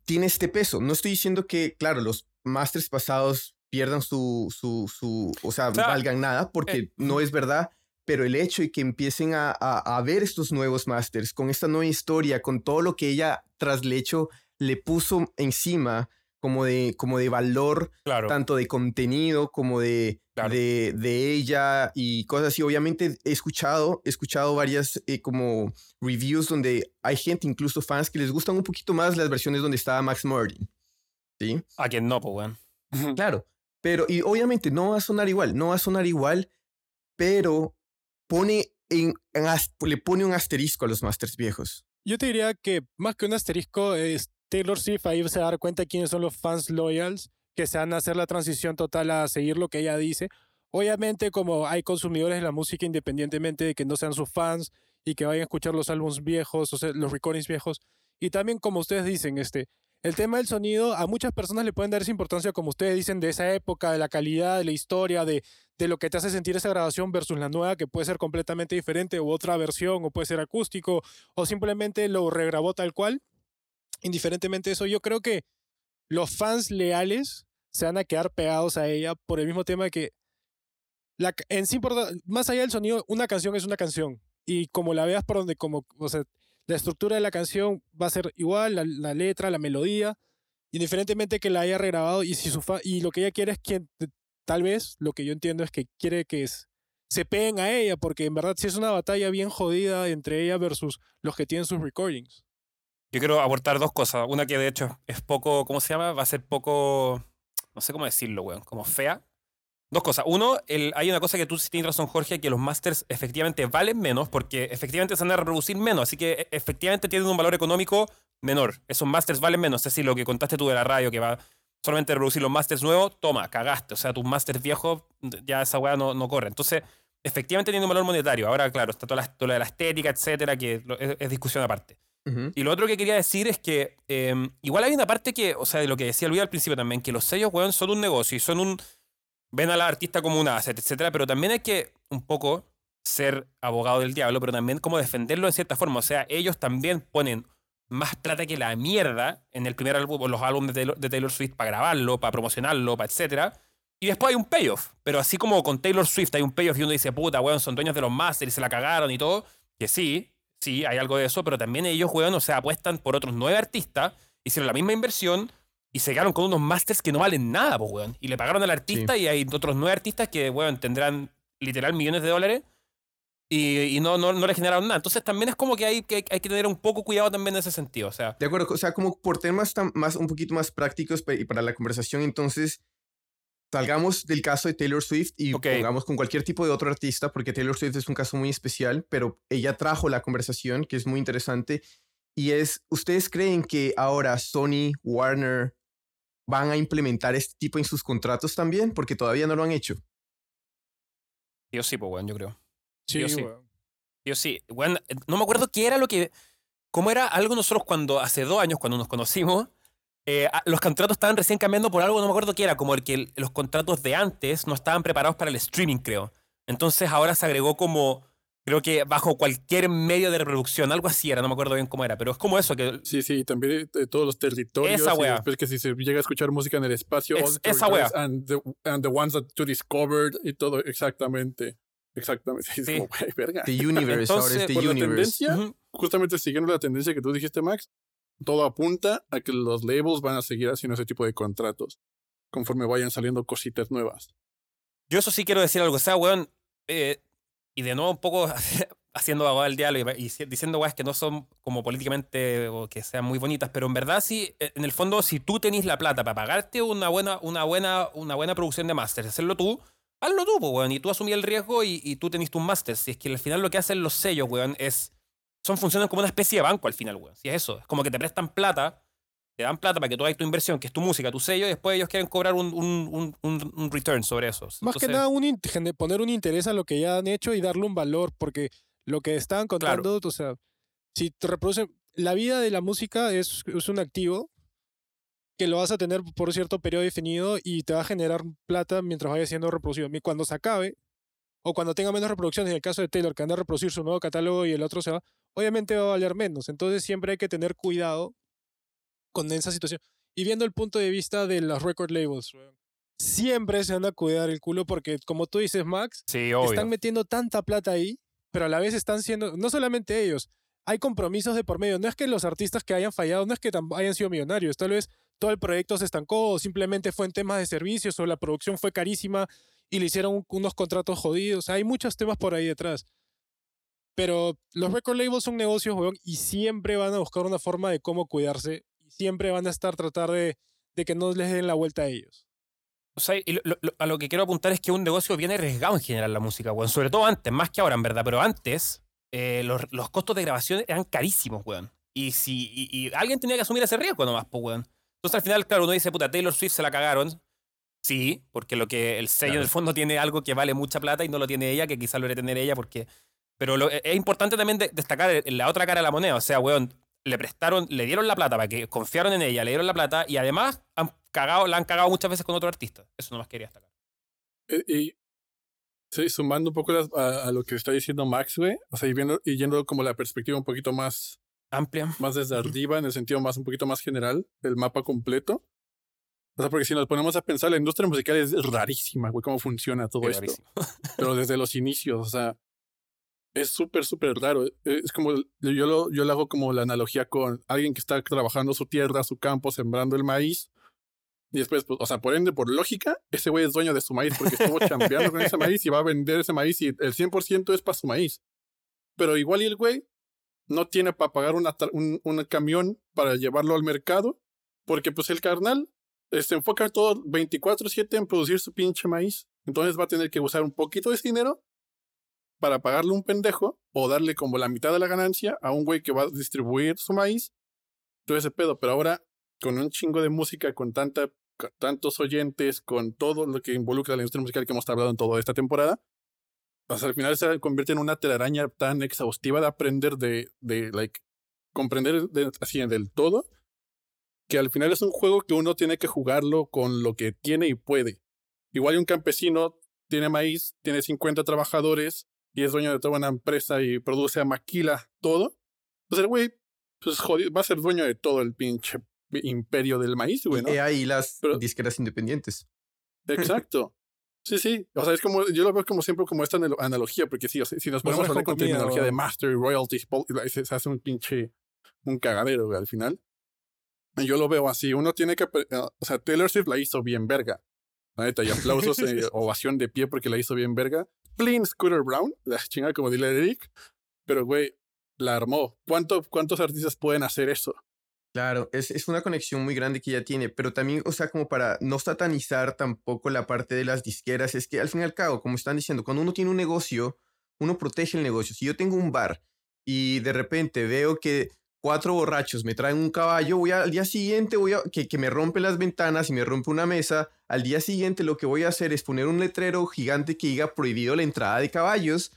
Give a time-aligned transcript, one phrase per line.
[0.05, 0.81] tiene este peso.
[0.81, 6.20] No estoy diciendo que, claro, los masters pasados pierdan su, su, su o sea, valgan
[6.20, 7.70] nada, porque eh, no es verdad,
[8.05, 11.87] pero el hecho de que empiecen a, a, ver estos nuevos masters con esta nueva
[11.87, 14.28] historia, con todo lo que ella tras hecho
[14.59, 16.11] le puso encima
[16.42, 22.48] como de, como de valor, tanto de contenido como de, de, de, ella y cosas
[22.48, 22.62] así.
[22.62, 28.18] Obviamente he escuchado, he escuchado varias eh, como reviews donde hay gente, incluso fans, que
[28.18, 30.68] les gustan un poquito más las versiones donde estaba Max Martin.
[31.40, 31.62] ¿Sí?
[31.76, 32.59] A quien no, pues, bueno.
[33.14, 33.46] Claro,
[33.81, 36.50] pero y obviamente no va a sonar igual, no va a sonar igual,
[37.16, 37.76] pero
[38.26, 39.14] pone en,
[39.87, 41.87] le pone un asterisco a los masters viejos.
[42.05, 45.51] Yo te diría que más que un asterisco es Taylor Swift ahí se va a
[45.53, 49.11] dar cuenta quiénes son los fans loyals que se van a hacer la transición total
[49.11, 50.29] a seguir lo que ella dice.
[50.71, 54.71] Obviamente, como hay consumidores de la música, independientemente de que no sean sus fans
[55.07, 57.81] y que vayan a escuchar los álbumes viejos, o sea, los recordings viejos.
[58.21, 59.71] Y también, como ustedes dicen, este,
[60.03, 63.21] el tema del sonido, a muchas personas le pueden dar esa importancia, como ustedes dicen,
[63.21, 65.43] de esa época, de la calidad, de la historia, de,
[65.79, 68.75] de lo que te hace sentir esa grabación versus la nueva, que puede ser completamente
[68.75, 71.03] diferente, o otra versión, o puede ser acústico,
[71.35, 73.23] o simplemente lo regrabó tal cual
[74.03, 75.45] indiferentemente de eso, yo creo que
[76.09, 80.11] los fans leales se van a quedar pegados a ella por el mismo tema que
[81.19, 81.79] la, en sí,
[82.25, 84.21] más allá del sonido, una canción es una canción.
[84.45, 86.25] Y como la veas por donde, como, o sea,
[86.67, 90.19] la estructura de la canción va a ser igual, la, letra, la melodía,
[90.73, 92.23] indiferentemente que la haya regrabado.
[92.25, 93.83] Y, si su y lo que ella quiere es que,
[94.45, 96.47] tal vez, lo que yo entiendo es que quiere que
[97.09, 100.57] se peguen a ella, porque en verdad si es una batalla bien jodida entre ella
[100.57, 102.43] versus los que tienen sus recordings.
[103.12, 104.25] Yo quiero aportar dos cosas.
[104.27, 106.12] Una que de hecho es poco, ¿cómo se llama?
[106.12, 107.22] Va a ser poco,
[107.75, 109.20] no sé cómo decirlo, weón, como fea.
[109.90, 110.25] Dos cosas.
[110.27, 113.66] Uno, el, hay una cosa que tú sí tienes razón, Jorge, que los masters efectivamente
[113.66, 116.05] valen menos porque efectivamente se van a reproducir menos.
[116.05, 118.81] Así que e, efectivamente tienen un valor económico menor.
[118.88, 119.83] Esos masters valen menos.
[119.83, 121.38] Es decir, lo que contaste tú de la radio, que va
[121.83, 123.92] solamente a reproducir los masters nuevos, toma, cagaste.
[123.92, 125.03] O sea, tus masters viejos,
[125.44, 126.48] ya esa weá no, no corre.
[126.48, 126.83] Entonces,
[127.22, 128.48] efectivamente tiene un valor monetario.
[128.48, 130.83] Ahora, claro, está toda la, toda la estética, etcétera, que
[131.18, 131.98] es discusión aparte.
[132.55, 135.67] Y lo otro que quería decir es que em, igual hay una parte que, o
[135.67, 138.01] sea, de lo que decía Luis al principio también, que los sellos, weón, son un
[138.01, 138.81] negocio y son un...
[139.51, 142.65] ven a la artista como un asset, etcétera, pero también hay que un poco
[143.05, 145.99] ser abogado del diablo, pero también como defenderlo en cierta forma.
[145.99, 147.47] O sea, ellos también ponen
[147.89, 151.71] más plata que la mierda en el primer álbum, los álbumes de Taylor, Swift para
[151.71, 153.53] grabarlo, para promocionarlo, para etcétera.
[154.01, 154.91] Y después hay un payoff.
[155.03, 157.75] Pero así como con Taylor Swift hay un payoff y uno dice, puta, weón, son
[157.75, 159.45] dueños de los masters y se la cagaron y todo,
[159.79, 160.32] que sí,
[160.62, 163.59] sí, hay algo de eso, pero también ellos juegan, o sea, apuestan por otros nueve
[163.59, 165.51] artistas, hicieron la misma inversión
[165.92, 168.16] y se quedaron con unos masters que no valen nada, pues, weón.
[168.20, 172.22] Y le pagaron al artista y hay otros nueve artistas que, weón, tendrán literal millones
[172.22, 172.62] de dólares
[173.51, 174.96] y, no, no, no, le generaron nada.
[174.96, 177.59] Entonces también es como que hay, que hay que tener un poco cuidado también en
[177.59, 178.09] ese sentido.
[178.09, 178.37] O sea.
[178.40, 181.75] De acuerdo, o sea, como por temas más, un poquito más prácticos y para la
[181.75, 182.81] conversación, entonces
[183.73, 187.53] salgamos del caso de Taylor Swift y pongamos con cualquier tipo de otro artista, porque
[187.53, 191.19] Taylor Swift es un caso muy especial, pero ella trajo la conversación, que es muy
[191.19, 191.83] interesante,
[192.37, 195.75] y es, ¿ustedes creen que ahora Sony, Warner
[196.47, 198.93] van a implementar este tipo en sus contratos también?
[198.93, 199.95] Porque todavía no lo han hecho.
[201.73, 202.61] Yo sí, pues, bueno, yo creo.
[203.07, 203.45] Sí, yo sí.
[204.25, 204.63] Yo sí.
[204.69, 206.31] Bueno, no me acuerdo qué era lo que...
[206.91, 209.69] ¿Cómo era algo nosotros cuando, hace dos años, cuando nos conocimos,
[210.27, 212.95] eh, ah, los contratos estaban recién cambiando por algo, no me acuerdo qué era, como
[212.95, 216.33] el que los contratos de antes no estaban preparados para el streaming, creo.
[216.67, 218.25] Entonces ahora se agregó como,
[218.65, 222.05] creo que bajo cualquier medio de reproducción, algo así era, no me acuerdo bien cómo
[222.05, 223.01] era, pero es como eso que...
[223.03, 225.01] Sí, sí, también de todos los territorios.
[225.01, 225.35] Esa wea.
[225.35, 227.37] después que si se llega a escuchar música en el espacio...
[227.63, 228.09] esa wea.
[228.15, 231.77] And the, and the, ones that you discovered y todo, exactamente.
[232.15, 232.69] Exactamente.
[232.85, 232.99] Sí.
[232.99, 233.63] Como, verga.
[233.65, 235.45] The universe, ahora es the universe.
[235.45, 237.91] Tendencia, Justamente siguiendo la tendencia que tú dijiste, Max,
[238.45, 241.99] todo apunta a que los labels van a seguir haciendo ese tipo de contratos
[242.51, 244.29] conforme vayan saliendo cositas nuevas.
[245.09, 245.97] Yo eso sí quiero decir algo.
[245.97, 246.51] O sea, weón,
[246.88, 247.23] eh,
[247.75, 248.53] y de nuevo un poco
[249.14, 253.25] haciendo abogado del diálogo y, diciendo weas que no son como políticamente o que sean
[253.25, 256.25] muy bonitas, pero en verdad sí, eh, en el fondo, si tú tenés la plata
[256.25, 259.81] para pagarte una buena, una buena, una buena producción de máster, hacerlo tú,
[260.21, 262.97] hazlo tú, weón, y tú asumí el riesgo y, y tú tenés tus máster.
[262.97, 265.12] Si es que al final lo que hacen los sellos, weón, es
[265.64, 267.37] son funcionan como una especie de banco al final, weón.
[267.37, 269.03] Si es eso, es como que te prestan plata,
[269.57, 271.66] te dan plata para que tú hagas tu inversión, que es tu música, tu sello,
[271.66, 274.68] y después ellos quieren cobrar un, un, un, un return sobre eso.
[274.81, 275.61] Más que nada, un,
[275.96, 278.70] poner un interés a lo que ya han hecho y darle un valor, porque
[279.07, 280.55] lo que estaban contando, o sea,
[281.14, 284.51] si te reproducen, la vida de la música es, es un activo
[285.59, 289.03] que lo vas a tener por cierto periodo definido y te va a generar plata
[289.03, 290.09] mientras vaya siendo reproducido.
[290.12, 290.96] Y cuando se acabe,
[291.62, 294.03] o cuando tenga menos reproducciones, en el caso de Taylor, que anda a reproducir su
[294.03, 295.22] nuevo catálogo y el otro se va,
[295.55, 296.68] obviamente va a valer menos.
[296.68, 298.35] Entonces siempre hay que tener cuidado
[299.33, 300.01] con esa situación.
[300.35, 302.53] Y viendo el punto de vista de los record labels,
[303.18, 307.62] siempre se van a cuidar el culo porque, como tú dices, Max, están metiendo tanta
[307.62, 308.18] plata ahí,
[308.51, 310.48] pero a la vez están siendo, no solamente ellos,
[310.85, 311.98] hay compromisos de por medio.
[311.98, 314.90] No es que los artistas que hayan fallado, no es que hayan sido millonarios, tal
[314.90, 318.37] vez todo el proyecto se estancó o simplemente fue en temas de servicios o la
[318.37, 319.48] producción fue carísima
[319.92, 321.68] y le hicieron unos contratos jodidos.
[321.68, 323.07] hay muchos temas por ahí detrás.
[324.14, 328.00] Pero los record labels son negocios, weón, y siempre van a buscar una forma de
[328.00, 330.57] cómo cuidarse y siempre van a estar tratar de,
[330.96, 332.46] de que no les den la vuelta a ellos.
[333.14, 333.37] O sea,
[333.98, 336.72] a lo que quiero apuntar es que un negocio viene arriesgado en general la música,
[336.72, 336.88] weón.
[336.88, 338.24] Sobre todo antes, más que ahora, en verdad.
[338.24, 341.92] Pero antes, eh, los, los, costos de grabación eran carísimos, weón.
[342.14, 344.88] Y, si, y, alguien tenía que asumir ese riesgo nomás, pues, weón.
[345.16, 347.38] Entonces al final, claro, uno dice, puta, Taylor Swift se la cagaron.
[348.03, 351.25] Sí, porque lo que el sello en el fondo tiene algo que vale mucha plata
[351.25, 353.07] y no lo tiene ella, que quizás lo debe tener ella porque...
[353.59, 356.35] Pero lo, es importante también destacar la otra cara de la moneda.
[356.35, 356.93] O sea, weón,
[357.25, 360.25] le prestaron, le dieron la plata para que confiaron en ella, le dieron la plata
[360.27, 363.07] y además han cagado, la han cagado muchas veces con otro artista.
[363.17, 363.91] Eso no más quería destacar.
[364.69, 365.12] Eh, y,
[366.11, 369.41] sí, sumando un poco a, lo que está diciendo Max, güey, o sea, y, viendo,
[369.45, 373.41] y yendo como la perspectiva un poquito más amplia, más desde arriba, en el sentido
[373.41, 375.65] más un poquito más general, del mapa completo.
[376.57, 379.59] O sea, porque si nos ponemos a pensar, la industria musical es rarísima, güey, cómo
[379.59, 380.53] funciona todo esto.
[381.17, 382.57] Pero desde los inicios, o sea,
[383.55, 384.67] es súper, súper raro.
[384.85, 388.75] Es como, yo lo, yo lo hago como la analogía con alguien que está trabajando
[388.75, 390.71] su tierra, su campo, sembrando el maíz.
[391.53, 394.15] Y después, pues, o sea, por ende, por lógica, ese güey es dueño de su
[394.15, 397.12] maíz porque estuvo chambeando con ese maíz y va a vender ese maíz y el
[397.12, 398.43] 100% es para su maíz.
[399.17, 400.07] Pero igual y el güey
[400.67, 404.41] no tiene para pagar una, un, un, camión para llevarlo al mercado
[404.87, 405.91] porque pues el carnal
[406.40, 409.47] se enfoca todo 24/7 en producir su pinche maíz.
[409.66, 411.62] Entonces va a tener que usar un poquito de ese dinero
[412.59, 416.03] para pagarle un pendejo o darle como la mitad de la ganancia a un güey
[416.03, 417.53] que va a distribuir su maíz.
[418.25, 418.79] Todo ese pedo.
[418.79, 419.23] Pero ahora,
[419.61, 421.31] con un chingo de música, con, tanta,
[421.79, 425.38] tantos oyentes, con todo lo que involucra la industria musical que hemos hablado en toda
[425.38, 426.01] esta temporada,
[426.87, 431.21] pues al final se convierte en una telaraña tan exhaustiva de aprender, de, de like,
[431.73, 432.29] comprender
[432.61, 433.47] así del todo,
[434.53, 437.69] que al final es un juego que uno tiene que jugarlo con lo que tiene
[437.69, 438.21] y puede.
[438.71, 439.79] Igual un campesino
[440.11, 444.45] tiene maíz, tiene 50 trabajadores, y es dueño de toda una empresa y produce a
[444.45, 445.57] maquila todo,
[446.07, 446.53] pues el güey
[447.01, 448.99] pues va a ser dueño de todo el pinche
[449.31, 450.69] imperio del maíz, güey, ¿no?
[450.69, 452.69] Y ahí las disqueras independientes.
[453.29, 453.97] Exacto.
[454.45, 454.87] Sí, sí.
[454.95, 457.65] O sea, es como, yo lo veo como siempre como esta analogía, porque sí, o
[457.65, 460.07] sea, si nos ponemos a hablar con terminología de master y royalties,
[460.47, 461.55] se hace un pinche,
[462.05, 463.19] un cagadero, güey, al final.
[464.16, 467.62] Yo lo veo así, uno tiene que, o sea, Taylor Swift la hizo bien verga.
[468.16, 471.09] Neta, y aplausos, eh, ovación de pie porque la hizo bien verga.
[471.37, 473.70] Plain Scooter Brown, la chingada como dile Eric,
[474.27, 474.77] pero güey,
[475.18, 475.79] la armó.
[475.87, 477.75] ¿Cuánto, ¿Cuántos artistas pueden hacer eso?
[478.35, 481.48] Claro, es, es una conexión muy grande que ya tiene, pero también, o sea, como
[481.48, 485.12] para no satanizar tampoco la parte de las disqueras, es que al fin y al
[485.12, 487.18] cabo, como están diciendo, cuando uno tiene un negocio,
[487.61, 488.55] uno protege el negocio.
[488.55, 489.42] Si yo tengo un bar
[489.87, 491.51] y de repente veo que
[491.83, 495.29] cuatro borrachos me traen un caballo, voy al día siguiente, voy a, que, que me
[495.29, 498.68] rompe las ventanas y me rompe una mesa, al día siguiente lo que voy a
[498.68, 502.33] hacer es poner un letrero gigante que diga prohibido la entrada de caballos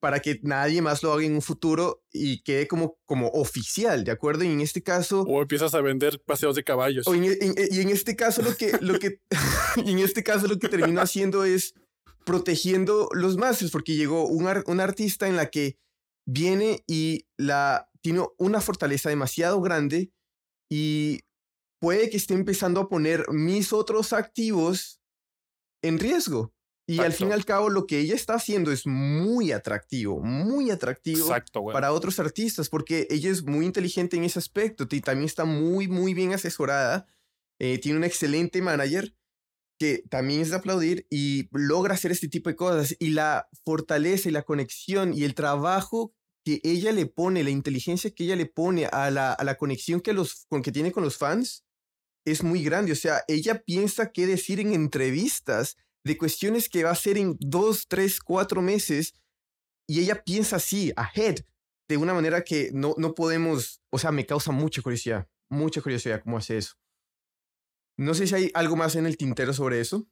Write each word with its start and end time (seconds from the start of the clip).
para 0.00 0.20
que 0.20 0.38
nadie 0.42 0.82
más 0.82 1.02
lo 1.02 1.14
haga 1.14 1.24
en 1.24 1.34
un 1.34 1.40
futuro 1.40 2.04
y 2.12 2.42
quede 2.42 2.68
como, 2.68 2.98
como 3.06 3.28
oficial, 3.28 4.04
¿de 4.04 4.10
acuerdo? 4.10 4.44
Y 4.44 4.48
en 4.48 4.60
este 4.60 4.82
caso... 4.82 5.22
O 5.22 5.40
empiezas 5.40 5.72
a 5.72 5.80
vender 5.80 6.20
paseos 6.20 6.54
de 6.54 6.62
caballos. 6.62 7.06
y 7.08 7.80
en 7.80 7.88
este 7.88 8.14
caso 8.14 8.42
lo 8.42 8.54
que, 8.54 8.76
lo 8.82 8.98
que, 8.98 9.22
en 9.76 9.98
este 9.98 10.22
caso 10.22 10.46
lo 10.46 10.58
que 10.58 10.68
termino 10.68 11.00
haciendo 11.00 11.44
es 11.44 11.72
protegiendo 12.26 13.08
los 13.12 13.38
masters, 13.38 13.70
porque 13.70 13.94
llegó 13.94 14.26
un, 14.26 14.46
un 14.66 14.80
artista 14.80 15.26
en 15.26 15.36
la 15.36 15.46
que 15.46 15.78
viene 16.26 16.84
y 16.86 17.26
la 17.36 17.90
tiene 18.00 18.26
una 18.38 18.60
fortaleza 18.60 19.08
demasiado 19.08 19.60
grande 19.60 20.12
y 20.70 21.20
puede 21.80 22.10
que 22.10 22.16
esté 22.16 22.34
empezando 22.34 22.80
a 22.80 22.88
poner 22.88 23.26
mis 23.30 23.72
otros 23.72 24.12
activos 24.12 25.00
en 25.82 25.98
riesgo. 25.98 26.52
Y 26.86 26.98
al 27.00 27.14
fin 27.14 27.30
y 27.30 27.32
al 27.32 27.46
cabo 27.46 27.70
lo 27.70 27.86
que 27.86 27.98
ella 27.98 28.14
está 28.14 28.34
haciendo 28.34 28.70
es 28.70 28.86
muy 28.86 29.52
atractivo, 29.52 30.20
muy 30.20 30.70
atractivo 30.70 31.34
para 31.72 31.92
otros 31.92 32.18
artistas, 32.20 32.68
porque 32.68 33.06
ella 33.08 33.30
es 33.30 33.42
muy 33.42 33.64
inteligente 33.64 34.18
en 34.18 34.24
ese 34.24 34.38
aspecto 34.38 34.86
y 34.90 35.00
también 35.00 35.24
está 35.24 35.46
muy, 35.46 35.88
muy 35.88 36.12
bien 36.12 36.34
asesorada. 36.34 37.06
Eh, 37.58 37.78
tiene 37.78 37.96
un 37.98 38.04
excelente 38.04 38.60
manager 38.60 39.14
también 40.08 40.40
es 40.40 40.50
de 40.50 40.56
aplaudir 40.56 41.06
y 41.10 41.48
logra 41.52 41.94
hacer 41.94 42.12
este 42.12 42.28
tipo 42.28 42.48
de 42.50 42.56
cosas. 42.56 42.96
Y 42.98 43.10
la 43.10 43.48
fortaleza 43.64 44.28
y 44.28 44.32
la 44.32 44.42
conexión 44.42 45.14
y 45.14 45.24
el 45.24 45.34
trabajo 45.34 46.12
que 46.44 46.60
ella 46.62 46.92
le 46.92 47.06
pone, 47.06 47.42
la 47.42 47.50
inteligencia 47.50 48.10
que 48.10 48.24
ella 48.24 48.36
le 48.36 48.46
pone 48.46 48.86
a 48.86 49.10
la, 49.10 49.32
a 49.32 49.44
la 49.44 49.56
conexión 49.56 50.00
que, 50.00 50.12
los, 50.12 50.46
con, 50.48 50.62
que 50.62 50.72
tiene 50.72 50.92
con 50.92 51.02
los 51.02 51.16
fans 51.16 51.64
es 52.26 52.42
muy 52.42 52.62
grande. 52.62 52.92
O 52.92 52.96
sea, 52.96 53.22
ella 53.28 53.62
piensa 53.64 54.12
qué 54.12 54.26
decir 54.26 54.60
en 54.60 54.72
entrevistas 54.72 55.76
de 56.04 56.18
cuestiones 56.18 56.68
que 56.68 56.84
va 56.84 56.90
a 56.90 56.94
hacer 56.94 57.16
en 57.16 57.36
dos, 57.40 57.86
tres, 57.88 58.20
cuatro 58.20 58.60
meses 58.60 59.14
y 59.88 60.00
ella 60.00 60.22
piensa 60.22 60.56
así, 60.56 60.92
ahead, 60.96 61.36
de 61.88 61.96
una 61.96 62.14
manera 62.14 62.42
que 62.42 62.70
no, 62.72 62.94
no 62.98 63.14
podemos, 63.14 63.80
o 63.90 63.98
sea, 63.98 64.12
me 64.12 64.26
causa 64.26 64.52
mucha 64.52 64.82
curiosidad, 64.82 65.28
mucha 65.50 65.82
curiosidad 65.82 66.22
cómo 66.22 66.38
hace 66.38 66.58
eso. 66.58 66.74
No 67.96 68.14
sé 68.14 68.26
si 68.26 68.34
hay 68.34 68.50
algo 68.54 68.76
más 68.76 68.96
en 68.96 69.06
el 69.06 69.16
tintero 69.16 69.52
sobre 69.52 69.80
eso. 69.80 70.06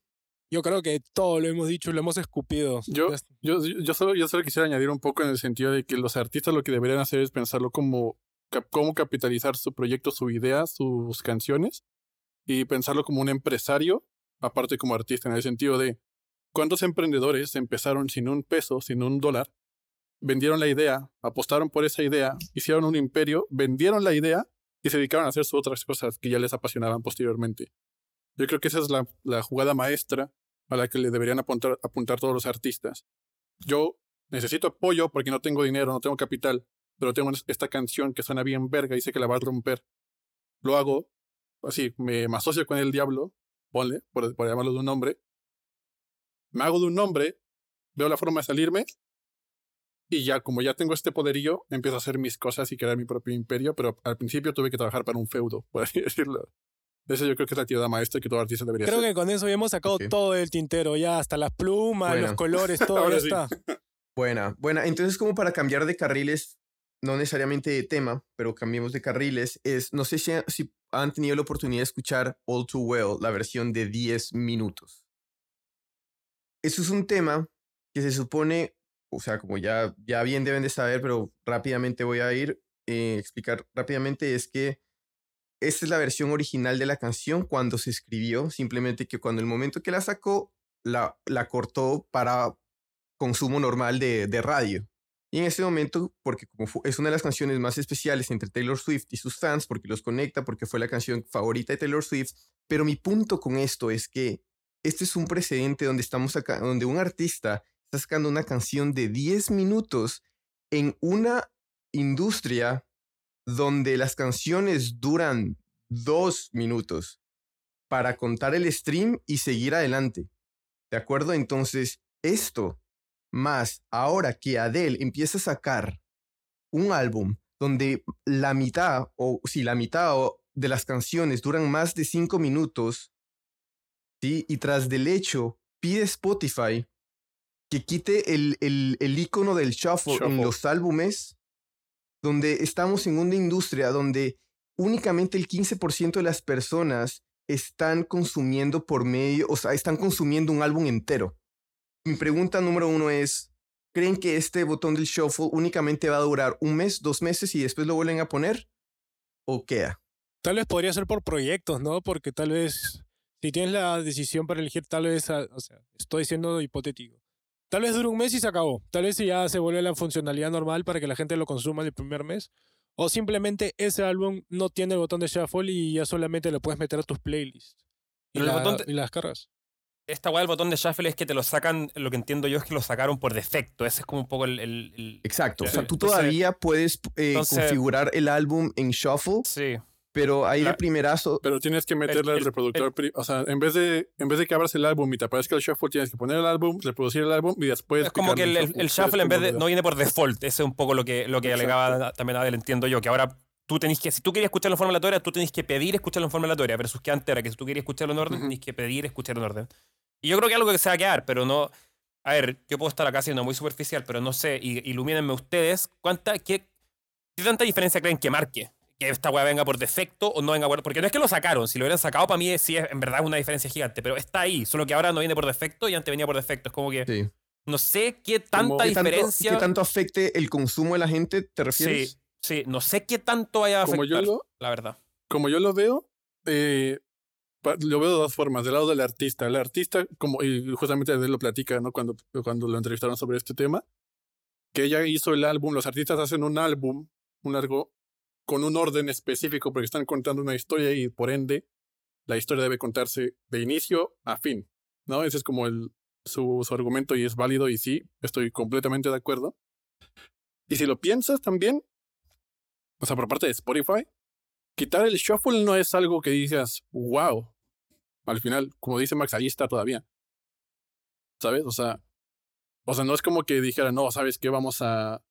Yo 0.51 0.63
creo 0.63 0.83
que 0.83 1.01
todo 1.15 1.41
lo 1.41 1.49
hemos 1.49 1.69
dicho, 1.69 1.93
lo 1.93 2.01
hemos 2.01 2.19
escupido. 2.19 2.81
Yo, 2.87 3.09
yo, 3.41 3.65
yo, 3.65 3.95
solo, 3.95 4.15
yo 4.15 4.29
solo 4.29 4.45
quisiera 4.45 4.67
añadir 4.67 4.91
un 4.91 5.01
poco 5.01 5.23
en 5.23 5.31
el 5.31 5.39
sentido 5.39 5.73
de 5.73 5.85
que 5.85 5.97
los 5.97 6.17
artistas 6.17 6.53
lo 6.53 6.63
que 6.63 6.73
deberían 6.73 7.01
hacer 7.01 7.21
es 7.21 7.31
pensarlo 7.31 7.71
como 7.71 8.19
cómo 8.71 8.93
capitalizar 8.93 9.57
su 9.57 9.73
proyecto, 9.73 10.11
su 10.11 10.31
idea, 10.31 10.67
sus 10.67 11.23
canciones, 11.23 11.85
y 12.45 12.65
pensarlo 12.67 13.05
como 13.05 13.21
un 13.21 13.29
empresario, 13.29 14.05
aparte 14.41 14.77
como 14.77 14.95
artista, 14.95 15.29
en 15.29 15.37
el 15.37 15.43
sentido 15.43 15.79
de 15.79 15.99
cuántos 16.53 16.83
emprendedores 16.83 17.55
empezaron 17.57 18.09
sin 18.11 18.29
un 18.29 18.43
peso, 18.43 18.81
sin 18.81 19.03
un 19.03 19.21
dólar, 19.21 19.51
vendieron 20.21 20.61
la 20.61 20.69
idea, 20.69 21.11
apostaron 21.23 21.71
por 21.71 21.85
esa 21.85 22.03
idea, 22.03 22.37
hicieron 22.53 22.85
un 22.85 22.97
imperio, 22.97 23.47
vendieron 23.51 24.05
la 24.05 24.15
idea 24.15 24.47
y 24.83 24.91
se 24.91 24.97
dedicaron 24.97 25.27
a 25.27 25.29
hacer 25.29 25.45
sus 25.45 25.59
otras 25.59 25.85
cosas 25.85 26.19
que 26.19 26.29
ya 26.29 26.39
les 26.39 26.53
apasionaban 26.53 27.03
posteriormente. 27.03 27.73
Yo 28.37 28.47
creo 28.47 28.61
que 28.61 28.69
esa 28.69 28.81
es 28.81 28.91
la, 28.91 29.07
la 29.23 29.43
jugada 29.43 29.75
maestra 29.75 30.33
a 30.69 30.77
la 30.77 30.89
que 30.89 30.99
le 30.99 31.11
deberían 31.11 31.39
apuntar, 31.39 31.79
apuntar 31.83 32.19
todos 32.19 32.35
los 32.35 32.47
artistas. 32.47 33.07
Yo 33.59 33.99
necesito 34.31 34.69
apoyo 34.69 35.11
porque 35.11 35.31
no 35.31 35.41
tengo 35.41 35.63
dinero, 35.63 35.93
no 35.93 36.01
tengo 36.01 36.17
capital, 36.17 36.67
pero 36.99 37.13
tengo 37.13 37.31
esta 37.47 37.69
canción 37.69 38.15
que 38.15 38.23
suena 38.23 38.43
bien 38.43 38.71
verga 38.71 38.97
y 38.97 39.01
sé 39.01 39.13
que 39.13 39.21
la 39.21 39.27
va 39.27 39.37
a 39.37 39.41
romper. 39.41 39.85
Lo 40.63 40.77
hago, 40.77 41.11
así, 41.63 41.95
me, 41.99 42.25
asocio 42.25 42.67
con 42.67 42.79
el 42.79 42.91
diablo, 42.91 43.33
ponle, 43.71 44.01
por, 44.13 44.35
por 44.35 44.49
llamarlo 44.49 44.73
de 44.73 44.79
un 44.79 44.85
nombre. 44.87 45.21
Me 46.51 46.65
hago 46.65 46.81
de 46.81 46.87
un 46.87 46.95
nombre, 46.95 47.39
veo 47.95 48.09
la 48.09 48.17
forma 48.17 48.41
de 48.41 48.45
salirme 48.45 48.87
y 50.17 50.25
ya, 50.25 50.41
como 50.41 50.63
ya 50.63 50.75
tengo 50.75 50.95
este 50.95 51.13
poderío, 51.13 51.65
empiezo 51.71 51.97
a 51.97 51.99
hacer 51.99 52.19
mis 52.19 52.39
cosas 52.39 52.71
y 52.73 52.77
crear 52.77 52.97
mi 52.97 53.05
propio 53.05 53.35
imperio, 53.35 53.75
pero 53.75 53.99
al 54.05 54.17
principio 54.17 54.53
tuve 54.53 54.71
que 54.71 54.77
trabajar 54.77 55.05
para 55.05 55.19
un 55.19 55.29
feudo, 55.29 55.65
por 55.71 55.83
así 55.83 56.01
decirlo. 56.03 56.49
Eso 57.09 57.27
yo 57.27 57.35
creo 57.35 57.47
que 57.47 57.55
es 57.55 57.59
la 57.59 57.67
tirada 57.67 57.89
maestra 57.89 58.21
que 58.21 58.29
todo 58.29 58.41
artista 58.41 58.65
debería 58.65 58.87
Creo 58.87 59.01
que 59.01 59.13
con 59.13 59.29
eso 59.29 59.49
ya 59.49 59.55
hemos 59.55 59.73
sacado 59.73 59.99
todo 59.99 60.35
el 60.35 60.51
tintero, 60.51 60.97
ya 60.97 61.19
hasta 61.19 61.37
las 61.37 61.51
plumas, 61.51 62.21
los 62.21 62.35
colores, 62.35 62.79
todo 62.87 63.11
ya 63.11 63.17
está. 63.17 63.49
Buena, 64.17 64.55
buena. 64.59 64.87
Entonces, 64.87 65.19
como 65.19 65.35
para 65.35 65.53
cambiar 65.53 65.85
de 65.85 65.97
carriles, 65.97 66.59
no 67.03 67.17
necesariamente 67.17 67.71
de 67.71 67.83
tema, 67.83 68.25
pero 68.37 68.55
cambiemos 68.55 68.93
de 68.93 69.01
carriles, 69.01 69.61
es, 69.65 69.93
no 69.93 70.05
sé 70.05 70.19
si, 70.19 70.33
si 70.47 70.73
han 70.93 71.13
tenido 71.13 71.35
la 71.35 71.43
oportunidad 71.43 71.81
de 71.81 71.85
escuchar 71.85 72.39
All 72.45 72.67
Too 72.67 72.83
Well, 72.83 73.17
la 73.21 73.31
versión 73.31 73.73
de 73.73 73.87
10 73.87 74.35
minutos. 74.35 75.05
Eso 76.63 76.83
es 76.83 76.91
un 76.91 77.07
tema 77.07 77.49
que 77.93 78.03
se 78.03 78.13
supone 78.13 78.77
o 79.13 79.21
sea, 79.21 79.39
como 79.39 79.59
ya, 79.59 79.95
ya 80.07 80.23
bien 80.23 80.45
deben 80.45 80.63
de 80.63 80.71
saber, 80.71 81.03
pero 81.03 81.33
rápidamente 81.45 82.03
voy 82.03 82.21
a 82.21 82.33
ir 82.33 82.61
eh, 82.87 83.17
explicar 83.19 83.67
rápidamente, 83.75 84.35
es 84.35 84.49
que 84.49 84.81
esta 85.61 85.87
es 85.87 85.91
la 85.91 85.99
versión 85.99 86.31
original 86.31 86.79
de 86.79 86.87
la 86.87 86.97
canción 86.97 87.47
cuando 87.47 87.79
se 87.79 87.91
escribió, 87.91 88.51
simplemente 88.51 89.07
que 89.07 89.21
cuando 89.21 89.41
el 89.41 89.47
momento 89.47 89.83
que 89.83 89.91
la 89.93 90.01
sacó, 90.01 90.53
la, 90.83 91.17
la 91.27 91.49
cortó 91.49 92.09
para 92.11 92.57
consumo 93.19 93.61
normal 93.61 93.99
de, 93.99 94.27
de 94.27 94.43
radio. 94.43 94.89
Y 95.31 95.39
en 95.39 95.45
ese 95.45 95.63
momento, 95.63 96.15
porque 96.23 96.47
como 96.47 96.69
es 96.85 96.99
una 96.99 97.09
de 97.09 97.15
las 97.15 97.23
canciones 97.23 97.59
más 97.59 97.79
especiales 97.79 98.31
entre 98.31 98.51
Taylor 98.51 98.79
Swift 98.79 99.07
y 99.11 99.17
sus 99.19 99.39
fans, 99.39 99.67
porque 99.67 99.89
los 99.89 100.03
conecta, 100.03 100.45
porque 100.45 100.67
fue 100.67 100.81
la 100.81 100.89
canción 100.89 101.25
favorita 101.31 101.73
de 101.73 101.79
Taylor 101.79 102.03
Swift, 102.03 102.33
pero 102.67 102.85
mi 102.85 102.97
punto 102.97 103.41
con 103.41 103.57
esto 103.57 103.91
es 103.91 104.09
que 104.09 104.43
este 104.83 105.05
es 105.05 105.15
un 105.17 105.27
precedente 105.27 105.85
donde 105.85 106.03
estamos 106.03 106.35
acá, 106.37 106.59
donde 106.59 106.85
un 106.85 106.99
artista 106.99 107.63
está 107.93 107.99
sacando 107.99 108.31
una 108.31 108.45
canción 108.45 108.95
de 108.95 109.09
10 109.09 109.51
minutos 109.51 110.23
en 110.71 110.97
una 111.01 111.53
industria 111.93 112.87
donde 113.47 113.99
las 113.99 114.17
canciones 114.17 114.99
duran 114.99 115.59
dos 115.91 116.49
minutos 116.53 117.21
para 117.91 118.17
contar 118.17 118.55
el 118.55 118.73
stream 118.73 119.19
y 119.27 119.39
seguir 119.39 119.75
adelante. 119.75 120.31
¿De 120.91 120.97
acuerdo? 120.97 121.35
Entonces, 121.35 122.01
esto, 122.23 122.81
más 123.31 123.83
ahora 123.91 124.33
que 124.33 124.59
Adele 124.59 124.97
empieza 125.03 125.37
a 125.37 125.43
sacar 125.43 126.01
un 126.73 126.93
álbum 126.93 127.37
donde 127.61 128.05
la 128.25 128.55
mitad, 128.55 129.13
o 129.17 129.39
si 129.45 129.63
la 129.63 129.75
mitad 129.75 130.17
de 130.55 130.69
las 130.69 130.87
canciones 130.87 131.43
duran 131.43 131.71
más 131.71 131.95
de 131.95 132.07
cinco 132.07 132.39
minutos, 132.39 133.13
¿sí? 134.23 134.47
y 134.49 134.57
tras 134.57 134.89
del 134.89 135.09
hecho 135.09 135.59
pide 135.79 136.01
Spotify 136.03 136.87
que 137.73 137.87
quite 137.87 138.35
el, 138.35 138.59
el, 138.61 138.99
el 139.01 139.19
icono 139.19 139.55
del 139.55 139.71
shuffle, 139.71 140.19
en 140.27 140.43
los 140.43 140.67
álbumes, 140.67 141.39
donde 142.23 142.63
estamos 142.63 143.07
en 143.07 143.17
una 143.17 143.35
industria 143.35 143.89
donde 143.89 144.37
únicamente 144.77 145.39
el 145.39 145.49
15% 145.49 146.13
de 146.13 146.23
las 146.23 146.43
personas 146.43 147.23
están 147.49 148.05
consumiendo 148.05 148.85
por 148.85 149.07
medio, 149.07 149.47
o 149.49 149.57
sea, 149.57 149.73
están 149.73 149.97
consumiendo 149.97 150.53
un 150.53 150.63
álbum 150.63 150.85
entero. 150.85 151.35
Mi 152.05 152.17
pregunta 152.17 152.61
número 152.61 152.89
uno 152.89 153.09
es, 153.09 153.55
¿creen 153.95 154.19
que 154.19 154.37
este 154.37 154.65
botón 154.65 154.93
del 154.93 155.05
shuffle 155.05 155.49
únicamente 155.51 156.11
va 156.11 156.19
a 156.19 156.21
durar 156.21 156.59
un 156.61 156.77
mes, 156.77 157.01
dos 157.01 157.23
meses 157.23 157.55
y 157.55 157.63
después 157.63 157.87
lo 157.87 157.95
vuelven 157.95 158.21
a 158.21 158.29
poner? 158.29 158.69
¿O 159.49 159.65
queda? 159.65 159.99
Tal 160.43 160.57
vez 160.57 160.67
podría 160.67 160.93
ser 160.93 161.07
por 161.07 161.23
proyectos, 161.23 161.81
¿no? 161.81 162.03
Porque 162.03 162.33
tal 162.33 162.51
vez, 162.51 163.03
si 163.41 163.51
tienes 163.51 163.73
la 163.73 164.03
decisión 164.03 164.47
para 164.47 164.61
elegir, 164.61 164.85
tal 164.87 165.05
vez, 165.05 165.31
ah, 165.31 165.47
o 165.53 165.61
sea, 165.61 165.81
estoy 165.99 166.27
siendo 166.27 166.61
hipotético 166.61 167.22
Tal 167.73 167.81
vez 167.81 167.95
dure 167.95 168.07
un 168.09 168.19
mes 168.19 168.35
y 168.35 168.39
se 168.39 168.47
acabó. 168.47 168.83
Tal 168.91 169.05
vez 169.05 169.17
ya 169.17 169.49
se 169.49 169.59
vuelve 169.59 169.81
la 169.81 169.95
funcionalidad 169.95 170.51
normal 170.51 170.85
para 170.85 171.01
que 171.01 171.07
la 171.07 171.17
gente 171.17 171.39
lo 171.39 171.47
consuma 171.47 171.83
el 171.83 171.95
primer 171.95 172.23
mes. 172.23 172.51
O 172.97 173.09
simplemente 173.09 173.75
ese 173.79 174.05
álbum 174.05 174.43
no 174.51 174.69
tiene 174.69 174.93
el 174.93 175.01
botón 175.01 175.21
de 175.21 175.27
shuffle 175.27 175.73
y 175.73 175.95
ya 175.95 176.05
solamente 176.05 176.51
lo 176.51 176.61
puedes 176.61 176.79
meter 176.79 176.99
a 176.99 177.03
tus 177.03 177.19
playlists. 177.19 177.79
Y, 178.35 178.41
las 178.41 179.11
cargas. 179.11 179.49
Esta 180.07 180.29
weá 180.29 180.41
del 180.41 180.49
botón 180.49 180.69
de 180.69 180.77
shuffle 180.77 181.09
es 181.09 181.15
que 181.15 181.25
te 181.25 181.33
lo 181.33 181.43
sacan, 181.43 181.91
lo 181.95 182.11
que 182.11 182.17
entiendo 182.17 182.47
yo 182.47 182.59
es 182.59 182.65
que 182.65 182.75
lo 182.75 182.83
sacaron 182.83 183.19
por 183.19 183.33
defecto. 183.33 183.87
Ese 183.87 184.01
es 184.01 184.07
como 184.07 184.21
un 184.21 184.29
poco 184.29 184.45
el. 184.45 185.23
Exacto. 185.25 185.65
o 185.65 185.67
sea, 185.67 185.87
tú 185.87 185.97
todavía 185.97 186.53
puedes 186.53 187.01
eh, 187.17 187.41
configurar 187.49 188.11
el 188.13 188.29
álbum 188.29 188.71
en 188.77 188.91
shuffle. 188.91 189.41
Sí. 189.47 189.79
Pero 190.13 190.47
ahí 190.47 190.63
de 190.63 190.75
primerazo. 190.75 191.41
Pero 191.43 191.59
tienes 191.59 191.87
que 191.87 191.97
meterle 191.97 192.33
al 192.33 192.45
reproductor. 192.45 192.93
o 193.15 193.25
sea, 193.25 193.45
en 193.47 193.59
vez, 193.59 193.75
de, 193.75 194.11
en 194.19 194.29
vez 194.29 194.39
de 194.39 194.47
que 194.47 194.55
abras 194.55 194.75
el 194.75 194.85
álbum 194.85 195.13
y 195.13 195.17
te 195.17 195.25
aparezca 195.25 195.57
el 195.57 195.63
shuffle, 195.63 195.89
tienes 195.89 196.11
que 196.11 196.19
poner 196.19 196.37
el 196.37 196.47
álbum, 196.47 196.79
reproducir 196.83 197.23
el 197.23 197.33
álbum 197.33 197.55
y 197.57 197.67
después. 197.67 198.07
Es 198.07 198.13
como 198.13 198.35
que 198.35 198.43
el, 198.43 198.57
el, 198.57 198.89
shuffle, 198.89 199.23
en 199.23 199.29
vez 199.29 199.41
de. 199.41 199.53
No 199.53 199.67
viene 199.67 199.83
por 199.83 199.97
default. 199.97 200.45
Ese 200.45 200.63
es 200.63 200.67
un 200.67 200.75
poco 200.75 200.95
lo 200.95 201.05
que, 201.05 201.27
lo 201.29 201.41
que 201.41 201.53
alegaba 201.53 202.13
también 202.13 202.37
Adel, 202.37 202.55
entiendo 202.55 202.87
yo. 202.87 203.01
Que 203.01 203.09
ahora 203.09 203.37
tú 203.67 203.79
tenés 203.79 204.01
que. 204.01 204.11
Si 204.11 204.21
tú 204.21 204.33
querías 204.33 204.49
escucharlo 204.49 204.75
en 204.75 204.79
forma 204.79 204.91
aleatoria, 204.91 205.21
tú 205.21 205.33
tenés 205.33 205.51
que 205.51 205.65
pedir 205.65 205.95
escucharlo 205.95 206.27
en 206.27 206.31
forma 206.31 206.45
aleatoria. 206.45 206.77
Versus 206.77 207.01
que 207.01 207.11
antes 207.11 207.29
era 207.29 207.43
que 207.43 207.51
si 207.51 207.57
tú 207.57 207.65
querías 207.65 207.83
escucharlo 207.83 208.13
en 208.13 208.19
orden, 208.19 208.41
tenés 208.41 208.61
que 208.61 208.75
pedir 208.75 209.07
escucharlo 209.07 209.43
en 209.43 209.51
orden. 209.51 209.69
Y 210.21 210.29
yo 210.29 210.37
creo 210.37 210.49
que 210.49 210.55
es 210.55 210.59
algo 210.59 210.71
que 210.71 210.79
se 210.79 210.91
va 210.91 210.95
a 210.95 210.99
quedar, 210.99 211.25
pero 211.25 211.47
no. 211.47 211.71
A 212.25 212.35
ver, 212.35 212.59
yo 212.69 212.79
puedo 212.79 212.89
estar 212.89 213.07
acá 213.07 213.23
siendo 213.23 213.43
muy 213.45 213.55
superficial, 213.55 214.05
pero 214.07 214.21
no 214.21 214.35
sé. 214.35 214.59
ilumínenme 214.63 215.33
ustedes. 215.33 215.89
¿Cuánta. 216.03 216.39
Qué, 216.39 216.67
¿Qué 217.35 217.43
tanta 217.43 217.65
diferencia 217.65 218.01
creen 218.01 218.19
que 218.19 218.31
marque? 218.31 218.71
Que 219.03 219.11
esta 219.11 219.31
weá 219.31 219.45
venga 219.45 219.65
por 219.65 219.79
defecto 219.79 220.29
o 220.29 220.43
no 220.43 220.53
venga 220.53 220.69
por... 220.69 220.83
Porque 220.83 221.01
no 221.01 221.07
es 221.07 221.13
que 221.13 221.19
lo 221.19 221.29
sacaron, 221.29 221.69
si 221.69 221.79
lo 221.79 221.85
hubieran 221.85 221.99
sacado 221.99 222.27
para 222.27 222.39
mí 222.39 222.57
sí 222.59 222.77
es 222.77 222.91
en 222.91 223.01
verdad 223.01 223.25
una 223.25 223.37
diferencia 223.37 223.69
gigante, 223.71 224.03
pero 224.03 224.17
está 224.17 224.41
ahí, 224.41 224.67
solo 224.67 224.87
que 224.87 224.95
ahora 224.95 225.13
no 225.13 225.21
viene 225.21 225.35
por 225.35 225.47
defecto 225.47 225.89
y 225.89 225.95
antes 225.95 226.11
venía 226.13 226.27
por 226.27 226.37
defecto. 226.37 226.69
Es 226.69 226.73
como 226.73 226.91
que... 226.91 227.31
No 227.65 227.79
sé 227.79 228.21
qué 228.25 228.41
tanta 228.41 228.85
diferencia... 228.85 229.53
¿Qué 229.53 229.57
tanto 229.57 229.81
afecte 229.81 230.37
el 230.37 230.51
consumo 230.51 230.95
de 230.95 230.99
la 230.99 231.09
gente, 231.09 231.43
te 231.43 231.65
refieres? 231.65 232.11
Sí, 232.11 232.19
sí, 232.43 232.63
no 232.67 232.81
sé 232.81 233.07
qué 233.07 233.19
tanto 233.19 233.61
vaya 233.61 233.81
a 233.81 233.83
afectar, 233.85 234.07
como 234.09 234.25
yo 234.25 234.43
la 234.59 234.71
verdad. 234.71 234.99
Como 235.29 235.49
yo 235.49 235.61
lo 235.61 235.73
veo, 235.73 236.09
eh, 236.45 236.99
lo 237.63 238.01
veo 238.01 238.11
de 238.11 238.17
dos 238.17 238.35
formas. 238.35 238.65
Del 238.65 238.75
lado 238.75 238.89
del 238.89 239.01
artista. 239.01 239.47
El 239.47 239.55
artista, 239.55 240.05
como, 240.19 240.43
y 240.43 240.73
justamente 240.73 241.13
él 241.13 241.31
lo 241.31 241.39
platica, 241.39 241.81
¿no? 241.81 241.93
Cuando, 241.93 242.17
cuando 242.43 242.67
lo 242.67 242.77
entrevistaron 242.77 243.17
sobre 243.17 243.37
este 243.37 243.55
tema, 243.55 243.85
que 244.75 244.85
ella 244.85 245.07
hizo 245.07 245.33
el 245.33 245.45
álbum, 245.45 245.73
los 245.73 245.87
artistas 245.87 246.19
hacen 246.19 246.43
un 246.43 246.59
álbum, 246.59 247.09
un 247.43 247.53
largo, 247.53 247.93
con 248.45 248.65
un 248.65 248.77
orden 248.77 249.09
específico 249.09 249.73
porque 249.73 249.85
están 249.85 250.05
contando 250.05 250.43
una 250.43 250.55
historia 250.55 250.93
y 250.93 251.09
por 251.09 251.31
ende 251.31 251.67
la 252.27 252.37
historia 252.37 252.63
debe 252.63 252.79
contarse 252.79 253.37
de 253.49 253.61
inicio 253.61 254.17
a 254.25 254.37
fin. 254.37 254.69
¿no? 255.07 255.25
Ese 255.25 255.37
es 255.37 255.43
como 255.43 255.67
el, 255.67 255.93
su, 256.25 256.67
argumento 256.71 257.17
y 257.17 257.25
es 257.25 257.37
válido 257.37 257.69
y 257.69 257.79
sí, 257.79 258.03
estoy 258.21 258.51
completamente 258.51 259.09
de 259.09 259.17
acuerdo. 259.17 259.57
Y 260.69 260.77
si 260.77 260.87
lo 260.87 261.01
piensas 261.01 261.41
también, 261.41 261.83
o 262.99 263.07
sea, 263.07 263.17
por 263.17 263.29
parte 263.29 263.47
de 263.47 263.53
Spotify, 263.53 264.07
quitar 264.77 265.07
el 265.07 265.15
shuffle 265.15 265.65
no 265.65 265.77
es 265.77 265.95
algo 265.95 266.21
que 266.21 266.31
digas, 266.31 266.83
wow. 266.93 267.53
Al 268.25 268.41
final, 268.41 268.71
como 268.79 268.99
dice 268.99 269.17
Max, 269.17 269.35
ahí 269.35 269.47
está 269.47 269.67
todavía. 269.67 270.05
¿Sabes? 271.41 271.65
O 271.67 271.73
sea, 271.73 272.01
o 272.85 272.95
sea, 272.95 273.05
no 273.05 273.15
es 273.15 273.23
como 273.23 273.43
que 273.43 273.61
dijera, 273.61 273.91
no, 273.91 274.11
¿sabes 274.13 274.39
qué? 274.39 274.49
Vamos 274.49 274.81
a, 274.81 275.23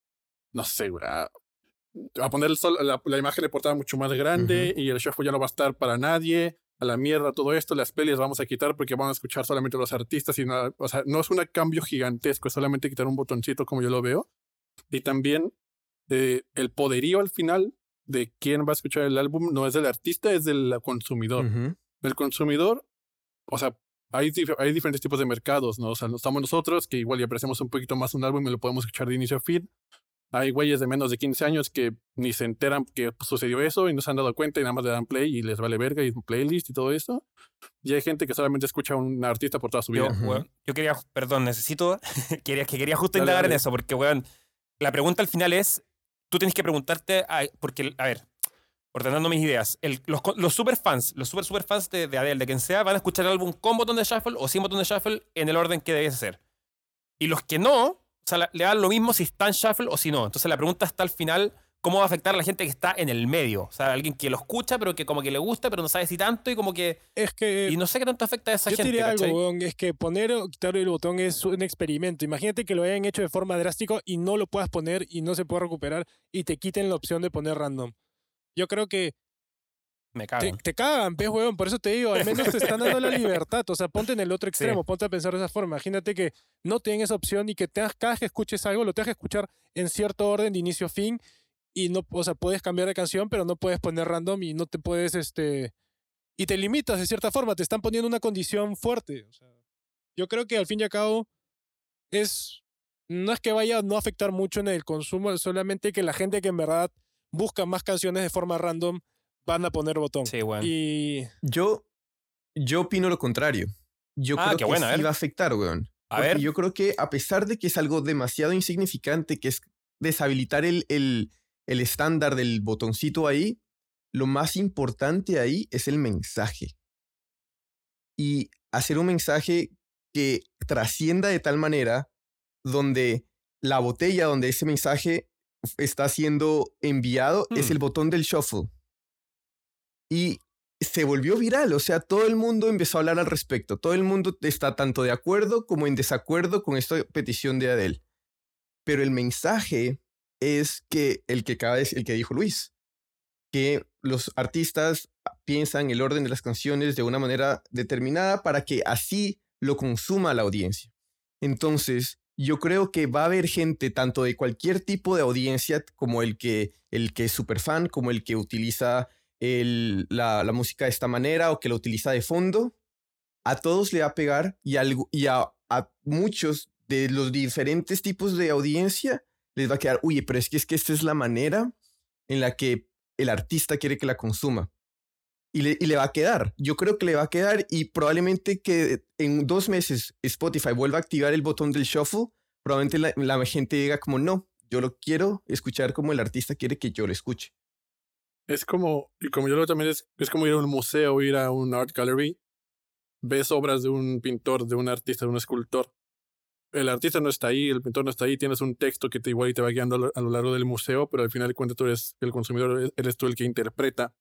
no 0.52 0.64
sé, 0.66 0.92
a, 1.02 1.30
a 2.22 2.30
poner 2.30 2.52
la, 2.82 3.02
la, 3.04 3.18
imagen 3.18 3.42
de 3.42 3.50
portada 3.50 3.76
mucho 3.76 3.98
más 3.98 4.12
grande 4.14 4.74
y 4.78 4.90
el 4.90 4.98
shuffle 4.98 5.26
ya 5.26 5.32
no 5.32 5.40
va 5.40 5.46
a 5.46 5.48
estar 5.48 5.76
para 5.76 5.98
nadie. 5.98 6.58
A 6.80 6.86
la 6.86 6.98
mierda 6.98 7.32
todo 7.32 7.54
esto, 7.54 7.76
las 7.76 7.92
pelis 7.92 8.18
vamos 8.18 8.40
a 8.40 8.46
quitar 8.48 8.76
porque 8.76 8.96
van 8.96 9.10
a 9.10 9.12
escuchar 9.12 9.46
solamente 9.46 9.78
los 9.78 9.94
artistas 9.94 10.40
y 10.40 10.46
nada. 10.46 10.74
O 10.78 10.88
sea, 10.88 11.04
no 11.06 11.20
es 11.20 11.30
un 11.30 11.38
cambio 11.52 11.84
gigantesco, 11.84 12.48
es 12.48 12.56
solamente 12.56 12.90
quitar 12.90 13.06
un 13.06 13.16
botoncito 13.16 13.66
como 13.66 13.84
yo 13.84 13.90
lo 13.92 14.02
veo. 14.02 14.30
Y 14.90 15.02
también 15.02 15.54
eh, 16.10 16.42
el 16.56 16.72
poderío 16.72 17.20
al 17.20 17.30
final 17.30 17.76
de 18.06 18.34
quién 18.40 18.62
va 18.62 18.72
a 18.72 18.74
escuchar 18.74 19.04
el 19.04 19.18
álbum 19.18 19.54
no 19.54 19.68
es 19.68 19.74
del 19.74 19.86
artista, 19.86 20.32
es 20.32 20.44
del 20.44 20.74
consumidor. 20.82 21.78
El 22.02 22.16
consumidor, 22.16 22.86
o 23.46 23.58
sea, 23.58 23.78
hay, 24.12 24.32
hay 24.58 24.74
diferentes 24.74 25.02
tipos 25.02 25.20
de 25.20 25.26
mercados, 25.26 25.80
¿no? 25.80 25.90
O 25.90 25.96
sea, 25.96 26.10
estamos 26.14 26.42
nosotros 26.42 26.88
que 26.88 26.98
igual 26.98 27.20
ya 27.20 27.26
apreciamos 27.26 27.62
un 27.62 27.70
poquito 27.70 27.96
más 27.96 28.14
un 28.14 28.24
álbum 28.24 28.46
y 28.48 28.52
lo 28.52 28.58
podemos 28.58 28.86
escuchar 28.86 29.08
de 29.08 29.16
inicio 29.16 29.38
a 29.38 29.40
fin. 29.42 29.70
Hay 30.34 30.52
güeyes 30.52 30.80
de 30.80 30.88
menos 30.88 31.12
de 31.12 31.18
15 31.18 31.44
años 31.44 31.70
que 31.70 31.92
ni 32.16 32.32
se 32.32 32.46
enteran 32.46 32.86
que 32.86 33.12
sucedió 33.20 33.62
eso 33.62 33.90
y 33.90 33.94
no 33.94 34.02
se 34.02 34.12
han 34.12 34.16
dado 34.16 34.34
cuenta 34.34 34.62
y 34.62 34.64
nada 34.64 34.74
más 34.74 34.86
le 34.86 34.92
dan 34.92 35.06
play 35.06 35.38
y 35.38 35.42
les 35.42 35.60
vale 35.60 35.78
verga 35.78 36.04
y 36.04 36.12
playlist 36.12 36.70
y 36.70 36.74
todo 36.74 36.94
eso. 36.94 37.26
Y 37.84 37.94
hay 37.94 38.02
gente 38.02 38.26
que 38.26 38.34
solamente 38.34 38.66
escucha 38.66 38.94
a 38.94 38.98
un 38.98 39.24
artista 39.26 39.60
por 39.60 39.70
toda 39.72 39.82
su 39.82 39.92
vida. 39.92 40.08
Yo, 40.66 40.74
quería, 40.74 40.96
perdón, 41.12 41.44
necesito, 41.44 42.00
quería, 42.46 42.64
que 42.66 42.78
quería 42.78 42.96
justo 42.96 43.18
indagar 43.18 43.46
en 43.46 43.52
eso 43.52 43.70
porque, 43.72 43.94
weón, 43.94 44.26
la 44.80 44.92
pregunta 44.92 45.22
al 45.22 45.28
final 45.28 45.52
es, 45.52 45.84
tú 46.30 46.40
tienes 46.40 46.54
que 46.54 46.64
preguntarte, 46.64 47.26
porque, 47.60 47.94
a 47.98 48.06
ver, 48.06 48.26
ordenando 48.94 49.28
mis 49.28 49.42
ideas, 49.42 49.78
los, 50.06 50.22
los 50.38 50.54
super 50.54 50.78
fans, 50.78 51.14
los 51.16 51.30
super 51.30 51.46
super 51.46 51.64
fans 51.64 51.90
de, 51.90 52.08
de 52.08 52.18
Adele, 52.18 52.40
de 52.40 52.46
quien 52.46 52.60
sea, 52.60 52.84
van 52.84 52.96
a 52.96 52.98
escuchar 52.98 53.26
el 53.26 53.34
álbum 53.34 53.52
con 53.52 53.78
botón 53.78 53.98
de 53.98 54.04
shuffle 54.04 54.36
o 54.38 54.48
sin 54.48 54.64
botón 54.64 54.80
de 54.80 54.86
shuffle 54.86 55.24
en 55.36 55.50
el 55.50 55.58
orden 55.58 55.82
que 55.82 55.94
debe 55.94 56.12
ser. 56.12 56.42
Y 57.20 57.28
los 57.28 57.44
que 57.44 57.60
no, 57.60 58.01
sea, 58.38 58.50
le 58.52 58.64
da 58.64 58.76
lo 58.76 58.90
mismo 58.90 59.14
si 59.14 59.24
está 59.24 59.48
en 59.48 59.54
shuffle 59.54 59.88
o 59.90 59.98
si 59.98 60.12
no. 60.12 60.26
Entonces 60.26 60.50
la 60.50 60.58
pregunta 60.58 60.86
está 60.86 61.04
al 61.04 61.10
final, 61.10 61.54
¿cómo 61.82 61.98
va 61.98 62.04
a 62.04 62.06
afectar 62.06 62.34
a 62.34 62.38
la 62.38 62.44
gente 62.44 62.64
que 62.64 62.70
está 62.70 62.94
en 62.96 63.10
el 63.10 63.28
medio? 63.28 63.64
O 63.64 63.72
sea, 63.72 63.92
alguien 63.92 64.14
que 64.14 64.30
lo 64.30 64.38
escucha, 64.38 64.80
pero 64.80 64.96
que 64.96 65.06
como 65.06 65.22
que 65.22 65.32
le 65.32 65.40
gusta, 65.40 65.70
pero 65.70 65.82
no 65.82 65.90
sabe 65.90 66.08
si 66.08 66.18
tanto 66.18 66.50
y 66.52 66.56
como 66.56 66.74
que... 66.74 67.00
Es 67.16 67.34
que... 67.34 67.70
Y 67.72 67.78
no 67.78 67.88
sé 67.88 68.00
qué 68.00 68.06
tanto 68.06 68.26
afecta 68.26 68.52
a 68.52 68.56
esa 68.56 68.70
yo 68.70 68.78
gente. 68.78 68.98
Yo 68.98 69.06
algo, 69.06 69.26
weón, 69.26 69.62
es 69.62 69.76
que 69.76 69.94
poner 69.94 70.32
o 70.32 70.48
quitar 70.48 70.78
el 70.78 70.90
botón 70.90 71.20
es 71.20 71.44
un 71.46 71.62
experimento. 71.62 72.26
Imagínate 72.26 72.66
que 72.66 72.76
lo 72.76 72.84
hayan 72.84 73.06
hecho 73.06 73.22
de 73.22 73.30
forma 73.30 73.58
drástica 73.58 74.00
y 74.06 74.18
no 74.18 74.38
lo 74.38 74.48
puedas 74.48 74.70
poner 74.70 75.06
y 75.10 75.22
no 75.22 75.36
se 75.36 75.46
pueda 75.46 75.62
recuperar 75.62 76.06
y 76.32 76.44
te 76.44 76.58
quiten 76.58 76.90
la 76.90 76.96
opción 76.96 77.22
de 77.22 77.32
poner 77.32 77.58
random. 77.58 77.92
Yo 78.56 78.68
creo 78.68 78.88
que 78.88 79.14
me 80.14 80.28
cagan. 80.28 80.58
Te, 80.58 80.74
cagan, 80.74 81.16
pez, 81.16 81.30
huevón. 81.30 81.56
Por 81.56 81.68
eso 81.68 81.80
te 81.80 81.92
digo, 81.92 82.14
al 82.14 82.26
menos 82.26 82.50
te 82.50 82.58
están 82.58 82.80
dando 82.80 83.00
la 83.00 83.10
libertad. 83.10 83.64
O 83.70 83.76
sea, 83.76 83.88
ponte 83.88 84.14
en 84.14 84.20
el 84.20 84.32
otro 84.32 84.50
extremo, 84.50 84.84
ponte 84.84 85.06
a 85.06 85.10
pensar 85.10 85.32
de 85.34 85.40
esa 85.40 85.48
forma. 85.48 85.76
Imagínate 85.76 86.14
que 86.14 86.34
no 86.64 86.80
tienen 86.80 87.02
esa 87.02 87.16
opción 87.16 87.48
y 87.50 87.56
que 87.56 87.68
tengas, 87.68 87.94
cada 87.96 88.14
vez 88.14 88.20
que 88.20 88.26
escuches 88.26 88.66
algo, 88.66 88.84
lo 88.84 88.94
tengas 88.94 89.08
que 89.08 89.12
escuchar 89.12 89.50
en 89.74 89.90
cierto 89.90 90.30
orden 90.30 90.52
de 90.54 90.60
inicio 90.60 90.88
a 90.88 90.90
fin. 90.90 91.20
Y 91.74 91.90
no, 91.90 92.06
o 92.10 92.24
sea, 92.24 92.36
puedes 92.36 92.62
cambiar 92.62 92.88
de 92.88 92.94
canción, 92.94 93.30
pero 93.30 93.46
no 93.46 93.56
puedes 93.56 93.80
poner 93.80 94.08
random 94.08 94.44
y 94.44 94.54
no 94.54 94.66
te 94.66 94.80
puedes, 94.80 95.16
este. 95.16 95.74
Y 96.38 96.46
te 96.46 96.58
limitas 96.58 97.00
de 97.00 97.08
cierta 97.08 97.32
forma, 97.32 97.56
te 97.56 97.64
están 97.64 97.82
poniendo 97.82 98.08
una 98.08 98.20
condición 98.20 98.76
fuerte. 98.76 99.24
O 99.24 99.32
sea, 99.32 99.48
yo 100.18 100.28
creo 100.28 100.46
que 100.46 100.58
al 100.58 100.66
fin 100.66 100.80
y 100.82 100.84
al 100.84 100.90
cabo 100.90 101.28
es. 102.12 102.64
No 103.08 103.34
es 103.34 103.42
que 103.42 103.52
vaya 103.52 103.80
a 103.80 103.82
no 103.82 103.98
afectar 103.98 104.32
mucho 104.32 104.62
en 104.62 104.70
el 104.70 104.86
consumo, 104.86 105.38
solamente 105.38 105.92
que 105.92 106.02
la 106.02 106.14
gente 106.14 106.42
que 106.42 106.48
en 106.48 106.56
verdad 106.56 106.90
busca 107.34 107.66
más 107.66 107.84
canciones 107.84 108.24
de 108.24 108.30
forma 108.30 108.58
random 108.58 109.02
van 109.46 109.66
a 109.66 109.72
poner 109.72 110.00
botón. 110.00 110.26
Sí, 110.26 110.42
bueno. 110.42 110.64
Y. 110.66 111.28
Yo, 111.42 111.86
yo 112.56 112.82
opino 112.82 113.10
lo 113.10 113.18
contrario. 113.18 113.68
Yo 114.18 114.36
ah, 114.40 114.48
creo 114.48 114.58
que 114.58 114.66
buena, 114.66 114.96
sí 114.96 115.02
va 115.02 115.10
a 115.10 115.12
afectar, 115.12 115.54
weón. 115.54 115.88
A 116.10 116.20
ver. 116.20 116.40
Yo 116.40 116.54
creo 116.54 116.74
que 116.74 116.94
a 116.98 117.10
pesar 117.10 117.46
de 117.46 117.58
que 117.58 117.68
es 117.68 117.78
algo 117.78 118.02
demasiado 118.02 118.54
insignificante, 118.54 119.40
que 119.40 119.48
es 119.48 119.62
deshabilitar 120.02 120.66
el, 120.66 120.86
el, 120.90 121.32
el 121.68 121.80
estándar 121.80 122.36
del 122.36 122.60
botoncito 122.62 123.28
ahí, 123.28 123.60
lo 124.14 124.28
más 124.28 124.56
importante 124.58 125.40
ahí 125.40 125.68
es 125.72 125.88
el 125.88 125.98
mensaje. 125.98 126.76
Y 128.18 128.50
hacer 128.74 128.98
un 128.98 129.06
mensaje 129.08 129.70
que 130.14 130.42
trascienda 130.68 131.30
de 131.30 131.40
tal 131.40 131.58
manera 131.58 132.10
donde 132.66 133.26
la 133.64 133.80
botella 133.80 134.26
donde 134.26 134.50
ese 134.50 134.66
mensaje 134.66 135.30
está 135.78 136.10
siendo 136.10 136.74
enviado 136.82 137.48
es 137.52 137.70
hmm. 137.70 137.72
el 137.72 137.80
botón 137.80 138.10
del 138.10 138.24
shuffle. 138.24 138.70
Y 140.12 140.40
se 140.82 141.06
volvió 141.06 141.38
viral, 141.38 141.72
o 141.72 141.80
sea, 141.80 142.02
todo 142.02 142.28
el 142.28 142.36
mundo 142.36 142.68
empezó 142.68 142.98
a 142.98 143.02
hablar 143.02 143.18
al 143.18 143.28
respecto. 143.28 143.78
Todo 143.78 143.94
el 143.94 144.04
mundo 144.04 144.38
está 144.42 144.76
tanto 144.76 145.04
de 145.04 145.12
acuerdo 145.12 145.66
como 145.66 145.88
en 145.88 145.96
desacuerdo 145.96 146.64
con 146.64 146.76
esta 146.76 147.02
petición 147.06 147.60
de 147.60 147.72
Adele. 147.72 148.04
Pero 148.84 149.04
el 149.04 149.12
mensaje 149.12 150.02
es 150.42 150.84
que 150.90 151.24
el 151.28 151.46
que 151.46 151.54
acaba 151.54 151.80
el 151.80 152.04
que 152.04 152.14
dijo 152.14 152.34
Luis, 152.34 152.74
que 153.54 153.86
los 154.02 154.32
artistas 154.36 155.10
piensan 155.46 155.92
el 155.92 156.02
orden 156.02 156.24
de 156.24 156.30
las 156.30 156.42
canciones 156.42 156.96
de 156.96 157.04
una 157.04 157.20
manera 157.20 157.64
determinada 157.70 158.42
para 158.42 158.66
que 158.66 158.82
así 158.86 159.40
lo 159.62 159.78
consuma 159.78 160.34
la 160.34 160.42
audiencia. 160.42 160.92
Entonces, 161.42 162.20
yo 162.38 162.60
creo 162.60 162.92
que 162.92 163.06
va 163.06 163.22
a 163.22 163.26
haber 163.26 163.48
gente 163.48 163.92
tanto 163.92 164.24
de 164.24 164.36
cualquier 164.36 164.80
tipo 164.80 165.16
de 165.16 165.22
audiencia 165.22 165.86
como 165.96 166.22
el 166.22 166.38
que 166.38 166.74
el 166.90 167.14
que 167.14 167.26
es 167.26 167.32
super 167.32 167.60
fan, 167.60 167.88
como 167.88 168.12
el 168.12 168.24
que 168.24 168.36
utiliza 168.36 169.08
la, 169.42 170.50
música 170.54 170.86
de 170.86 170.92
esta 170.92 171.08
manera 171.08 171.52
o 171.52 171.60
que 171.60 171.70
la 171.70 171.76
utiliza 171.76 172.12
de 172.12 172.22
fondo, 172.22 172.76
a 173.44 173.56
todos 173.56 173.92
le 173.92 174.02
va 174.02 174.08
a 174.08 174.16
pegar 174.16 174.58
y, 174.64 174.78
a, 174.78 175.54
muchos 176.04 176.70
de 176.88 177.10
los 177.10 177.32
diferentes 177.32 178.02
tipos 178.02 178.38
de 178.38 178.50
audiencia 178.50 179.24
les 179.56 179.70
va 179.70 179.76
a 179.76 179.80
quedar, 179.80 180.00
oye, 180.04 180.22
pero 180.24 180.38
es 180.38 180.50
que, 180.50 180.58
es 180.58 180.66
que 180.66 180.76
esta 180.76 180.94
es 180.94 181.04
la 181.04 181.14
manera 181.14 181.72
en 182.28 182.40
la 182.40 182.56
que 182.56 182.88
el 183.18 183.30
artista 183.30 183.78
quiere 183.78 183.98
que 183.98 184.06
la 184.06 184.18
consuma. 184.18 184.72
Y 185.54 185.64
le, 185.64 185.78
y 185.82 185.86
le 185.86 185.98
va 185.98 186.04
a 186.04 186.12
quedar. 186.14 186.54
Yo 186.58 186.78
creo 186.78 186.98
que 186.98 187.06
le 187.06 187.16
va 187.16 187.24
a 187.24 187.30
quedar 187.30 187.68
y 187.70 187.86
probablemente 187.86 188.62
que 188.62 189.04
en 189.18 189.48
dos 189.48 189.68
meses 189.68 190.16
Spotify 190.22 190.72
vuelva 190.72 190.98
a 190.98 191.02
activar 191.02 191.34
el 191.34 191.42
botón 191.42 191.74
del 191.74 191.84
shuffle, 191.84 192.28
probablemente 192.64 193.00
la, 193.00 193.14
la 193.18 193.46
gente 193.46 193.76
diga 193.76 193.98
como, 193.98 194.18
no, 194.18 194.48
yo 194.70 194.80
lo 194.80 194.98
quiero 194.98 195.44
escuchar 195.48 195.92
como 195.92 196.14
el 196.14 196.22
artista 196.22 196.56
quiere 196.56 196.78
que 196.78 196.92
yo 196.92 197.06
lo 197.06 197.12
escuche. 197.12 197.52
Es 198.52 198.66
como, 198.66 199.12
y 199.20 199.30
como 199.30 199.48
yo 199.48 199.56
lo 199.56 199.66
también 199.66 199.90
es, 199.90 200.10
es 200.18 200.30
como 200.30 200.46
ir 200.48 200.54
a 200.54 200.58
un 200.58 200.70
museo, 200.70 201.22
ir 201.22 201.36
a 201.36 201.52
un 201.52 201.74
art 201.74 201.92
gallery, 201.96 202.38
ves 203.22 203.52
obras 203.52 203.84
de 203.84 203.90
un 203.90 204.20
pintor, 204.22 204.66
de 204.66 204.76
un 204.76 204.90
artista, 204.90 205.26
de 205.26 205.30
un 205.30 205.38
escultor. 205.38 205.94
El 206.74 206.90
artista 206.90 207.20
no 207.20 207.30
está 207.30 207.48
ahí, 207.48 207.70
el 207.70 207.82
pintor 207.82 208.06
no 208.06 208.12
está 208.12 208.26
ahí, 208.26 208.38
tienes 208.38 208.62
un 208.62 208.76
texto 208.76 209.10
que 209.10 209.20
te 209.20 209.30
igual 209.30 209.50
y 209.50 209.54
te 209.54 209.62
va 209.62 209.70
guiando 209.70 210.12
a 210.14 210.22
lo, 210.22 210.30
largo 210.30 210.54
del 210.54 210.66
museo, 210.66 211.10
pero 211.10 211.24
al 211.24 211.30
final 211.30 211.50
de 211.50 211.54
cuentas 211.54 211.76
tú 211.76 211.86
eres 211.86 212.16
el 212.22 212.32
consumidor, 212.32 212.94
eres 212.96 213.18
tú 213.18 213.28
el 213.28 213.36
que 213.36 213.44
interpreta 213.44 214.14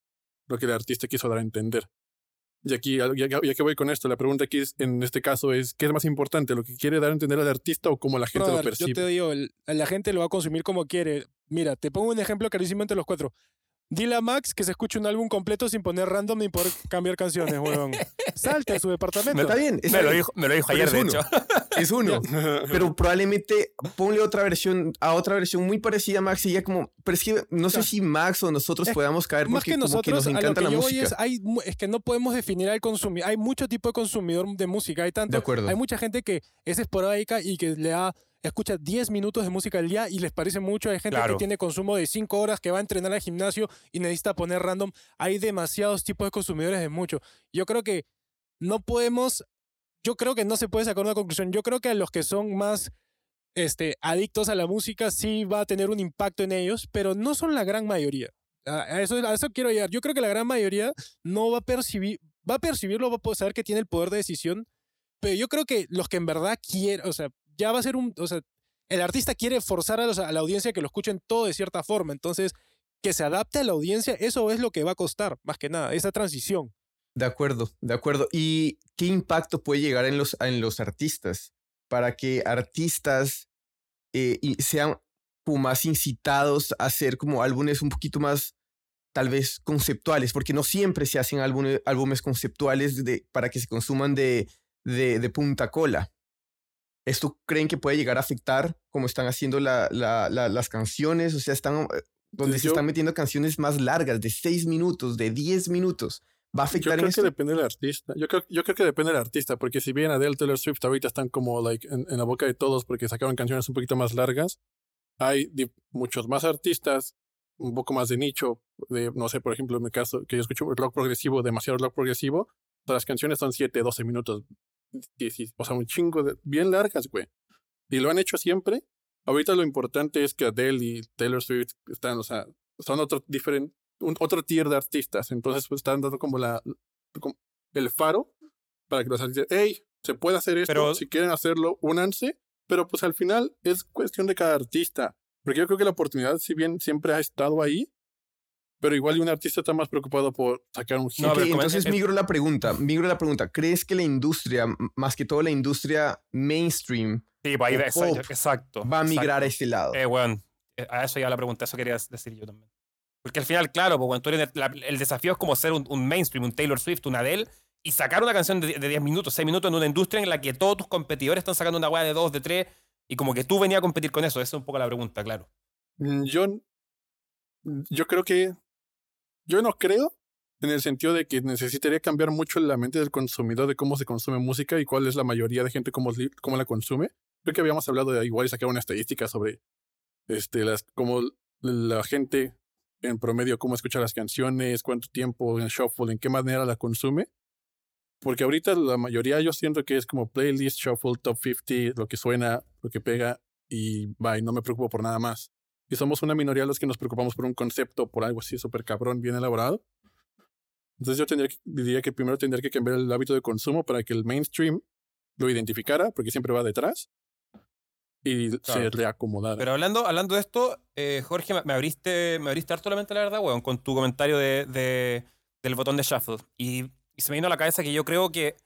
lo 0.48 0.58
que 0.58 0.66
el 0.66 0.72
artista 0.72 1.06
quiso 1.06 1.28
dar 1.28 1.38
a 1.38 1.42
entender. 1.42 1.88
Y 2.62 2.74
aquí, 2.74 2.98
ya, 2.98 3.08
ya, 3.16 3.54
que 3.54 3.62
voy 3.62 3.74
con 3.74 3.88
esto, 3.88 4.06
la 4.08 4.16
pregunta 4.16 4.44
aquí 4.44 4.58
es, 4.58 4.74
en 4.78 5.02
este 5.02 5.22
caso 5.22 5.52
es, 5.54 5.72
¿qué 5.72 5.86
es 5.86 5.92
más 5.92 6.04
importante? 6.04 6.54
¿Lo 6.54 6.62
que 6.62 6.76
quiere 6.76 7.00
dar 7.00 7.10
a 7.10 7.12
entender 7.14 7.38
al 7.38 7.48
artista 7.48 7.88
o 7.88 7.96
cómo 7.96 8.18
la 8.18 8.26
gente 8.26 8.50
lo 8.50 8.60
percibe? 8.62 8.90
Yo 8.90 8.94
te 8.94 9.06
digo, 9.06 9.32
la 9.66 9.86
gente 9.86 10.12
lo 10.12 10.20
va 10.20 10.26
a 10.26 10.28
consumir 10.28 10.62
como 10.62 10.84
quiere. 10.86 11.24
Mira, 11.48 11.76
te 11.76 11.90
pongo 11.90 12.10
un 12.10 12.18
ejemplo 12.18 12.50
carísimo 12.50 12.82
entre 12.82 12.96
los 12.96 13.06
cuatro. 13.06 13.32
Dile 13.92 14.14
a 14.14 14.20
Max 14.20 14.54
que 14.54 14.62
se 14.62 14.70
escuche 14.70 15.00
un 15.00 15.06
álbum 15.06 15.28
completo 15.28 15.68
sin 15.68 15.82
poner 15.82 16.08
random 16.08 16.38
ni 16.38 16.48
poder 16.48 16.70
cambiar 16.88 17.16
canciones, 17.16 17.58
weón. 17.58 17.90
Salte 18.36 18.74
a 18.74 18.78
su 18.78 18.88
departamento. 18.88 19.42
Está 19.42 19.56
bien. 19.56 19.80
me, 19.82 20.02
Lo 20.02 20.12
dijo, 20.12 20.32
me 20.36 20.46
lo 20.46 20.54
dijo 20.54 20.70
ayer, 20.70 20.88
de 20.88 21.00
hecho. 21.00 21.18
Es 21.76 21.90
uno. 21.90 22.22
pero 22.70 22.94
probablemente 22.94 23.72
ponle 23.96 24.20
otra 24.20 24.44
versión, 24.44 24.92
a 25.00 25.14
otra 25.14 25.34
versión 25.34 25.66
muy 25.66 25.78
parecida 25.78 26.20
a 26.20 26.22
Max 26.22 26.46
y 26.46 26.52
ya 26.52 26.62
como. 26.62 26.92
Pero 27.02 27.14
es 27.16 27.24
que 27.24 27.44
no 27.50 27.68
sé 27.68 27.82
si 27.82 28.00
Max 28.00 28.44
o 28.44 28.52
nosotros 28.52 28.88
podamos 28.90 29.26
caer 29.26 29.48
más 29.48 29.64
que 29.64 29.76
nosotros, 29.76 30.14
nos 30.14 30.26
encanta 30.28 30.60
la 30.60 30.70
música. 30.70 31.02
Es, 31.02 31.14
hay, 31.18 31.40
es 31.64 31.76
que 31.76 31.88
no 31.88 31.98
podemos 31.98 32.32
definir 32.32 32.70
al 32.70 32.80
consumidor. 32.80 33.28
Hay 33.28 33.36
mucho 33.36 33.66
tipo 33.66 33.88
de 33.88 33.92
consumidor 33.92 34.46
de 34.56 34.66
música. 34.68 35.02
Hay 35.02 35.10
tanto. 35.10 35.32
De 35.32 35.38
acuerdo. 35.38 35.68
Hay 35.68 35.74
mucha 35.74 35.98
gente 35.98 36.22
que 36.22 36.42
es 36.64 36.78
esporádica 36.78 37.40
y 37.42 37.56
que 37.56 37.74
le 37.74 37.88
da 37.88 38.14
escucha 38.42 38.76
10 38.78 39.10
minutos 39.10 39.44
de 39.44 39.50
música 39.50 39.78
al 39.78 39.88
día 39.88 40.08
y 40.08 40.18
les 40.18 40.32
parece 40.32 40.60
mucho. 40.60 40.90
Hay 40.90 41.00
gente 41.00 41.18
que 41.26 41.34
tiene 41.36 41.56
consumo 41.56 41.96
de 41.96 42.06
5 42.06 42.38
horas, 42.38 42.60
que 42.60 42.70
va 42.70 42.78
a 42.78 42.80
entrenar 42.80 43.12
al 43.12 43.20
gimnasio 43.20 43.68
y 43.92 44.00
necesita 44.00 44.34
poner 44.34 44.62
random. 44.62 44.90
Hay 45.18 45.38
demasiados 45.38 46.04
tipos 46.04 46.26
de 46.26 46.30
consumidores 46.30 46.80
de 46.80 46.88
mucho. 46.88 47.20
Yo 47.52 47.66
creo 47.66 47.82
que 47.82 48.06
no 48.60 48.80
podemos, 48.80 49.44
yo 50.04 50.16
creo 50.16 50.34
que 50.34 50.44
no 50.44 50.56
se 50.56 50.68
puede 50.68 50.86
sacar 50.86 51.04
una 51.04 51.14
conclusión. 51.14 51.52
Yo 51.52 51.62
creo 51.62 51.80
que 51.80 51.90
a 51.90 51.94
los 51.94 52.10
que 52.10 52.22
son 52.22 52.56
más 52.56 52.90
este, 53.54 53.96
adictos 54.00 54.48
a 54.48 54.54
la 54.54 54.66
música 54.66 55.10
sí 55.10 55.44
va 55.44 55.60
a 55.60 55.66
tener 55.66 55.90
un 55.90 56.00
impacto 56.00 56.42
en 56.42 56.52
ellos, 56.52 56.88
pero 56.90 57.14
no 57.14 57.34
son 57.34 57.54
la 57.54 57.64
gran 57.64 57.86
mayoría. 57.86 58.30
A 58.66 59.00
eso, 59.00 59.16
a 59.16 59.34
eso 59.34 59.48
quiero 59.50 59.70
llegar. 59.70 59.90
Yo 59.90 60.00
creo 60.00 60.14
que 60.14 60.20
la 60.20 60.28
gran 60.28 60.46
mayoría 60.46 60.92
no 61.24 61.50
va 61.50 61.58
a 61.58 61.62
percibir, 61.62 62.20
va 62.48 62.56
a 62.56 62.58
percibirlo, 62.58 63.10
va 63.10 63.18
a 63.22 63.34
saber 63.34 63.54
que 63.54 63.64
tiene 63.64 63.80
el 63.80 63.86
poder 63.86 64.10
de 64.10 64.18
decisión, 64.18 64.66
pero 65.20 65.34
yo 65.34 65.48
creo 65.48 65.64
que 65.64 65.86
los 65.88 66.08
que 66.08 66.18
en 66.18 66.26
verdad 66.26 66.58
quieren, 66.62 67.06
o 67.06 67.12
sea, 67.12 67.30
ya 67.56 67.72
va 67.72 67.78
a 67.78 67.82
ser 67.82 67.96
un, 67.96 68.14
o 68.16 68.26
sea, 68.26 68.40
el 68.88 69.00
artista 69.00 69.34
quiere 69.34 69.60
forzar 69.60 70.00
a, 70.00 70.06
la 70.06 70.40
audiencia 70.40 70.72
que 70.72 70.80
lo 70.80 70.86
escuchen 70.86 71.20
todo 71.26 71.46
de 71.46 71.54
cierta 71.54 71.82
forma, 71.82 72.12
entonces 72.12 72.52
que 73.02 73.12
se 73.12 73.24
adapte 73.24 73.60
a 73.60 73.64
la 73.64 73.72
audiencia, 73.72 74.14
eso 74.14 74.50
es 74.50 74.60
lo 74.60 74.70
que 74.70 74.84
va 74.84 74.92
a 74.92 74.96
costar, 74.96 75.38
más 75.42 75.58
que 75.58 75.70
nada, 75.70 75.94
esa 75.94 76.12
transición. 76.12 76.74
De 77.14 77.24
acuerdo, 77.24 77.70
de 77.80 77.94
acuerdo. 77.94 78.28
¿Y 78.30 78.78
qué 78.96 79.06
impacto 79.06 79.62
puede 79.62 79.80
llegar 79.80 80.04
en 80.04 80.18
los, 80.18 80.36
en 80.40 80.60
los 80.60 80.80
artistas 80.80 81.52
para 81.88 82.14
que 82.14 82.42
artistas 82.46 83.48
eh, 84.12 84.38
sean 84.58 84.98
más 85.58 85.84
incitados 85.84 86.74
a 86.78 86.86
hacer 86.86 87.16
como 87.16 87.42
álbumes 87.42 87.82
un 87.82 87.88
poquito 87.88 88.20
más 88.20 88.54
tal 89.12 89.28
vez 89.28 89.58
conceptuales, 89.64 90.32
porque 90.32 90.52
no 90.52 90.62
siempre 90.62 91.04
se 91.06 91.18
hacen 91.18 91.40
álbumes, 91.40 91.80
álbumes 91.84 92.22
conceptuales 92.22 93.04
de, 93.04 93.26
para 93.32 93.48
que 93.48 93.58
se 93.58 93.66
consuman 93.66 94.14
de, 94.14 94.48
de, 94.84 95.18
de 95.18 95.30
punta 95.30 95.70
cola. 95.70 96.12
¿Esto 97.10 97.40
creen 97.44 97.66
que 97.66 97.76
puede 97.76 97.96
llegar 97.96 98.18
a 98.18 98.20
afectar 98.20 98.76
cómo 98.90 99.06
están 99.06 99.26
haciendo 99.26 99.58
la, 99.58 99.88
la, 99.90 100.28
las 100.30 100.68
canciones? 100.68 101.34
O 101.34 101.40
sea, 101.40 101.52
están 101.52 101.82
eh, 101.82 102.02
donde 102.30 102.56
se 102.60 102.68
están 102.68 102.86
metiendo 102.86 103.12
canciones 103.12 103.58
más 103.58 103.80
largas, 103.80 104.20
de 104.20 104.30
6 104.30 104.66
minutos, 104.66 105.16
de 105.16 105.32
10 105.32 105.70
minutos. 105.70 106.22
¿Va 106.56 106.62
a 106.62 106.66
afectar 106.66 106.92
Yo 106.92 107.02
creo 107.02 107.12
que 107.12 107.22
depende 107.22 107.54
del 107.54 107.64
artista. 107.64 108.14
Yo 108.16 108.28
creo, 108.28 108.44
yo 108.48 108.62
creo 108.62 108.76
que 108.76 108.84
depende 108.84 109.10
del 109.10 109.20
artista, 109.20 109.56
porque 109.56 109.80
si 109.80 109.92
bien 109.92 110.12
Adele, 110.12 110.36
Taylor 110.36 110.56
Swift 110.56 110.84
ahorita 110.84 111.08
están 111.08 111.28
como 111.28 111.60
like, 111.60 111.88
en, 111.88 112.06
la 112.08 112.22
boca 112.22 112.46
de 112.46 112.54
todos 112.54 112.84
porque 112.84 113.08
sacaron 113.08 113.34
canciones 113.34 113.68
un 113.68 113.74
poquito 113.74 113.96
más 113.96 114.14
largas, 114.14 114.60
hay 115.18 115.50
muchos 115.90 116.28
más 116.28 116.44
artistas, 116.44 117.16
un 117.56 117.74
poco 117.74 117.92
más 117.92 118.08
de 118.08 118.18
nicho, 118.18 118.62
de, 118.88 119.10
no 119.16 119.28
sé, 119.28 119.40
por 119.40 119.52
ejemplo, 119.52 119.78
en 119.78 119.82
mi 119.82 119.90
caso, 119.90 120.24
que 120.28 120.36
yo 120.36 120.42
escucho 120.42 120.64
rock 120.76 120.94
progresivo, 120.94 121.42
demasiado 121.42 121.76
rock 121.78 121.92
progresivo, 121.92 122.48
las 122.86 123.04
canciones 123.04 123.40
son 123.40 123.52
7, 123.52 123.82
12 123.82 124.04
minutos, 124.04 124.44
o 125.56 125.64
sea, 125.64 125.76
un 125.76 125.86
chingo 125.86 126.22
de, 126.22 126.36
bien 126.42 126.70
largas, 126.70 127.08
güey. 127.08 127.26
Y 127.88 128.00
lo 128.00 128.10
han 128.10 128.18
hecho 128.18 128.36
siempre. 128.36 128.84
Ahorita 129.24 129.54
lo 129.54 129.62
importante 129.62 130.24
es 130.24 130.34
que 130.34 130.46
Adele 130.46 130.84
y 130.84 131.00
Taylor 131.16 131.42
Swift 131.42 131.72
están, 131.88 132.18
o 132.18 132.22
sea, 132.22 132.46
son 132.78 133.00
otro 133.00 133.24
diferente, 133.26 133.74
un, 134.00 134.14
otro 134.18 134.42
tier 134.42 134.68
de 134.68 134.76
artistas. 134.76 135.30
Entonces, 135.30 135.66
pues 135.68 135.80
están 135.80 136.00
dando 136.00 136.18
como 136.18 136.38
la, 136.38 136.62
el 137.74 137.90
faro 137.90 138.32
para 138.88 139.04
que 139.04 139.10
los 139.10 139.20
artistas, 139.20 139.46
hey, 139.50 139.84
se 140.02 140.14
puede 140.14 140.38
hacer 140.38 140.58
esto. 140.58 140.72
Pero, 140.72 140.94
si 140.94 141.08
quieren 141.08 141.30
hacerlo, 141.30 141.78
únanse. 141.80 142.38
pero 142.66 142.86
pues 142.86 143.02
al 143.02 143.14
final 143.14 143.54
es 143.62 143.84
cuestión 143.84 144.26
de 144.26 144.34
cada 144.34 144.54
artista. 144.54 145.16
Porque 145.42 145.60
yo 145.60 145.66
creo 145.66 145.78
que 145.78 145.84
la 145.84 145.90
oportunidad, 145.90 146.38
si 146.38 146.54
bien 146.54 146.80
siempre 146.80 147.12
ha 147.12 147.20
estado 147.20 147.62
ahí, 147.62 147.92
pero 148.80 148.96
igual 148.96 149.20
un 149.20 149.28
artista 149.28 149.60
está 149.60 149.72
más 149.72 149.88
preocupado 149.88 150.32
por 150.32 150.64
sacar 150.74 150.98
un 150.98 151.10
hit. 151.10 151.24
entonces 151.24 151.88
migro 151.88 152.12
la 152.12 152.26
pregunta, 152.26 152.72
migro 152.72 153.06
la 153.06 153.18
pregunta. 153.18 153.48
¿Crees 153.48 153.84
que 153.84 153.94
la 153.94 154.02
industria, 154.02 154.66
más 154.96 155.14
que 155.14 155.24
todo 155.24 155.42
la 155.42 155.50
industria 155.50 156.20
mainstream, 156.32 157.22
sí, 157.44 157.56
va 157.56 157.68
a 157.68 157.70
ir, 157.70 157.80
exacto, 157.80 158.88
va 158.88 159.00
a 159.00 159.04
migrar 159.04 159.42
a 159.42 159.46
este 159.46 159.66
lado? 159.66 159.94
Eh, 159.94 160.06
bueno, 160.06 160.40
eh, 160.76 160.86
a 160.90 161.04
eso 161.04 161.20
ya 161.20 161.28
la 161.28 161.36
pregunta, 161.36 161.64
eso 161.64 161.76
quería 161.76 161.96
decir 162.10 162.34
yo 162.34 162.46
también. 162.46 162.70
Porque 163.22 163.40
al 163.40 163.46
final, 163.46 163.70
claro, 163.70 163.98
pues, 163.98 164.22
el, 164.82 164.98
desafío 164.98 165.32
es 165.32 165.38
como 165.38 165.54
ser 165.54 165.72
un, 165.72 166.08
mainstream, 166.08 166.44
un 166.44 166.52
Taylor 166.52 166.80
Swift, 166.80 167.06
un 167.06 167.16
Adele, 167.16 167.46
y 167.82 167.92
sacar 167.92 168.22
una 168.22 168.32
canción 168.32 168.60
de, 168.60 168.78
10 168.78 169.02
minutos, 169.02 169.34
6 169.34 169.46
minutos 169.46 169.68
en 169.68 169.74
una 169.74 169.86
industria 169.86 170.22
en 170.22 170.28
la 170.28 170.40
que 170.40 170.54
todos 170.54 170.78
tus 170.78 170.86
competidores 170.86 171.42
están 171.42 171.54
sacando 171.54 171.78
una 171.78 171.88
weá 171.88 172.02
de 172.02 172.12
2, 172.12 172.32
de 172.32 172.40
3, 172.40 172.66
y 173.08 173.16
como 173.16 173.34
que 173.34 173.44
tú 173.44 173.58
venías 173.58 173.78
a 173.78 173.82
competir 173.82 174.10
con 174.10 174.24
eso. 174.24 174.40
Esa 174.40 174.56
es 174.56 174.60
un 174.60 174.64
poco 174.64 174.78
la 174.78 174.86
pregunta, 174.86 175.22
claro. 175.22 175.48
Mm, 175.98 176.24
yo, 176.24 176.60
yo 177.62 178.06
creo 178.06 178.24
que. 178.24 178.54
Yo 179.50 179.62
no 179.62 179.72
creo 179.72 180.16
en 180.60 180.70
el 180.70 180.80
sentido 180.80 181.12
de 181.12 181.26
que 181.26 181.40
necesitaría 181.40 181.98
cambiar 181.98 182.30
mucho 182.30 182.60
la 182.60 182.76
mente 182.76 183.00
del 183.00 183.10
consumidor 183.10 183.66
de 183.66 183.74
cómo 183.74 183.96
se 183.96 184.04
consume 184.04 184.38
música 184.38 184.78
y 184.78 184.84
cuál 184.84 185.08
es 185.08 185.16
la 185.16 185.24
mayoría 185.24 185.64
de 185.64 185.72
gente 185.72 185.90
cómo, 185.90 186.12
cómo 186.40 186.56
la 186.56 186.64
consume. 186.64 187.08
Creo 187.42 187.54
que 187.54 187.60
habíamos 187.60 187.88
hablado 187.88 188.12
de 188.12 188.24
igual 188.24 188.46
y 188.46 188.48
sacar 188.48 188.68
una 188.68 188.78
estadística 188.78 189.26
sobre 189.26 189.60
este, 190.28 190.64
las, 190.64 190.84
cómo 190.94 191.22
la 191.62 192.04
gente 192.04 192.54
en 193.02 193.18
promedio 193.18 193.58
cómo 193.58 193.74
escucha 193.74 193.98
las 193.98 194.14
canciones, 194.14 194.84
cuánto 194.84 195.08
tiempo 195.08 195.58
en 195.58 195.66
shuffle, 195.66 196.12
en 196.12 196.20
qué 196.20 196.28
manera 196.28 196.64
la 196.64 196.76
consume. 196.76 197.26
Porque 198.20 198.44
ahorita 198.44 198.76
la 198.76 198.98
mayoría 198.98 199.40
yo 199.40 199.52
siento 199.52 199.84
que 199.84 199.96
es 199.96 200.06
como 200.06 200.30
playlist, 200.30 200.78
shuffle, 200.78 201.14
top 201.20 201.36
50, 201.42 202.00
lo 202.00 202.06
que 202.06 202.16
suena, 202.16 202.62
lo 202.82 202.90
que 202.90 203.00
pega 203.00 203.40
y 203.68 204.14
bye, 204.16 204.42
no 204.42 204.52
me 204.52 204.62
preocupo 204.62 204.88
por 204.88 205.02
nada 205.02 205.18
más. 205.18 205.50
Y 205.90 205.96
somos 205.96 206.22
una 206.22 206.34
minoría 206.34 206.64
los 206.64 206.78
que 206.78 206.86
nos 206.86 206.96
preocupamos 206.96 207.34
por 207.34 207.44
un 207.44 207.52
concepto, 207.52 208.06
por 208.06 208.24
algo 208.24 208.40
así 208.40 208.56
súper 208.56 208.84
cabrón, 208.84 209.20
bien 209.20 209.34
elaborado. 209.34 209.82
Entonces 210.98 211.18
yo 211.18 211.26
tendría 211.26 211.48
diría 211.64 212.00
que 212.00 212.12
primero 212.12 212.38
tendría 212.38 212.62
que 212.62 212.70
cambiar 212.70 212.98
el 212.98 213.12
hábito 213.12 213.34
de 213.34 213.42
consumo 213.42 213.84
para 213.84 214.02
que 214.02 214.12
el 214.12 214.24
mainstream 214.24 214.80
lo 215.36 215.50
identificara, 215.50 216.10
porque 216.12 216.30
siempre 216.30 216.52
va 216.52 216.62
detrás 216.62 217.10
y 218.22 218.50
se 218.62 218.90
reacomodara. 218.90 219.56
Pero 219.56 219.72
hablando, 219.72 220.06
hablando 220.06 220.34
de 220.34 220.40
esto, 220.40 220.78
eh, 220.94 221.22
Jorge, 221.26 221.54
me 221.64 221.72
abriste, 221.72 222.38
me 222.40 222.50
abriste 222.50 222.72
harto 222.72 222.90
la 222.90 222.96
mente, 222.96 223.14
la 223.14 223.20
verdad, 223.20 223.40
weón, 223.40 223.60
con 223.60 223.78
tu 223.78 223.94
comentario 223.94 224.36
de, 224.36 224.66
de, 224.66 225.24
del 225.62 225.74
botón 225.74 225.96
de 225.96 226.02
shuffle. 226.02 226.36
Y, 226.56 226.90
se 227.16 227.30
me 227.30 227.36
vino 227.36 227.48
a 227.48 227.50
la 227.50 227.58
cabeza 227.58 227.82
que 227.82 227.92
yo 227.92 228.02
creo 228.06 228.32
que 228.32 228.56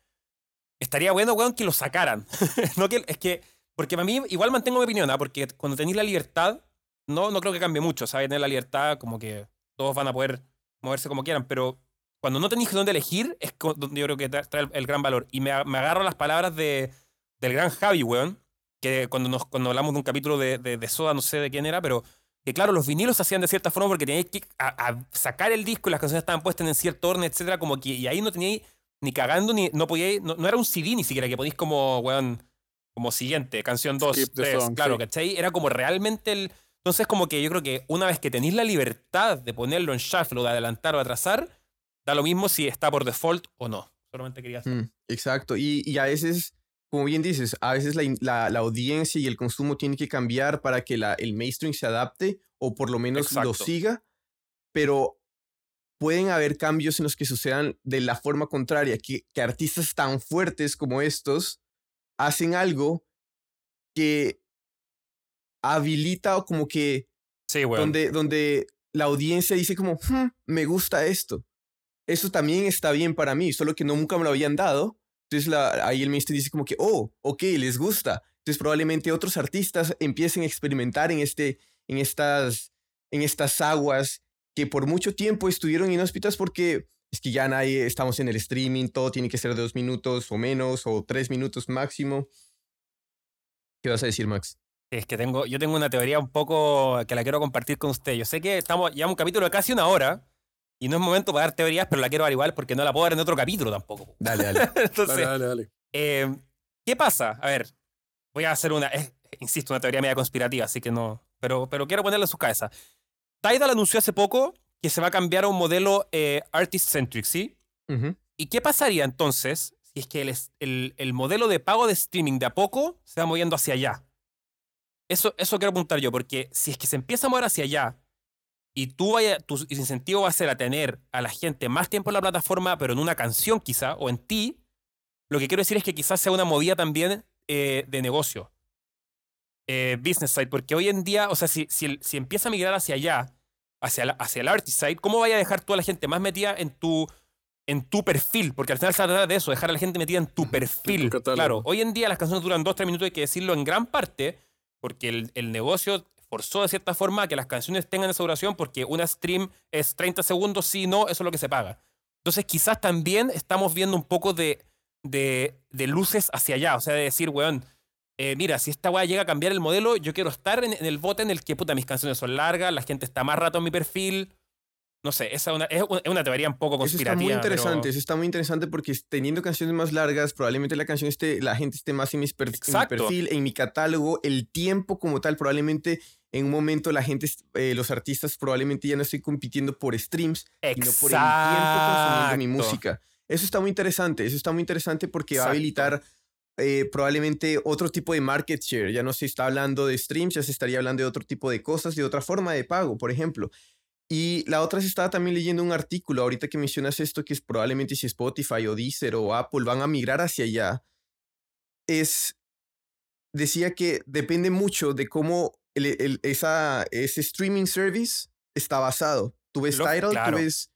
estaría 0.78 1.10
bueno, 1.10 1.32
weón, 1.32 1.54
que 1.54 1.64
lo 1.64 1.72
sacaran. 1.72 2.24
no 2.76 2.88
que, 2.88 3.04
es 3.08 3.18
que, 3.18 3.42
porque 3.74 3.96
para 3.96 4.04
mí, 4.04 4.20
igual 4.28 4.52
mantengo 4.52 4.78
mi 4.78 4.84
opinión, 4.84 5.10
¿ah? 5.10 5.18
porque 5.18 5.48
cuando 5.56 5.76
tenéis 5.76 5.96
la 5.96 6.04
libertad, 6.04 6.60
no, 7.06 7.30
no 7.30 7.40
creo 7.40 7.52
que 7.52 7.60
cambie 7.60 7.80
mucho, 7.80 8.06
¿sabes? 8.06 8.28
Tener 8.28 8.40
la 8.40 8.48
libertad, 8.48 8.98
como 8.98 9.18
que 9.18 9.46
todos 9.76 9.94
van 9.94 10.08
a 10.08 10.12
poder 10.12 10.42
moverse 10.80 11.08
como 11.08 11.24
quieran, 11.24 11.46
pero 11.46 11.78
cuando 12.20 12.40
no 12.40 12.48
tenéis 12.48 12.72
dónde 12.72 12.90
elegir, 12.90 13.36
es 13.40 13.54
donde 13.76 14.00
yo 14.00 14.06
creo 14.06 14.16
que 14.16 14.28
trae 14.28 14.68
el, 14.72 14.86
gran 14.86 15.02
valor. 15.02 15.26
Y 15.30 15.40
me, 15.40 15.64
me 15.64 15.78
agarro 15.78 16.02
las 16.02 16.14
palabras 16.14 16.56
de, 16.56 16.90
del 17.38 17.52
gran 17.52 17.70
Javi, 17.70 18.02
weón, 18.02 18.40
que 18.80 19.08
cuando, 19.08 19.28
nos, 19.28 19.44
cuando 19.46 19.70
hablamos 19.70 19.92
de 19.92 19.98
un 19.98 20.02
capítulo 20.02 20.38
de, 20.38 20.58
de, 20.58 20.88
Soda, 20.88 21.14
no 21.14 21.22
sé 21.22 21.38
de 21.38 21.50
quién 21.50 21.66
era, 21.66 21.80
pero 21.80 22.04
que 22.44 22.52
claro, 22.52 22.72
los 22.72 22.86
vinilos 22.86 23.16
se 23.16 23.22
hacían 23.22 23.40
de 23.40 23.48
cierta 23.48 23.70
forma 23.70 23.88
porque 23.88 24.06
teníais 24.06 24.26
que 24.26 24.42
sacar 25.10 25.52
el 25.52 25.64
disco 25.64 25.88
y 25.88 25.92
las 25.92 26.00
canciones 26.00 26.22
estaban 26.22 26.42
puestas 26.42 26.66
en 26.66 26.74
cierto 26.74 27.08
orden, 27.08 27.24
etcétera, 27.24 27.58
como 27.58 27.80
que 27.80 27.90
y 27.90 28.06
ahí 28.06 28.20
no 28.20 28.32
teníais 28.32 28.62
ni 29.00 29.12
cagando, 29.12 29.52
ni 29.52 29.70
no 29.72 29.86
podíais, 29.86 30.22
no, 30.22 30.34
era 30.46 30.56
un 30.56 30.64
CD 30.64 30.94
ni 30.96 31.04
siquiera, 31.04 31.28
que 31.28 31.36
podíais 31.36 31.54
como, 31.54 31.98
weón, 32.00 32.42
como 32.94 33.10
siguiente, 33.10 33.62
canción 33.62 33.98
2, 33.98 34.30
3, 34.34 34.70
claro, 34.76 34.98
¿cachai? 34.98 35.36
Era 35.36 35.50
como 35.50 35.68
realmente 35.68 36.32
el... 36.32 36.52
Entonces 36.84 37.06
como 37.06 37.28
que 37.28 37.42
yo 37.42 37.48
creo 37.48 37.62
que 37.62 37.84
una 37.88 38.06
vez 38.06 38.18
que 38.18 38.30
tenéis 38.30 38.54
la 38.54 38.64
libertad 38.64 39.38
de 39.38 39.54
ponerlo 39.54 39.92
en 39.92 39.98
shuffle 39.98 40.40
o 40.40 40.42
de 40.42 40.50
adelantar 40.50 40.94
o 40.94 41.00
atrasar, 41.00 41.48
da 42.04 42.14
lo 42.14 42.22
mismo 42.22 42.48
si 42.48 42.68
está 42.68 42.90
por 42.90 43.04
default 43.04 43.46
o 43.56 43.68
no. 43.68 43.90
Solamente 44.10 44.42
quería 44.42 44.58
hacer. 44.58 44.72
Mm, 44.74 44.92
exacto, 45.08 45.56
y, 45.56 45.82
y 45.86 45.98
a 45.98 46.04
veces 46.04 46.54
como 46.94 47.06
bien 47.06 47.22
dices, 47.22 47.56
a 47.60 47.72
veces 47.72 47.96
la, 47.96 48.50
la, 48.50 48.58
audiencia 48.60 49.20
y 49.20 49.26
el 49.26 49.36
consumo 49.36 49.76
tienen 49.76 49.98
que 49.98 50.06
cambiar 50.06 50.60
para 50.60 50.84
que 50.84 50.96
la, 50.96 51.14
el 51.14 51.34
mainstream 51.34 51.74
se 51.74 51.86
adapte 51.86 52.38
o 52.58 52.76
por 52.76 52.88
lo 52.88 53.00
menos 53.00 53.32
lo 53.32 53.52
siga, 53.52 54.04
pero 54.72 55.20
pueden 55.98 56.28
haber 56.28 56.56
cambios 56.56 57.00
en 57.00 57.02
los 57.02 57.16
que 57.16 57.24
sucedan 57.24 57.76
de 57.82 58.00
la 58.00 58.14
forma 58.14 58.46
contraria, 58.46 58.96
que, 58.96 59.26
que 59.32 59.42
artistas 59.42 59.92
tan 59.96 60.20
fuertes 60.20 60.76
como 60.76 61.02
estos 61.02 61.60
hacen 62.16 62.54
algo 62.54 63.04
que 63.92 64.40
habilita 65.72 66.36
o 66.36 66.44
como 66.44 66.68
que 66.68 67.06
sí, 67.48 67.62
donde, 67.62 68.10
donde 68.10 68.66
la 68.92 69.04
audiencia 69.04 69.56
dice 69.56 69.74
como, 69.74 69.94
hmm, 69.94 70.28
me 70.46 70.64
gusta 70.66 71.06
esto. 71.06 71.44
Eso 72.06 72.30
también 72.30 72.66
está 72.66 72.92
bien 72.92 73.14
para 73.14 73.34
mí, 73.34 73.52
solo 73.52 73.74
que 73.74 73.84
no 73.84 73.96
nunca 73.96 74.18
me 74.18 74.24
lo 74.24 74.30
habían 74.30 74.56
dado 74.56 74.98
entonces 75.34 75.50
la, 75.50 75.86
ahí 75.86 76.02
el 76.02 76.10
mainstream 76.10 76.38
dice 76.38 76.50
como 76.50 76.64
que, 76.64 76.76
oh, 76.78 77.12
ok, 77.22 77.42
les 77.58 77.78
gusta. 77.78 78.22
Entonces 78.38 78.58
probablemente 78.58 79.10
otros 79.10 79.36
artistas 79.36 79.96
empiecen 79.98 80.42
a 80.42 80.46
experimentar 80.46 81.10
en, 81.10 81.18
este, 81.18 81.58
en, 81.88 81.98
estas, 81.98 82.72
en 83.10 83.22
estas 83.22 83.60
aguas 83.60 84.22
que 84.54 84.66
por 84.66 84.86
mucho 84.86 85.14
tiempo 85.14 85.48
estuvieron 85.48 85.90
inhóspitas 85.90 86.36
porque 86.36 86.86
es 87.10 87.20
que 87.20 87.32
ya 87.32 87.48
nadie, 87.48 87.86
estamos 87.86 88.20
en 88.20 88.28
el 88.28 88.36
streaming, 88.36 88.88
todo 88.88 89.10
tiene 89.10 89.28
que 89.28 89.38
ser 89.38 89.54
de 89.54 89.62
dos 89.62 89.74
minutos 89.74 90.30
o 90.30 90.38
menos 90.38 90.86
o 90.86 91.04
tres 91.04 91.30
minutos 91.30 91.68
máximo. 91.68 92.28
¿Qué 93.82 93.90
vas 93.90 94.02
a 94.02 94.06
decir, 94.06 94.26
Max? 94.26 94.58
Es 94.90 95.06
que 95.06 95.16
tengo, 95.16 95.46
yo 95.46 95.58
tengo 95.58 95.74
una 95.74 95.90
teoría 95.90 96.18
un 96.18 96.28
poco 96.28 97.00
que 97.06 97.14
la 97.14 97.22
quiero 97.22 97.40
compartir 97.40 97.78
con 97.78 97.90
usted. 97.90 98.12
Yo 98.12 98.24
sé 98.24 98.40
que 98.40 98.58
estamos 98.58 98.94
ya 98.94 99.06
un 99.06 99.14
capítulo 99.14 99.46
de 99.46 99.50
casi 99.50 99.72
una 99.72 99.86
hora, 99.86 100.24
y 100.78 100.88
no 100.88 100.96
es 100.96 101.02
momento 101.02 101.32
para 101.32 101.46
dar 101.46 101.54
teorías, 101.54 101.86
pero 101.88 102.02
la 102.02 102.08
quiero 102.08 102.24
dar 102.24 102.32
igual 102.32 102.54
porque 102.54 102.74
no 102.74 102.84
la 102.84 102.92
puedo 102.92 103.04
dar 103.04 103.14
en 103.14 103.20
otro 103.20 103.36
capítulo 103.36 103.70
tampoco. 103.70 104.14
Dale, 104.18 104.44
dale. 104.44 104.60
Entonces, 104.76 105.26
dale, 105.26 105.46
dale, 105.46 105.70
eh, 105.92 106.34
¿qué 106.84 106.96
pasa? 106.96 107.38
A 107.40 107.46
ver, 107.46 107.74
voy 108.34 108.44
a 108.44 108.50
hacer 108.50 108.72
una, 108.72 108.90
insisto, 109.40 109.72
una 109.72 109.80
teoría 109.80 110.00
media 110.00 110.14
conspirativa, 110.14 110.64
así 110.64 110.80
que 110.80 110.90
no, 110.90 111.24
pero, 111.40 111.68
pero 111.68 111.86
quiero 111.86 112.02
ponerle 112.02 112.24
en 112.24 112.28
sus 112.28 112.38
cabezas. 112.38 112.70
Tidal 113.40 113.70
anunció 113.70 113.98
hace 113.98 114.12
poco 114.12 114.54
que 114.82 114.90
se 114.90 115.00
va 115.00 115.06
a 115.08 115.10
cambiar 115.10 115.44
a 115.44 115.48
un 115.48 115.56
modelo 115.56 116.08
eh, 116.12 116.42
artist-centric, 116.52 117.24
¿sí? 117.24 117.56
¿Y 118.36 118.46
qué 118.46 118.60
pasaría 118.60 119.04
entonces 119.04 119.76
si 119.82 120.00
es 120.00 120.06
que 120.06 120.22
el, 120.22 120.34
el, 120.58 120.94
el, 120.96 121.12
modelo 121.12 121.48
de 121.48 121.60
pago 121.60 121.86
de 121.86 121.92
streaming 121.92 122.38
de 122.38 122.46
a 122.46 122.54
poco 122.54 122.98
se 123.04 123.20
va 123.20 123.26
moviendo 123.26 123.56
hacia 123.56 123.74
allá? 123.74 124.04
Eso, 125.08 125.34
eso 125.36 125.58
quiero 125.58 125.70
apuntar 125.70 126.00
yo, 126.00 126.10
porque 126.10 126.48
si 126.52 126.70
es 126.70 126.78
que 126.78 126.86
se 126.86 126.96
empieza 126.96 127.26
a 127.26 127.30
mover 127.30 127.44
hacia 127.44 127.64
allá 127.64 127.96
y 128.74 128.88
tú 128.88 129.12
vaya, 129.12 129.38
tu 129.38 129.56
incentivo 129.68 130.22
va 130.22 130.28
a 130.28 130.32
ser 130.32 130.48
a 130.48 130.56
tener 130.56 130.98
a 131.12 131.22
la 131.22 131.28
gente 131.28 131.68
más 131.68 131.88
tiempo 131.88 132.10
en 132.10 132.14
la 132.14 132.20
plataforma, 132.20 132.76
pero 132.78 132.92
en 132.92 132.98
una 132.98 133.14
canción 133.14 133.60
quizá, 133.60 133.94
o 133.94 134.08
en 134.08 134.18
ti, 134.18 134.58
lo 135.28 135.38
que 135.38 135.48
quiero 135.48 135.60
decir 135.60 135.76
es 135.76 135.84
que 135.84 135.94
quizás 135.94 136.20
sea 136.20 136.32
una 136.32 136.44
movida 136.44 136.74
también 136.74 137.24
eh, 137.48 137.84
de 137.86 138.02
negocio. 138.02 138.50
Eh, 139.66 139.96
business 140.00 140.32
side, 140.32 140.48
porque 140.48 140.74
hoy 140.74 140.88
en 140.88 141.04
día, 141.04 141.28
o 141.30 141.36
sea, 141.36 141.48
si, 141.48 141.66
si, 141.70 141.98
si 142.02 142.16
empieza 142.16 142.48
a 142.48 142.52
migrar 142.52 142.74
hacia 142.74 142.96
allá, 142.96 143.32
hacia, 143.80 144.10
hacia 144.18 144.42
el 144.42 144.48
artist 144.48 144.78
side, 144.78 144.96
¿cómo 144.96 145.20
vaya 145.20 145.36
a 145.36 145.38
dejar 145.38 145.60
tú 145.60 145.72
a 145.72 145.76
la 145.76 145.82
gente 145.82 146.08
más 146.08 146.20
metida 146.20 146.54
en 146.56 146.70
tu, 146.70 147.06
en 147.66 147.82
tu 147.82 148.04
perfil? 148.04 148.54
Porque 148.54 148.72
al 148.72 148.78
final 148.78 148.92
se 148.92 149.04
trata 149.04 149.26
de 149.26 149.34
eso, 149.34 149.50
dejar 149.50 149.70
a 149.70 149.72
la 149.72 149.78
gente 149.78 149.98
metida 149.98 150.18
en 150.18 150.26
tu 150.26 150.50
perfil. 150.50 151.10
claro, 151.10 151.62
hoy 151.64 151.80
en 151.80 151.94
día 151.94 152.08
las 152.08 152.18
canciones 152.18 152.42
duran 152.42 152.64
2-3 152.64 152.86
minutos, 152.86 153.06
hay 153.06 153.12
que 153.12 153.22
decirlo 153.22 153.54
en 153.54 153.64
gran 153.64 153.86
parte, 153.86 154.38
porque 154.84 155.30
el, 155.32 155.50
negocio 155.50 156.04
forzó 156.28 156.60
de 156.60 156.68
cierta 156.68 156.92
forma 156.92 157.26
que 157.26 157.36
las 157.36 157.46
canciones 157.46 157.88
tengan 157.88 158.10
esa 158.10 158.22
duración 158.22 158.54
porque 158.54 158.84
una 158.84 159.06
stream 159.06 159.50
es 159.72 159.96
30 159.96 160.22
segundos, 160.22 160.66
si 160.66 160.86
no, 160.86 161.04
eso 161.08 161.22
es 161.22 161.24
lo 161.24 161.30
que 161.30 161.38
se 161.38 161.48
paga. 161.48 161.78
Entonces 162.18 162.44
quizás 162.44 162.82
también 162.82 163.30
estamos 163.32 163.72
viendo 163.72 163.96
un 163.96 164.02
poco 164.02 164.34
de, 164.34 164.62
de, 165.02 165.86
luces 165.86 166.28
hacia 166.34 166.56
allá, 166.56 166.76
o 166.76 166.80
sea, 166.82 166.92
de 166.92 167.04
decir, 167.04 167.30
weón, 167.30 167.64
eh, 168.18 168.36
mira, 168.36 168.58
si 168.58 168.70
esta 168.70 168.90
weá 168.90 169.06
llega 169.06 169.22
a 169.22 169.24
cambiar 169.24 169.52
el 169.52 169.60
modelo, 169.60 169.96
yo 169.96 170.12
quiero 170.12 170.28
estar 170.28 170.62
en, 170.62 170.74
en, 170.74 170.84
el 170.84 170.98
bote 170.98 171.22
en 171.22 171.30
el 171.30 171.42
que, 171.42 171.56
puta, 171.56 171.74
mis 171.74 171.86
canciones 171.86 172.18
son 172.18 172.36
largas, 172.36 172.70
la 172.70 172.82
gente 172.82 173.06
está 173.06 173.24
más 173.24 173.38
rato 173.38 173.56
en 173.56 173.64
mi 173.64 173.70
perfil, 173.70 174.34
no 175.04 175.12
sé, 175.12 175.34
esa 175.34 175.52
es 175.68 175.82
una, 176.06 176.24
teoría 176.24 176.48
un 176.48 176.56
poco 176.56 176.78
conspirativa. 176.78 177.12
Eso 177.12 177.20
está 177.20 177.24
muy 177.24 177.32
interesante, 177.34 177.88
eso 177.90 177.98
está 177.98 178.16
muy 178.16 178.24
interesante 178.24 178.66
porque 178.66 178.98
teniendo 179.10 179.42
canciones 179.42 179.74
más 179.74 179.92
largas, 179.92 180.32
probablemente 180.32 180.76
la 180.76 180.86
canción 180.86 181.08
esté, 181.08 181.42
la 181.42 181.54
gente 181.54 181.76
esté 181.76 181.92
más 181.92 182.14
en, 182.14 182.20
mi 182.20 182.26
perfil, 182.26 183.28
en 183.30 183.42
mi 183.42 183.52
catálogo, 183.52 184.18
el 184.22 184.48
tiempo 184.48 184.98
como 184.98 185.20
tal, 185.20 185.36
probablemente 185.36 186.00
en 186.32 186.46
un 186.46 186.50
momento 186.50 186.90
la 186.90 187.02
gente, 187.02 187.30
eh, 187.52 187.74
los 187.74 187.90
artistas 187.90 188.38
probablemente 188.38 188.88
ya 188.88 188.96
no 188.96 189.02
estén 189.02 189.20
compitiendo 189.20 189.78
por 189.78 189.96
streams, 189.96 190.46
sino 190.62 190.90
por 190.98 191.12
el 191.12 191.18
tiempo 191.18 191.78
consumiendo 191.86 192.36
mi 192.38 192.46
música. 192.48 193.00
Eso 193.28 193.44
está 193.44 193.60
muy 193.60 193.68
interesante, 193.68 194.24
eso 194.24 194.36
está 194.36 194.52
muy 194.52 194.60
interesante 194.62 195.06
porque 195.06 195.38
va 195.38 195.44
a 195.44 195.50
habilitar 195.50 196.02
eh, 196.56 196.88
probablemente 196.92 197.60
otro 197.64 197.90
tipo 197.90 198.14
de 198.14 198.20
market 198.20 198.62
share. 198.62 198.92
Ya 198.92 199.02
no 199.02 199.12
se 199.12 199.26
está 199.26 199.46
hablando 199.46 199.86
de 199.86 199.98
streams, 199.98 200.34
ya 200.34 200.42
se 200.42 200.52
estaría 200.52 200.78
hablando 200.78 201.02
de 201.02 201.08
otro 201.08 201.24
tipo 201.24 201.50
de 201.50 201.62
cosas, 201.62 201.96
de 201.96 202.04
otra 202.04 202.20
forma 202.20 202.52
de 202.52 202.64
pago, 202.64 202.96
por 202.96 203.10
ejemplo. 203.10 203.50
Y 204.10 204.48
la 204.48 204.62
otra 204.62 204.80
se 204.80 204.86
estaba 204.86 205.10
también 205.10 205.34
leyendo 205.34 205.62
un 205.62 205.72
artículo, 205.72 206.22
ahorita 206.22 206.48
que 206.48 206.58
mencionas 206.58 207.00
esto, 207.00 207.24
que 207.24 207.32
es 207.32 207.40
probablemente 207.40 207.96
si 207.96 208.06
Spotify 208.06 208.66
o 208.66 208.74
Deezer 208.74 209.14
o 209.14 209.34
Apple 209.34 209.64
van 209.64 209.80
a 209.80 209.86
migrar 209.86 210.20
hacia 210.20 210.44
allá, 210.44 210.84
es 211.88 212.36
decía 213.32 213.74
que 213.74 214.02
depende 214.06 214.50
mucho 214.50 214.94
de 214.94 215.08
cómo 215.08 215.58
el, 215.74 216.20
esa, 216.22 216.84
ese 216.90 217.20
streaming 217.20 217.66
service 217.66 218.28
está 218.54 218.78
basado. 218.78 219.34
Tú 219.52 219.62
ves 219.62 219.76
Tidal, 219.76 220.30
tú 220.30 220.36
ves 220.36 220.70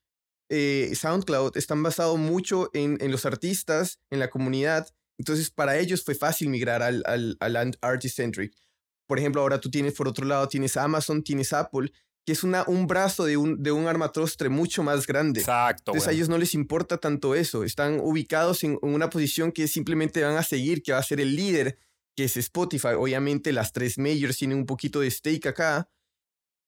eh, 0.51 0.93
SoundCloud, 0.95 1.57
están 1.57 1.83
basados 1.83 2.19
mucho 2.19 2.71
en, 2.73 2.99
en, 3.01 3.11
los 3.11 3.27
artistas, 3.27 4.01
en 4.11 4.19
la 4.19 4.31
comunidad. 4.31 4.89
Entonces, 5.19 5.51
para 5.51 5.79
ellos 5.79 6.05
fue 6.05 6.15
fácil 6.15 6.49
migrar 6.49 6.83
al, 6.83 7.03
al, 7.07 7.37
al 7.41 7.79
artist-centric. 7.81 8.55
Por 9.07 9.19
ejemplo, 9.19 9.41
ahora 9.41 9.61
tú 9.61 9.71
tienes, 9.71 9.95
por 9.95 10.09
otro 10.09 10.27
lado, 10.27 10.49
tienes 10.49 10.77
Amazon, 10.77 11.23
tienes 11.23 11.53
Apple, 11.53 11.93
que 12.29 12.33
es 12.33 12.45
una, 12.45 12.63
un 12.67 12.87
brazo 12.87 13.25
de 13.25 13.39
un, 13.39 13.63
de 13.63 13.73
un 13.73 13.87
armatrostre 13.87 14.51
mucho 14.51 14.83
más 14.83 15.07
grande. 15.07 15.41
Exacto. 15.41 15.93
Entonces 15.93 16.09
a 16.09 16.13
ellos 16.13 16.29
no 16.29 16.37
les 16.37 16.53
importa 16.53 16.99
tanto 16.99 17.35
eso. 17.35 17.65
Están 17.65 18.01
ubicados 18.01 18.65
en 18.65 18.79
una 18.83 19.09
posición 19.09 19.51
que 19.51 19.67
simplemente 19.67 20.23
van 20.23 20.37
a 20.37 20.43
seguir, 20.43 20.83
que 20.83 20.93
va 20.93 20.99
a 20.99 21.03
ser 21.03 21.23
el 21.23 21.35
líder, 21.35 21.79
que 22.15 22.25
es 22.25 22.37
Spotify. 22.37 22.89
Obviamente 22.99 23.51
las 23.51 23.73
tres 23.73 23.97
majors 23.97 24.37
tienen 24.37 24.59
un 24.59 24.67
poquito 24.67 25.01
de 25.01 25.11
stake 25.11 25.47
acá. 25.47 25.89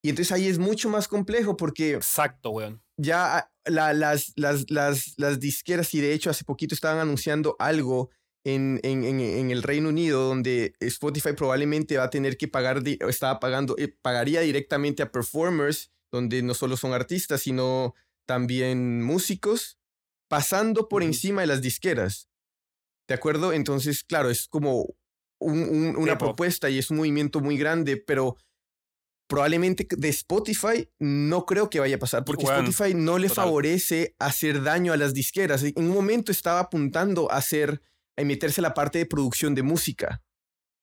Y 0.03 0.09
entonces 0.09 0.33
ahí 0.33 0.47
es 0.47 0.59
mucho 0.59 0.89
más 0.89 1.09
complejo 1.09 1.59
porque... 1.59 1.93
Exacto, 1.93 2.53
weón. 2.53 2.83
Ya 2.97 3.53
la, 3.67 3.93
las, 3.93 4.33
las, 4.37 4.65
las, 4.71 5.13
las 5.19 5.41
disqueras, 5.41 5.93
y 5.93 6.01
de 6.01 6.15
hecho 6.15 6.31
hace 6.31 6.45
poquito 6.47 6.75
estaban 6.75 7.01
anunciando 7.01 7.55
algo 7.59 8.09
en, 8.45 8.81
en, 8.83 9.05
en, 9.05 9.51
el 9.51 9.63
Reino 9.63 9.91
Unido, 9.91 10.27
donde 10.29 10.75
Spotify 10.81 11.35
probablemente 11.37 11.99
va 11.99 12.05
a 12.05 12.11
tener 12.11 12.37
que 12.37 12.49
pagar, 12.49 12.83
estaba 12.87 13.39
pagando, 13.39 13.77
eh, 13.79 13.89
pagaría 13.89 14.41
directamente 14.41 15.03
a 15.03 15.13
performers, 15.13 15.93
donde 16.11 16.43
no 16.43 16.55
solo 16.55 16.77
son 16.77 16.93
artistas, 16.93 17.43
sino 17.43 17.95
también 18.27 19.03
músicos, 19.03 19.79
pasando 20.29 20.89
por 20.89 21.03
encima 21.03 21.43
de 21.43 21.49
las 21.49 21.61
disqueras. 21.61 22.29
¿De 23.09 23.15
acuerdo? 23.15 23.53
Entonces, 23.53 24.05
claro, 24.05 24.31
es 24.31 24.47
como 24.49 24.95
un, 25.41 25.97
una 25.97 26.17
propuesta 26.17 26.71
y 26.71 26.79
es 26.79 26.91
un 26.91 26.99
movimiento 26.99 27.41
muy 27.41 27.59
grande, 27.59 27.97
pero 27.97 28.37
probablemente 29.27 29.87
de 29.97 30.09
Spotify 30.09 30.89
no 30.99 31.45
creo 31.47 31.71
que 31.71 31.81
vaya 31.81 31.97
a 31.97 31.99
pasar, 31.99 32.25
porque 32.25 32.45
Spotify 32.45 32.95
no 32.95 33.19
le 33.19 33.29
favorece 33.29 34.15
hacer 34.19 34.63
daño 34.63 34.93
a 34.93 34.97
las 34.97 35.13
disqueras. 35.15 35.63
En 35.63 35.73
un 35.77 35.91
momento 35.91 36.33
estaba 36.33 36.61
apuntando 36.61 37.31
a 37.31 37.37
hacer 37.37 37.81
en 38.21 38.27
meterse 38.27 38.61
a 38.61 38.63
la 38.63 38.75
parte 38.75 38.99
de 38.99 39.07
producción 39.07 39.55
de 39.55 39.63
música, 39.63 40.23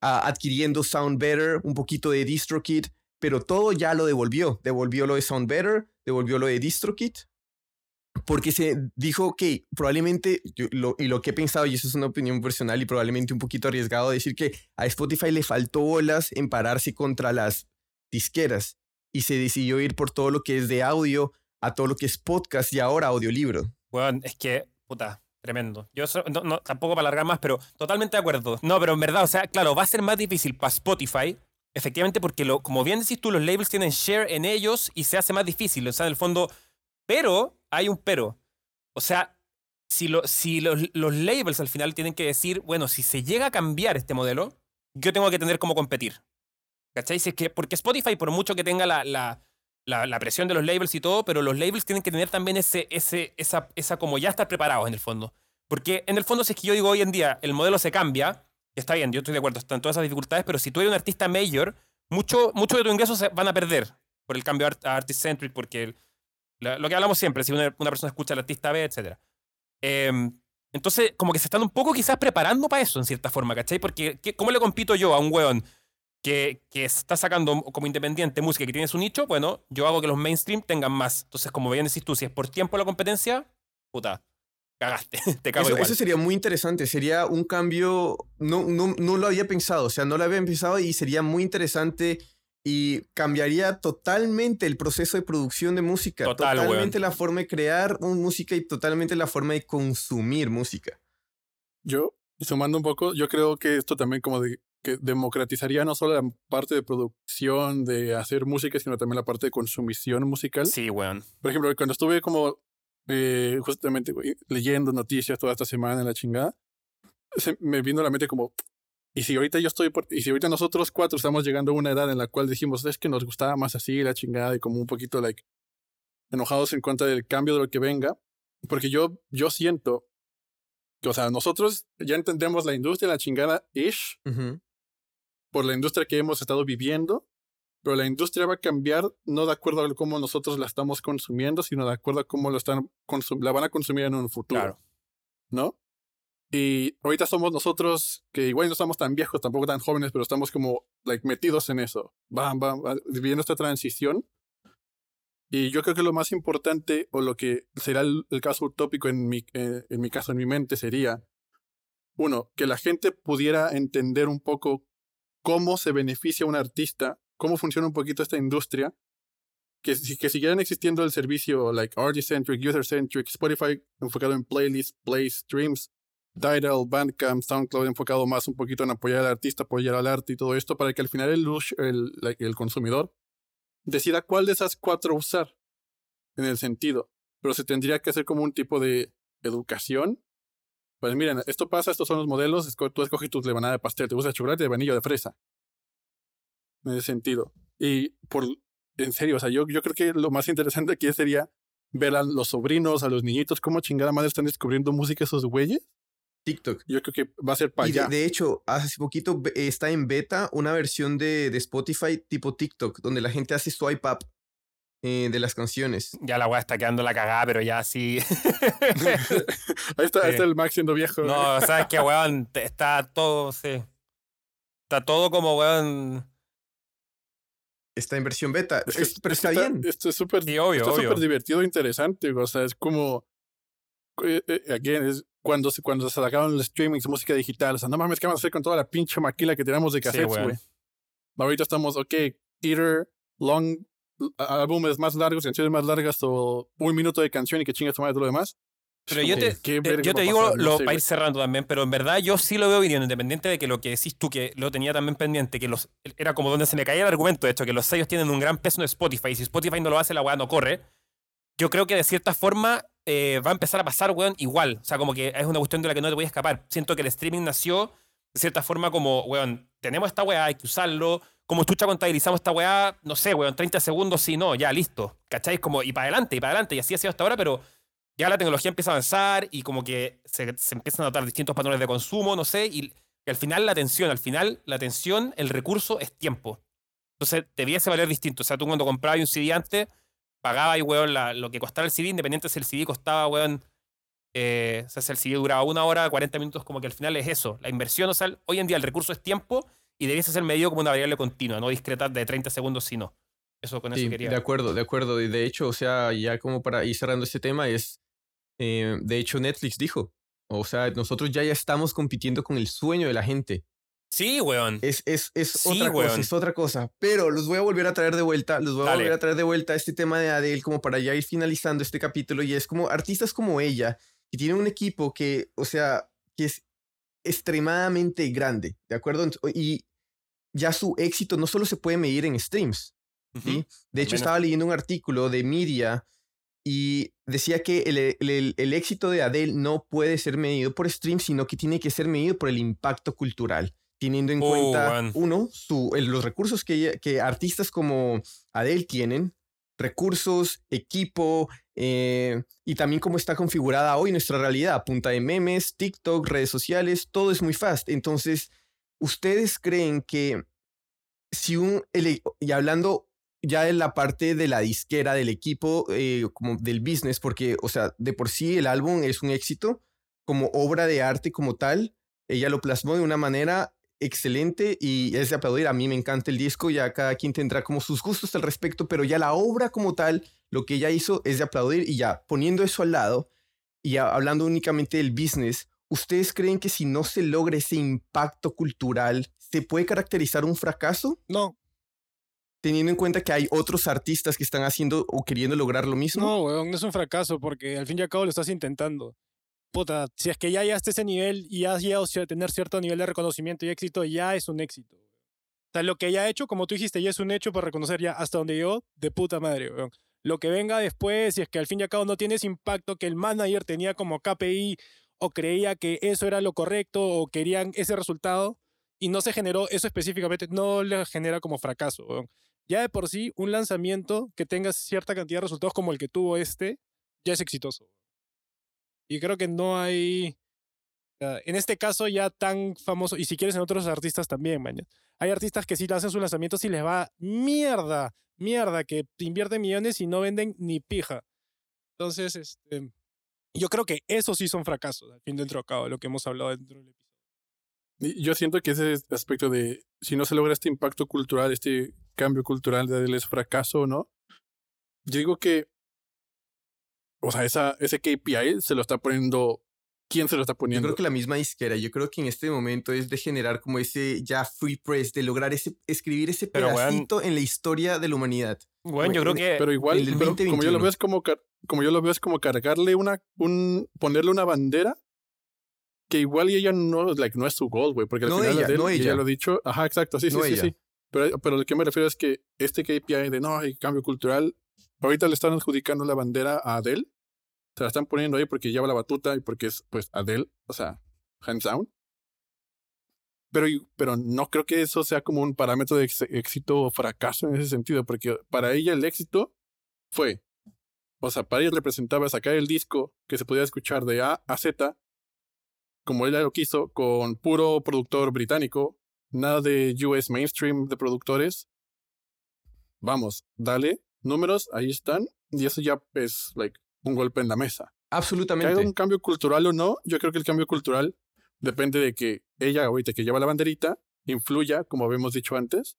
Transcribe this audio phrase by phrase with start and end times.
[0.02, 2.88] adquiriendo Sound Better, un poquito de DistroKit,
[3.20, 4.60] pero todo ya lo devolvió.
[4.64, 7.20] Devolvió lo de Sound Better, devolvió lo de DistroKit,
[8.26, 12.42] porque se dijo que probablemente, y lo que he pensado, y eso es una opinión
[12.42, 16.94] personal y probablemente un poquito arriesgado, decir que a Spotify le faltó bolas en pararse
[16.94, 17.68] contra las
[18.12, 18.78] disqueras
[19.14, 21.32] y se decidió ir por todo lo que es de audio
[21.62, 23.74] a todo lo que es podcast y ahora audiolibro.
[23.92, 25.88] Bueno, es que, puta, Tremendo.
[25.94, 26.04] Yo
[26.44, 28.60] no, tampoco para alargar más, pero totalmente de acuerdo.
[28.64, 31.38] No, pero en verdad, o sea, claro, va a ser más difícil para Spotify,
[31.74, 35.18] efectivamente, porque lo, como bien decís tú, los labels tienen share en ellos y se
[35.18, 35.88] hace más difícil.
[35.88, 36.52] O sea, en el fondo,
[37.06, 38.38] pero hay un pero.
[38.94, 39.40] O sea,
[39.90, 43.46] si, lo, si los, los labels al final tienen que decir, bueno, si se llega
[43.46, 44.52] a cambiar este modelo,
[44.96, 46.22] yo tengo que tener cómo competir.
[46.94, 47.20] ¿Cachai?
[47.20, 49.40] Si es que, porque Spotify, por mucho que tenga la, la
[49.88, 52.88] la, presión de los labels y todo, pero los labels tienen que tener también ese,
[52.92, 55.34] ese, esa, como ya estar preparados en el fondo.
[55.70, 57.90] Porque en el fondo, si es que yo digo hoy en día, el modelo se
[57.90, 60.90] cambia, está bien, yo estoy de acuerdo, están todas esas dificultades, pero si tú eres
[60.90, 61.76] un artista mayor,
[62.10, 63.94] mucho, mucho de tus ingresos se van a perder
[64.26, 65.96] por el cambio a artist-centric, porque
[66.60, 69.18] lo que hablamos siempre, si una, persona escucha al artista B, etc.
[69.82, 70.38] Em,
[70.74, 73.80] entonces, como que se están un poco quizás preparando para eso, en cierta forma, ¿cachai?
[73.80, 75.64] Porque, ¿cómo le compito yo a un weón
[76.24, 80.08] que, que, está sacando como independiente música que tiene su nicho, bueno, yo hago que
[80.08, 81.24] los mainstream tengan más.
[81.24, 83.46] Entonces, como bien decís tú, si es por tiempo la competencia,
[83.92, 84.24] puta,
[84.80, 85.84] cagaste, te cago eso, igual.
[85.84, 90.06] eso, sería muy interesante, sería un cambio, no, no, no lo había pensado, o sea,
[90.06, 92.20] no lo había pensado y sería muy interesante
[92.70, 98.56] y cambiaría totalmente el proceso de producción de música, totalmente la forma de crear música
[98.56, 101.00] y totalmente la forma de consumir música.
[101.84, 106.14] Yo, sumando un poco, yo creo que esto también como de que democratizaría no solo
[106.14, 110.66] la parte de producción, de hacer música, sino también la parte de consumición musical.
[110.66, 111.26] Sí, weón.
[111.42, 112.62] Por ejemplo, cuando estuve como
[113.10, 114.14] eh, justamente
[114.48, 116.56] leyendo noticias toda esta semana en la chingada,
[117.36, 118.54] se me vino a la mente como,
[119.14, 122.10] y si ahorita yo estoy, y si ahorita nosotros cuatro estamos llegando a una edad
[122.10, 124.88] en la cual dijimos, es que nos gustaba más así la chingada y como un
[124.88, 125.44] poquito, like,
[126.32, 128.18] enojados en contra del cambio de lo que venga,
[128.70, 130.08] porque yo, yo siento
[131.02, 134.22] que, o sea, nosotros ya entendemos la industria, la chingada ish,
[135.52, 137.28] por la industria que hemos estado viviendo,
[137.84, 141.64] pero la industria va a cambiar no de acuerdo a cómo nosotros la estamos consumiendo,
[141.64, 142.92] sino de acuerdo a cómo lo están
[143.40, 144.62] la van a consumir en un futuro.
[144.62, 144.80] Claro.
[145.50, 145.80] ¿No?
[146.52, 150.52] Y ahorita somos nosotros, que igual no estamos tan viejos, tampoco tan jóvenes, pero estamos
[150.52, 152.14] como like, metidos en eso.
[152.30, 154.26] Van, van, viviendo esta transición.
[155.50, 159.28] Y yo creo que lo más importante, o lo que será el, caso utópico en
[159.28, 161.24] mi, eh, en mi caso, en mi mente, sería,
[162.16, 164.86] uno, que la gente pudiera entender un poco
[165.48, 168.94] cómo se beneficia un artista, cómo funciona un poquito esta industria,
[169.82, 175.90] que, que siguieran existiendo el servicio like artist-centric, user-centric, Spotify enfocado en playlists, plays, streams,
[176.34, 180.36] Tidal, Bandcamp, SoundCloud enfocado más un poquito en apoyar al artista, apoyar al arte y
[180.36, 181.46] todo esto para que al final el,
[181.78, 183.14] el, el consumidor
[183.86, 185.56] decida cuál de esas cuatro usar
[186.36, 187.10] en el sentido.
[187.42, 190.22] Pero se tendría que hacer como un tipo de educación
[191.00, 194.16] pues miren, esto pasa, estos son los modelos, tú escoges tu lebanada de pastel, te
[194.16, 195.36] gusta el chocolate de vainilla de fresa.
[196.84, 197.54] En ese sentido.
[197.80, 198.46] Y por,
[198.98, 201.50] en serio, o sea, yo, yo creo que lo más interesante aquí sería
[201.92, 205.88] ver a los sobrinos, a los niñitos, cómo chingada madre están descubriendo música esos güeyes.
[206.44, 206.84] TikTok.
[206.88, 208.08] Yo creo que va a ser para allá.
[208.08, 213.02] De, de, hecho, hace poquito está en beta una versión de, de Spotify tipo TikTok,
[213.02, 214.20] donde la gente hace swipe up
[215.04, 216.18] eh, de las canciones.
[216.22, 218.20] Ya la weá está quedando la cagada, pero ya sí.
[219.98, 221.22] ahí, está, el Max siendo viejo.
[221.22, 223.84] No, sabes que weón, está todo, sí.
[224.84, 226.28] Está todo como, weón.
[227.96, 228.84] Está en versión beta.
[229.22, 229.82] pero está, bien.
[229.84, 232.32] Esto es súper divertido e interesante.
[232.32, 233.26] O sea, es como.
[234.24, 237.76] Eh, eh, again, es cuando, se, cuando se sacaron los streamings, música digital.
[237.76, 239.94] O sea, no mames, ¿qué vamos a hacer con toda la pinche maquila que tenemos
[239.94, 240.56] de cassettes, güey?
[241.38, 242.14] Ahorita estamos, ok,
[242.62, 243.78] either long
[244.38, 248.02] álbumes más largos, canciones más largas o un minuto de canción y que chingas tu
[248.02, 248.58] madre todo lo demás.
[249.06, 249.58] Pero yo te,
[250.04, 252.82] yo te digo, lo para ir cerrando también, pero en verdad yo sí lo veo
[252.82, 255.90] viniendo, independiente de que lo que decís tú, que lo tenía también pendiente, que los
[256.18, 258.42] era como donde se me caía el argumento de esto, que los sellos tienen un
[258.42, 260.82] gran peso en Spotify, y si Spotify no lo hace, la weá no corre.
[261.58, 264.80] Yo creo que de cierta forma eh, va a empezar a pasar, weón, igual.
[264.82, 266.66] O sea, como que es una cuestión de la que no te voy a escapar.
[266.70, 267.94] Siento que el streaming nació
[268.34, 271.22] de cierta forma como, weón, tenemos esta weá, hay que usarlo.
[271.46, 275.18] Como chucha contabilizamos esta weá, no sé, weón, 30 segundos, sí, no, ya, listo.
[275.30, 275.62] ¿Cacháis?
[275.62, 276.76] Como, y para adelante, y para adelante.
[276.76, 277.62] Y así ha sido hasta ahora, pero
[278.18, 281.80] ya la tecnología empieza a avanzar y como que se, empiezan a notar distintos patrones
[281.80, 282.94] de consumo, no sé, y,
[283.26, 286.62] al final la atención, al final la atención, el recurso es tiempo.
[287.16, 288.42] Entonces debiese valer distinto.
[288.42, 289.88] O sea, tú cuando comprabas un CD antes,
[290.42, 293.64] pagabas, weón, lo que costaba el CD, independiente si el CD costaba, weón,
[294.40, 297.58] eh, o sea, si duraba una hora, 40 minutos, como que al final es eso.
[297.62, 299.68] La inversión, o sea, hoy en día el recurso es tiempo
[299.98, 303.16] y debiese ser medido como una variable continua, no discreta de 30 segundos, sino.
[303.60, 304.30] Eso con eso quería.
[304.30, 305.20] De acuerdo, de acuerdo.
[305.20, 308.00] Y de hecho, o sea, ya como para ir cerrando este tema, es
[308.60, 310.14] eh, de hecho, Netflix dijo,
[310.50, 313.66] o sea, nosotros ya, ya estamos compitiendo con el sueño de la gente.
[314.10, 314.80] Sí, weón.
[314.84, 316.92] Es, es, es otra cosa, es otra cosa.
[317.00, 319.36] Pero los voy a volver a traer de vuelta, los voy a volver a traer
[319.36, 322.42] de vuelta este tema de Adele como para ya ir finalizando este capítulo.
[322.44, 323.98] Y es como artistas como ella,
[324.32, 326.64] que tienen un equipo que, o sea, que es
[327.24, 329.30] extremadamente grande, ¿de acuerdo?
[329.54, 329.86] Y
[330.54, 332.96] ya su éxito no solo se puede medir en streams,
[333.44, 333.66] ¿sí?
[333.92, 336.08] De hecho, estaba leyendo un artículo de Media
[336.66, 337.84] y decía que
[338.18, 342.08] el, éxito de Adele no puede ser medido por stream, sino que tiene que ser
[342.08, 347.22] medido por el impacto cultural, teniendo en cuenta, oh, uno, su, los recursos que, que
[347.22, 348.22] artistas como
[348.54, 349.34] Adele tienen,
[349.78, 356.28] recursos, equipo, eh, y también cómo está configurada hoy nuestra realidad, punta de memes, TikTok,
[356.28, 357.90] redes sociales, todo es muy fast.
[357.90, 358.50] Entonces,
[359.00, 360.44] ¿ustedes creen que
[361.32, 361.84] si un,
[362.40, 363.08] y hablando
[363.44, 367.70] ya en la parte de la disquera, del equipo, eh, como del business, porque, o
[367.70, 369.84] sea, de por sí el álbum es un éxito
[370.26, 371.96] como obra de arte como tal.
[372.28, 375.68] Ella lo plasmó de una manera excelente y es de aplaudir.
[375.68, 378.88] A mí me encanta el disco, ya cada quien tendrá como sus gustos al respecto,
[378.88, 382.24] pero ya la obra como tal, lo que ella hizo es de aplaudir y ya
[382.28, 383.30] poniendo eso al lado
[383.82, 389.28] y hablando únicamente del business, ¿ustedes creen que si no se logra ese impacto cultural,
[389.38, 391.20] se puede caracterizar un fracaso?
[391.28, 391.58] No,
[392.62, 396.26] teniendo en cuenta que hay otros artistas que están haciendo o queriendo lograr lo mismo?
[396.26, 399.16] No, weón, no es un fracaso porque al fin y al cabo lo estás intentando.
[399.72, 402.82] Puta, si es que ya llegaste a ese nivel y has llegado a tener cierto
[402.82, 404.98] nivel de reconocimiento y éxito, ya es un éxito.
[405.74, 408.02] O lo que ya ha hecho, como tú dijiste, ya es un hecho para reconocer
[408.02, 409.70] ya hasta donde llegó, de puta madre.
[410.24, 412.48] Lo que venga después, si es que al fin y al cabo no tiene ese
[412.48, 414.78] impacto que el manager tenía como KPI
[415.20, 418.58] o creía que eso era lo correcto o querían ese resultado
[419.00, 422.26] y no se generó eso específicamente, no le genera como fracaso.
[422.68, 426.10] Ya de por sí, un lanzamiento que tenga cierta cantidad de resultados como el que
[426.10, 426.80] tuvo este,
[427.24, 427.86] ya es exitoso.
[429.10, 430.38] Y creo que no hay,
[431.20, 434.78] en este caso ya tan famoso, y si quieres en otros artistas también, man.
[435.20, 440.00] Hay artistas que sí hacen sus lanzamientos y les va mierda, mierda, que invierten millones
[440.02, 441.24] y no venden ni pija.
[441.98, 442.92] Entonces, este,
[443.56, 446.28] yo creo que esos sí son fracasos, al fin dentro de cabo, lo que hemos
[446.28, 448.24] hablado dentro del episodio.
[448.24, 452.44] Yo siento que ese aspecto de si no se logra este impacto cultural, este cambio
[452.44, 454.10] cultural de es fracaso, ¿no?
[455.06, 455.68] Yo digo que,
[457.20, 459.62] o sea, esa, ese KPI se lo está poniendo,
[460.10, 460.88] ¿quién se lo está poniendo?
[460.88, 463.60] Yo creo que la misma izquierda, yo creo que en este momento es de generar
[463.60, 468.08] como ese ya free press, de lograr ese, escribir ese pedacito en la historia de
[468.08, 468.60] la humanidad.
[468.84, 469.56] Bueno, yo creo que...
[469.58, 470.06] Pero igual,
[470.50, 471.24] como yo lo veo es como,
[471.68, 474.98] como yo lo veo es como cargarle una, un, ponerle una bandera
[476.10, 478.90] que igual ella no, like, no es su goal, güey, porque al final ella, no
[478.90, 479.04] ella.
[479.04, 479.16] ella.
[479.16, 480.76] lo ha dicho, ajá, exacto, sí, sí, sí, sí.
[481.12, 484.56] Pero, pero lo que me refiero es que este KPI de no hay cambio cultural,
[485.00, 487.06] ahorita le están adjudicando la bandera a Adele.
[487.76, 490.74] Se la están poniendo ahí porque lleva la batuta y porque es, pues, Adele, o
[490.74, 491.00] sea,
[491.42, 491.92] hands down.
[493.52, 497.56] Pero, pero no creo que eso sea como un parámetro de éxito o fracaso en
[497.56, 499.54] ese sentido, porque para ella el éxito
[500.12, 500.44] fue,
[501.20, 504.58] o sea, para ella representaba sacar el disco que se podía escuchar de A a
[504.58, 504.98] Z,
[506.04, 508.98] como ella lo quiso, con puro productor británico,
[509.32, 511.68] nada de US mainstream de productores.
[513.00, 517.94] Vamos, dale, números, ahí están, y eso ya es like un golpe en la mesa.
[518.10, 518.74] Absolutamente.
[518.74, 521.16] Que haya un cambio cultural o no, yo creo que el cambio cultural
[521.60, 525.98] depende de que ella, ahorita que lleva la banderita, influya, como habíamos dicho antes,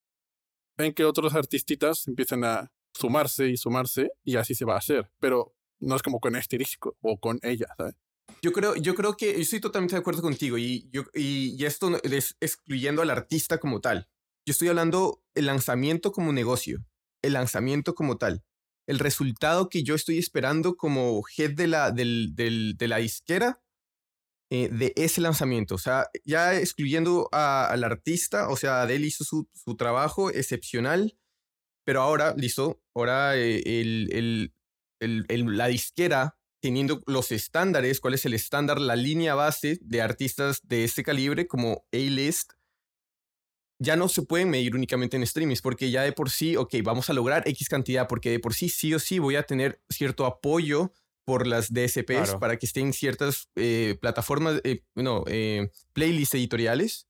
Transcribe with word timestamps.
en 0.77 0.93
que 0.95 1.05
otros 1.05 1.35
artistitas 1.35 2.07
empiecen 2.07 2.45
a 2.45 2.71
sumarse 2.95 3.49
y 3.49 3.57
sumarse 3.57 4.11
y 4.25 4.37
así 4.37 4.55
se 4.55 4.65
va 4.65 4.75
a 4.75 4.79
hacer. 4.79 5.11
Pero 5.19 5.55
no 5.81 5.97
es 5.97 6.03
como 6.03 6.21
con 6.21 6.37
este 6.37 6.59
disco 6.59 6.97
o 7.01 7.19
con 7.19 7.39
ella, 7.43 7.67
¿sabes? 7.77 7.95
Yo 8.43 8.53
creo, 8.53 8.77
yo 8.77 8.95
creo 8.95 9.17
que 9.17 9.33
yo 9.33 9.41
estoy 9.41 9.61
totalmente 9.61 9.97
de 9.97 10.01
acuerdo 10.01 10.23
contigo 10.23 10.59
y, 10.59 10.89
yo, 10.93 11.05
y, 11.15 11.65
esto 11.65 11.91
es 12.05 12.37
excluyendo 12.41 13.03
al 13.03 13.11
artista 13.11 13.59
como 13.59 13.81
tal. 13.81 14.09
Yo 14.47 14.53
estoy 14.53 14.69
hablando 14.69 15.23
el 15.35 15.47
lanzamiento 15.47 16.13
como 16.13 16.33
negocio, 16.33 16.85
el 17.23 17.35
lanzamiento 17.35 17.95
como 17.95 18.17
tal. 18.19 18.43
El 18.87 18.99
resultado 18.99 19.69
que 19.69 19.83
yo 19.83 19.95
estoy 19.95 20.19
esperando 20.19 20.77
como 20.77 21.23
head 21.37 21.53
de 21.53 21.67
la, 21.67 21.91
del, 21.91 22.35
de 22.35 22.89
la 22.89 22.97
disquera 22.99 23.61
eh, 24.51 24.71
de 24.73 24.95
ese 24.97 25.21
lanzamiento. 25.21 25.75
O 25.75 25.79
sea, 25.79 26.07
ya 26.25 26.57
excluyendo 26.57 27.29
al 27.33 27.85
artista, 27.85 28.49
o 28.49 28.57
sea, 28.57 28.81
Adele 28.81 29.07
hizo 29.07 29.23
su, 29.25 29.47
trabajo 29.77 30.31
excepcional, 30.31 31.19
pero 31.85 32.01
ahora, 32.01 32.35
listo, 32.35 32.81
ahora 32.95 33.33
eh, 33.37 34.51
la 35.01 35.67
disquera 35.67 36.39
teniendo 36.63 37.03
los 37.07 37.31
estándares, 37.31 38.01
cuál 38.01 38.15
es 38.15 38.25
el 38.25 38.33
estándar, 38.33 38.81
la 38.81 38.97
línea 38.97 39.35
base 39.35 39.79
de 39.83 40.01
artistas 40.01 40.61
de 40.65 40.85
este 40.85 41.03
calibre 41.03 41.47
como 41.47 41.85
A-List, 41.93 42.53
ya 43.79 43.97
no 43.97 44.09
se 44.09 44.23
pueden 44.23 44.51
medir 44.51 44.75
únicamente 44.75 45.17
en 45.17 45.27
streamings, 45.27 45.63
porque 45.63 45.91
ya 45.91 46.03
de 46.03 46.13
por 46.13 46.31
sí, 46.31 46.57
ok, 46.57 46.75
vamos 46.83 47.11
a 47.11 47.13
lograr 47.13 47.47
X 47.47 47.69
cantidad, 47.69 48.09
porque 48.09 48.31
de 48.31 48.41
por 48.41 48.55
sí 48.55 48.69
sí 48.69 48.93
o 48.95 48.99
sí 48.99 49.19
voy 49.19 49.37
a 49.37 49.45
tener 49.45 49.81
cierto 49.89 50.27
apoyo 50.27 50.93
por 51.25 51.47
las 51.47 51.73
DSPs 51.73 52.37
para 52.41 52.57
que 52.57 52.67
estén 52.67 52.93
ciertas 52.93 53.51
eh, 53.55 53.99
plataformas, 54.01 54.61
eh, 54.65 54.83
no, 54.95 55.25
eh, 55.27 55.71
playlists 55.93 56.35
editoriales, 56.35 57.07